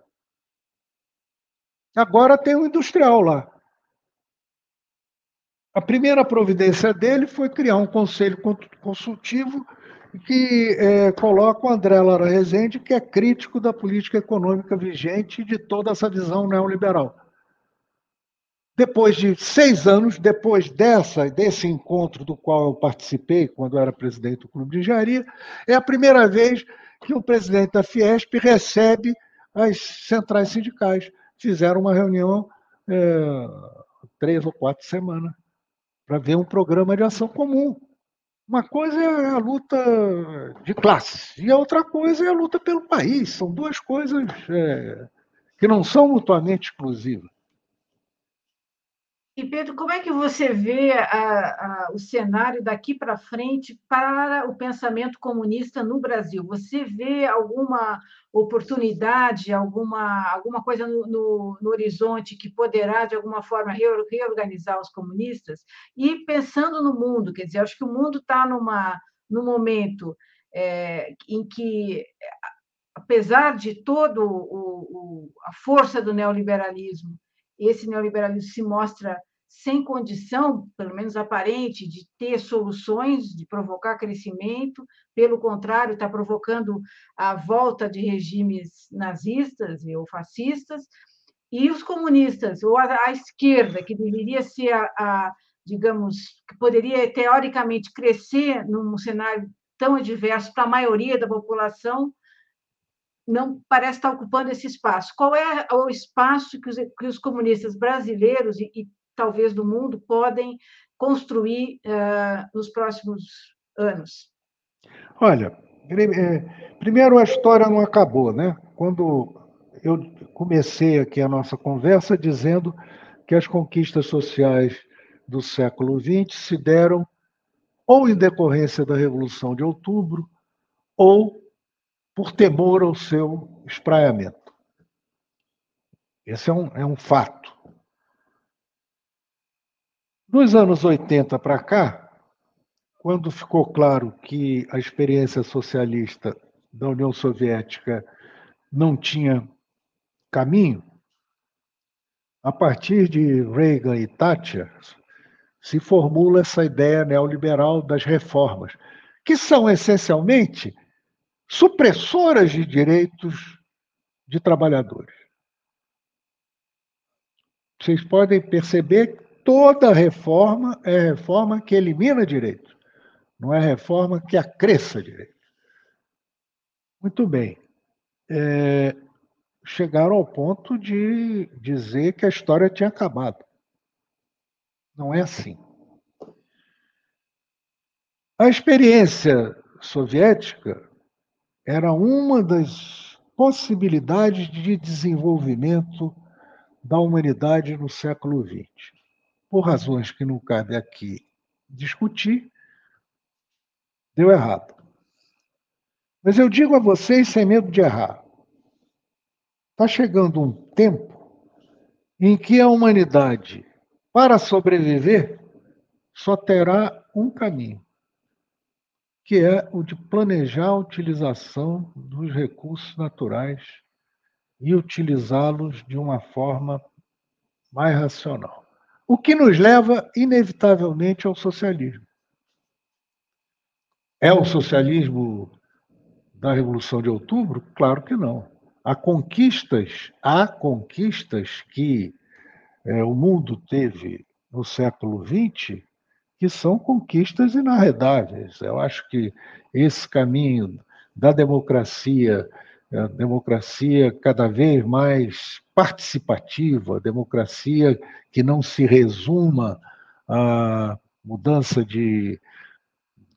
[1.96, 3.50] Agora tem um industrial lá.
[5.74, 8.38] A primeira providência dele foi criar um conselho
[8.80, 9.66] consultivo
[10.26, 15.44] que é, coloca o André Lara Rezende, que é crítico da política econômica vigente e
[15.44, 17.16] de toda essa visão neoliberal.
[18.76, 23.92] Depois de seis anos, depois dessa, desse encontro do qual eu participei quando eu era
[23.92, 25.26] presidente do Clube de Engenharia,
[25.66, 26.64] é a primeira vez
[27.02, 29.12] que o presidente da Fiesp recebe
[29.54, 31.10] as centrais sindicais.
[31.38, 32.48] Fizeram uma reunião
[32.88, 33.46] é,
[34.18, 35.32] três ou quatro semanas
[36.06, 37.76] para ver um programa de ação comum.
[38.48, 42.86] Uma coisa é a luta de classes e a outra coisa é a luta pelo
[42.86, 43.30] país.
[43.30, 45.08] São duas coisas é,
[45.58, 47.30] que não são mutuamente exclusivas.
[49.34, 54.46] E Pedro, como é que você vê a, a, o cenário daqui para frente para
[54.46, 56.44] o pensamento comunista no Brasil?
[56.44, 57.98] Você vê alguma
[58.30, 64.90] oportunidade, alguma, alguma coisa no, no, no horizonte que poderá, de alguma forma, reorganizar os
[64.90, 65.64] comunistas?
[65.96, 70.14] E pensando no mundo, quer dizer, acho que o mundo está num momento
[70.54, 72.04] é, em que,
[72.94, 77.18] apesar de toda a força do neoliberalismo,
[77.58, 84.84] esse neoliberalismo se mostra sem condição, pelo menos aparente, de ter soluções, de provocar crescimento,
[85.14, 86.80] pelo contrário, está provocando
[87.16, 90.84] a volta de regimes nazistas ou fascistas,
[91.52, 95.32] e os comunistas, ou a, a esquerda, que deveria ser a, a,
[95.66, 96.16] digamos,
[96.48, 102.10] que poderia teoricamente crescer num cenário tão adverso para a maioria da população,
[103.26, 105.12] não parece estar ocupando esse espaço.
[105.16, 110.00] Qual é o espaço que os, que os comunistas brasileiros e, e, talvez do mundo
[110.00, 110.58] podem
[110.96, 113.22] construir uh, nos próximos
[113.76, 114.30] anos?
[115.20, 115.56] Olha,
[115.88, 118.56] é, primeiro a história não acabou, né?
[118.74, 119.40] Quando
[119.82, 119.98] eu
[120.32, 122.74] comecei aqui a nossa conversa dizendo
[123.26, 124.80] que as conquistas sociais
[125.28, 127.06] do século XX se deram
[127.86, 130.28] ou em decorrência da Revolução de Outubro
[130.96, 131.41] ou
[132.14, 134.52] por temor ao seu espraiamento.
[136.26, 137.52] Esse é um, é um fato.
[140.28, 142.10] Dos anos 80 para cá,
[142.98, 146.36] quando ficou claro que a experiência socialista
[146.72, 148.04] da União Soviética
[148.70, 149.46] não tinha
[150.30, 150.82] caminho,
[152.42, 154.72] a partir de Reagan e Thatcher,
[155.60, 158.76] se formula essa ideia neoliberal das reformas,
[159.24, 160.74] que são essencialmente
[161.48, 163.58] supressoras de direitos
[164.26, 165.14] de trabalhadores.
[167.80, 172.76] Vocês podem perceber que toda reforma é reforma que elimina direitos,
[173.38, 175.40] não é reforma que acresça direitos.
[177.00, 177.58] Muito bem.
[178.30, 178.94] É,
[179.66, 183.44] chegaram ao ponto de dizer que a história tinha acabado.
[184.96, 185.58] Não é assim.
[188.38, 190.88] A experiência soviética
[191.66, 196.14] era uma das possibilidades de desenvolvimento
[196.82, 198.68] da humanidade no século XX.
[199.48, 201.26] Por razões que não cabe aqui
[201.68, 202.50] discutir,
[204.16, 204.74] deu errado.
[206.22, 208.24] Mas eu digo a vocês, sem medo de errar,
[209.72, 211.12] está chegando um tempo
[212.20, 213.66] em que a humanidade,
[214.12, 215.40] para sobreviver,
[216.14, 217.84] só terá um caminho,
[219.24, 223.62] que é o de planejar a utilização dos recursos naturais
[224.60, 226.80] e utilizá-los de uma forma
[227.72, 228.64] mais racional.
[229.06, 232.06] O que nos leva, inevitavelmente, ao socialismo.
[234.20, 235.50] É o socialismo
[236.34, 237.60] da Revolução de Outubro?
[237.74, 238.48] Claro que não.
[238.84, 242.14] Há conquistas, há conquistas que
[242.84, 245.82] é, o mundo teve no século XX
[246.42, 248.60] que são conquistas inarredáveis.
[248.60, 249.32] Eu acho que
[249.72, 250.80] esse caminho
[251.14, 252.48] da democracia
[252.92, 257.96] a democracia cada vez mais participativa, democracia
[258.32, 259.80] que não se resuma
[260.28, 262.40] à mudança de,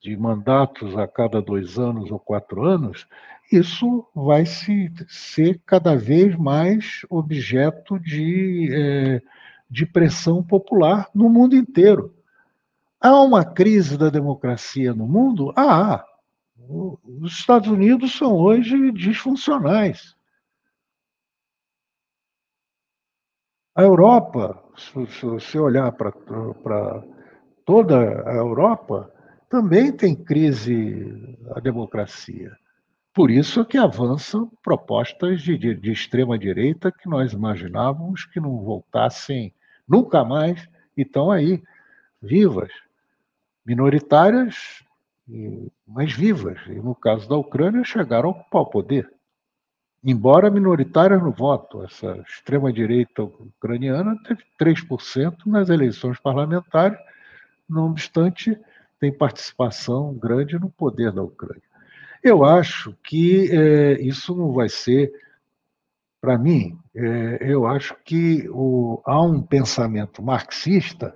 [0.02, 3.08] de mandatos a cada dois anos ou quatro anos,
[3.52, 9.22] isso vai se, ser cada vez mais objeto de, é,
[9.70, 12.16] de pressão popular no mundo inteiro.
[13.06, 15.54] Há uma crise da democracia no mundo?
[15.56, 16.04] Ah,
[16.58, 20.16] os Estados Unidos são hoje disfuncionais.
[23.76, 27.04] A Europa, se você olhar para
[27.64, 29.14] toda a Europa,
[29.52, 32.58] também tem crise a democracia.
[33.14, 39.54] Por isso que avançam propostas de, de, de extrema-direita que nós imaginávamos que não voltassem
[39.88, 40.68] nunca mais
[40.98, 41.62] e estão aí,
[42.20, 42.72] vivas.
[43.66, 44.84] Minoritárias
[45.88, 46.60] mas vivas.
[46.68, 49.12] E no caso da Ucrânia, chegaram a ocupar o poder.
[50.04, 57.00] Embora minoritárias no voto, essa extrema-direita ucraniana teve 3% nas eleições parlamentares,
[57.68, 58.56] não obstante,
[59.00, 61.64] tem participação grande no poder da Ucrânia.
[62.24, 65.12] Eu acho que é, isso não vai ser,
[66.22, 71.16] para mim, é, eu acho que o, há um pensamento marxista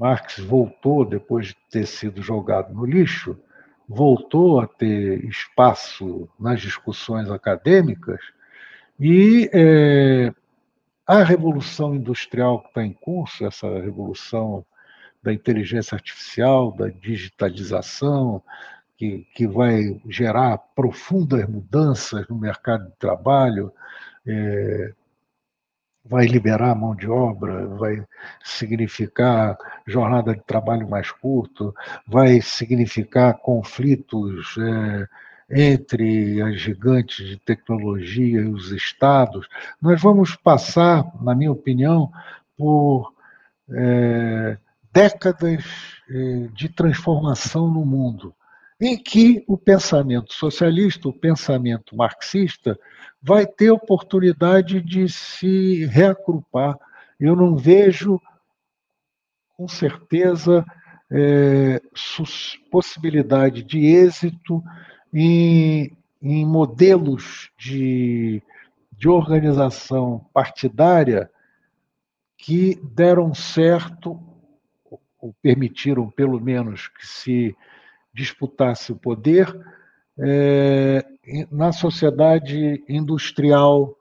[0.00, 3.38] Marx voltou, depois de ter sido jogado no lixo,
[3.86, 8.18] voltou a ter espaço nas discussões acadêmicas
[8.98, 10.32] e é,
[11.06, 14.64] a revolução industrial que está em curso, essa revolução
[15.22, 18.42] da inteligência artificial, da digitalização,
[18.96, 23.70] que, que vai gerar profundas mudanças no mercado de trabalho,
[24.26, 24.94] é,
[26.04, 28.04] vai liberar a mão de obra, vai
[28.42, 29.56] significar
[29.86, 31.74] jornada de trabalho mais curto,
[32.06, 35.08] vai significar conflitos é,
[35.50, 39.48] entre as gigantes de tecnologia e os estados.
[39.80, 42.10] Nós vamos passar, na minha opinião,
[42.56, 43.12] por
[43.70, 44.56] é,
[44.92, 45.64] décadas
[46.08, 48.34] é, de transformação no mundo,
[48.80, 52.78] em que o pensamento socialista, o pensamento marxista,
[53.22, 56.78] vai ter oportunidade de se reagrupar.
[57.18, 58.18] Eu não vejo,
[59.56, 60.64] com certeza,
[61.10, 61.82] é,
[62.70, 64.62] possibilidade de êxito
[65.12, 68.42] em, em modelos de,
[68.92, 71.30] de organização partidária
[72.38, 74.18] que deram certo,
[75.20, 77.54] ou permitiram, pelo menos, que se
[78.12, 79.46] disputasse o poder
[80.18, 81.04] é,
[81.50, 83.96] na sociedade industrial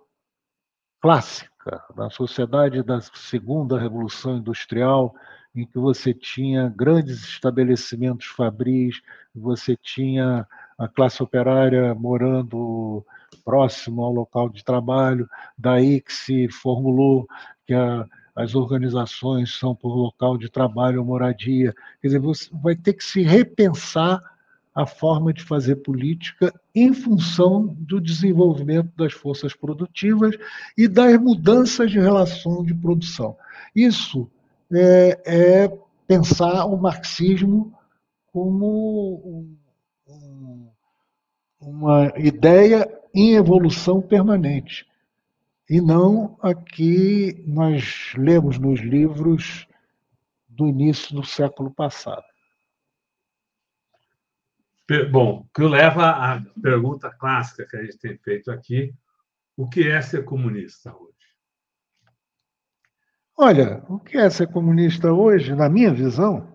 [1.02, 5.14] clássica, na sociedade da segunda revolução industrial,
[5.56, 9.02] em que você tinha grandes estabelecimentos fabris,
[9.34, 10.46] você tinha
[10.78, 13.06] a classe operária morando
[13.44, 15.28] próximo ao local de trabalho,
[15.58, 17.28] daí que se formulou
[17.66, 18.06] que a,
[18.40, 21.76] as organizações são por local de trabalho ou moradia.
[22.02, 24.24] Quer dizer, você vai ter que se repensar
[24.74, 30.38] a forma de fazer política em função do desenvolvimento das forças produtivas
[30.78, 33.36] e das mudanças de relação de produção.
[33.76, 34.32] Isso
[34.72, 37.74] é, é pensar o marxismo
[38.32, 39.54] como
[40.08, 40.70] um,
[41.60, 44.88] uma ideia em evolução permanente.
[45.70, 49.68] E não a que nós lemos nos livros
[50.48, 52.24] do início do século passado.
[55.12, 58.92] Bom, que leva à pergunta clássica que a gente tem feito aqui:
[59.56, 61.14] o que é ser comunista hoje?
[63.38, 66.52] Olha, o que é ser comunista hoje, na minha visão,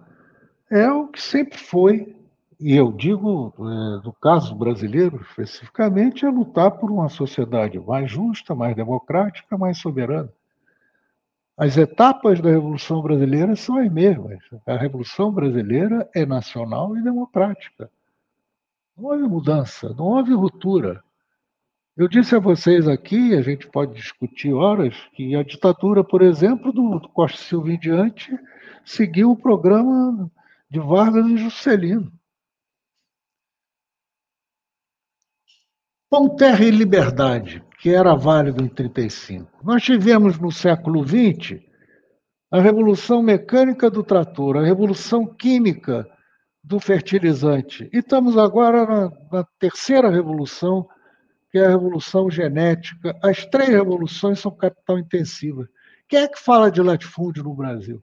[0.69, 2.14] é o que sempre foi,
[2.61, 8.55] e eu digo, é, no caso brasileiro especificamente, é lutar por uma sociedade mais justa,
[8.55, 10.33] mais democrática, mais soberana.
[11.57, 14.41] As etapas da Revolução Brasileira são as mesmas.
[14.67, 17.89] A Revolução Brasileira é nacional e democrática.
[18.97, 21.03] Não houve mudança, não houve ruptura.
[21.97, 26.73] Eu disse a vocês aqui, a gente pode discutir horas, que a ditadura, por exemplo,
[26.73, 28.37] do, Costa Silva em diante,
[28.85, 30.29] seguiu o programa
[30.69, 32.13] de Vargas e Juscelino.
[36.11, 39.63] Pão, terra e liberdade que era válido em 35.
[39.63, 41.61] Nós tivemos no século XX
[42.51, 46.09] a revolução mecânica do trator, a revolução química
[46.63, 47.91] do fertilizante.
[47.93, 50.89] E estamos agora na, na terceira revolução,
[51.51, 53.15] que é a revolução genética.
[53.23, 55.69] As três revoluções são capital intensiva.
[56.09, 58.03] Quem é que fala de latifúndio no Brasil?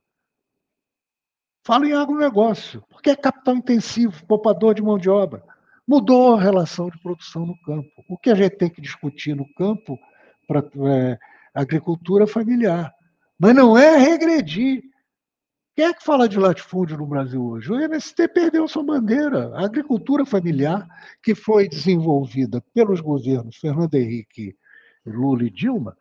[1.66, 5.44] Fala em agronegócio, porque é capital intensivo, poupador de mão de obra.
[5.92, 7.90] Mudou a relação de produção no campo.
[8.08, 10.00] O que a gente tem que discutir no campo
[10.48, 11.20] para é,
[11.54, 12.94] agricultura familiar.
[13.38, 14.84] Mas não é regredir.
[15.76, 17.70] Quem é que fala de latifúndio no Brasil hoje?
[17.70, 19.52] O MST perdeu sua bandeira.
[19.54, 20.88] A agricultura familiar,
[21.22, 24.56] que foi desenvolvida pelos governos Fernando Henrique,
[25.06, 25.98] Lula e Dilma,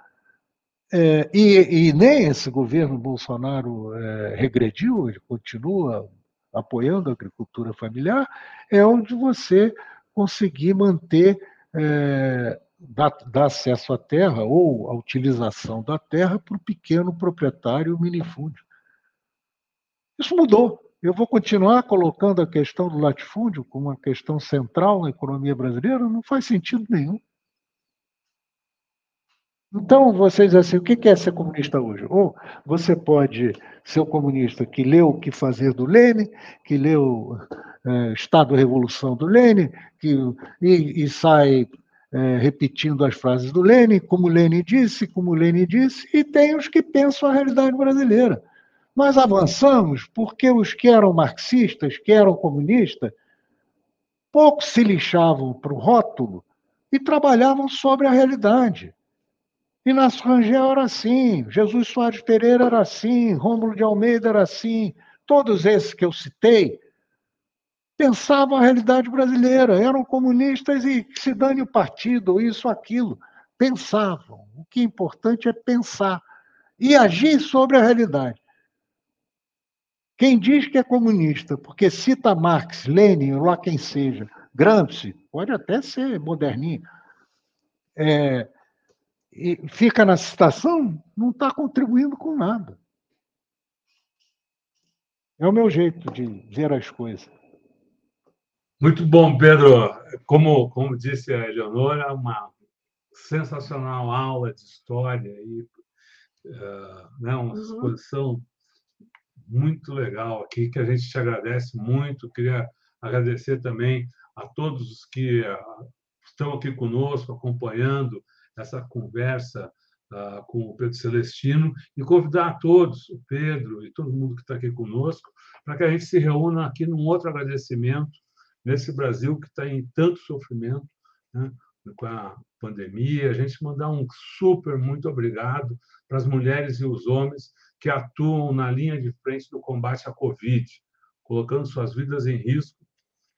[0.92, 6.08] é, e, e, nem esse governo Bolsonaro é, regrediu, ele continua
[6.52, 8.28] apoiando a agricultura familiar,
[8.70, 9.74] é onde você
[10.14, 11.38] conseguir manter,
[11.74, 17.98] é, dar, dar, acesso à terra ou a utilização da terra para o pequeno proprietário
[18.00, 18.64] minifúndio.
[20.18, 20.78] Isso mudou.
[21.02, 26.00] Eu vou continuar colocando a questão do latifúndio como uma questão central na economia brasileira?
[26.00, 27.18] Não faz sentido nenhum.
[29.72, 32.04] Então, vocês assim, o que é ser comunista hoje?
[32.10, 32.34] Ou
[32.66, 33.52] você pode
[33.84, 36.28] ser o comunista que leu O que Fazer do Lênin,
[36.64, 37.38] que leu
[37.86, 39.70] é, Estado Revolução do Lênin,
[40.00, 40.12] que,
[40.60, 41.68] e, e sai
[42.12, 46.66] é, repetindo as frases do Lênin, como Lênin disse, como Lênin disse, e tem os
[46.66, 48.42] que pensam a realidade brasileira.
[48.94, 53.12] Nós avançamos porque os que eram marxistas, que eram comunistas,
[54.32, 56.44] pouco se lixavam para o rótulo
[56.90, 58.92] e trabalhavam sobre a realidade.
[59.84, 64.94] Inácio Rangel era assim, Jesus Soares Pereira era assim, Rômulo de Almeida era assim,
[65.26, 66.78] todos esses que eu citei
[67.96, 73.18] pensavam a realidade brasileira, eram comunistas e se dane o partido, isso, aquilo.
[73.58, 74.46] Pensavam.
[74.56, 76.22] O que é importante é pensar
[76.78, 78.40] e agir sobre a realidade.
[80.16, 85.82] Quem diz que é comunista, porque cita Marx, Lenin, lá quem seja, Gramsci, pode até
[85.82, 86.82] ser moderninho,
[87.94, 88.48] é,
[89.32, 92.78] e fica na citação, não está contribuindo com nada.
[95.38, 97.30] É o meu jeito de ver as coisas.
[98.80, 99.90] Muito bom, Pedro.
[100.26, 102.50] Como, como disse a Eleonora, uma
[103.14, 105.62] sensacional aula de história e
[106.46, 107.60] uh, né, uma uhum.
[107.60, 108.42] exposição
[109.46, 112.30] muito legal aqui, que a gente te agradece muito.
[112.30, 112.68] Queria
[113.00, 115.88] agradecer também a todos os que uh,
[116.24, 118.22] estão aqui conosco, acompanhando
[118.56, 119.70] essa conversa
[120.12, 124.54] uh, com o Pedro Celestino e convidar todos, o Pedro e todo mundo que está
[124.54, 125.30] aqui conosco,
[125.64, 128.10] para que a gente se reúna aqui num outro agradecimento
[128.64, 130.86] nesse Brasil que está em tanto sofrimento
[131.32, 131.50] né,
[131.96, 133.30] com a pandemia.
[133.30, 134.06] A gente mandar um
[134.38, 135.78] super muito obrigado
[136.08, 140.12] para as mulheres e os homens que atuam na linha de frente do combate à
[140.12, 140.66] Covid,
[141.22, 142.78] colocando suas vidas em risco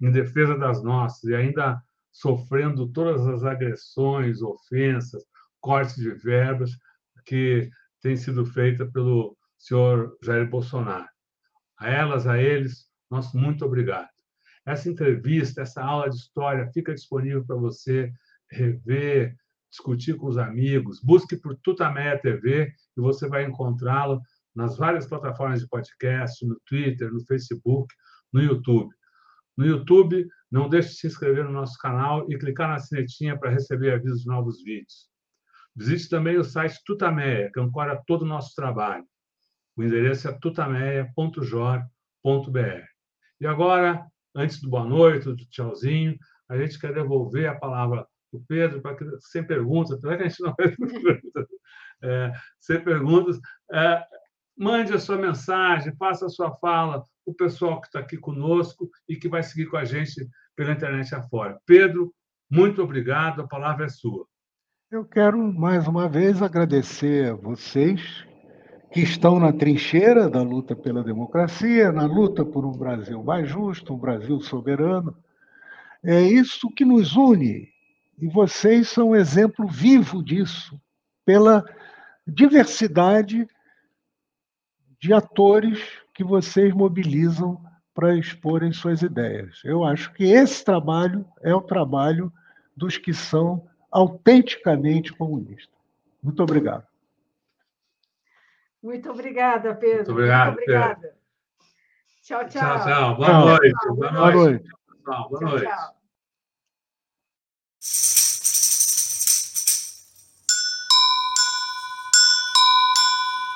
[0.00, 1.80] em defesa das nossas e ainda
[2.12, 5.24] sofrendo todas as agressões, ofensas,
[5.60, 6.70] cortes de verbas
[7.24, 7.70] que
[8.00, 11.08] têm sido feitas pelo senhor Jair Bolsonaro.
[11.78, 14.08] A elas, a eles, nosso muito obrigado.
[14.64, 18.12] Essa entrevista, essa aula de história fica disponível para você
[18.50, 19.34] rever,
[19.70, 21.00] discutir com os amigos.
[21.02, 24.20] Busque por Tutameia TV e você vai encontrá-la
[24.54, 27.92] nas várias plataformas de podcast, no Twitter, no Facebook,
[28.32, 28.94] no YouTube.
[29.56, 33.50] No YouTube, não deixe de se inscrever no nosso canal e clicar na sinetinha para
[33.50, 35.10] receber avisos de novos vídeos.
[35.74, 39.04] Visite também o site Tutameia, que ancora todo o nosso trabalho.
[39.76, 42.84] O endereço é tutameia.jor.br.
[43.40, 46.16] E agora, antes do boa noite, do tchauzinho,
[46.48, 50.22] a gente quer devolver a palavra para o Pedro, para que, sem perguntas, apesar que
[50.22, 51.46] a gente não perguntas,
[52.02, 53.40] é, sem perguntas,
[53.72, 54.04] é,
[54.56, 59.16] mande a sua mensagem, faça a sua fala, o pessoal que está aqui conosco e
[59.16, 61.58] que vai seguir com a gente pela internet afora.
[61.66, 62.12] Pedro,
[62.50, 64.26] muito obrigado, a palavra é sua.
[64.90, 68.26] Eu quero, mais uma vez, agradecer a vocês
[68.92, 73.94] que estão na trincheira da luta pela democracia, na luta por um Brasil mais justo,
[73.94, 75.16] um Brasil soberano.
[76.04, 77.70] É isso que nos une.
[78.20, 80.78] E vocês são um exemplo vivo disso,
[81.24, 81.64] pela
[82.26, 83.48] diversidade
[85.00, 85.80] de atores
[86.22, 87.60] que vocês mobilizam
[87.92, 89.60] para exporem suas ideias.
[89.64, 92.32] Eu acho que esse trabalho é o trabalho
[92.76, 95.76] dos que são autenticamente comunistas.
[96.22, 96.86] Muito obrigado.
[98.80, 99.96] Muito obrigada, Pedro.
[99.96, 100.94] Muito obrigado, Muito obrigada.
[101.00, 101.16] Pedro.
[102.22, 102.48] Tchau, tchau.
[102.48, 103.16] Tchau, tchau.
[103.16, 103.46] Boa tchau.
[103.46, 103.72] noite.
[103.88, 104.12] Boa noite.
[104.12, 104.70] Boa noite.
[105.04, 105.64] Boa noite.
[105.64, 105.76] Tchau,
[107.80, 108.21] tchau.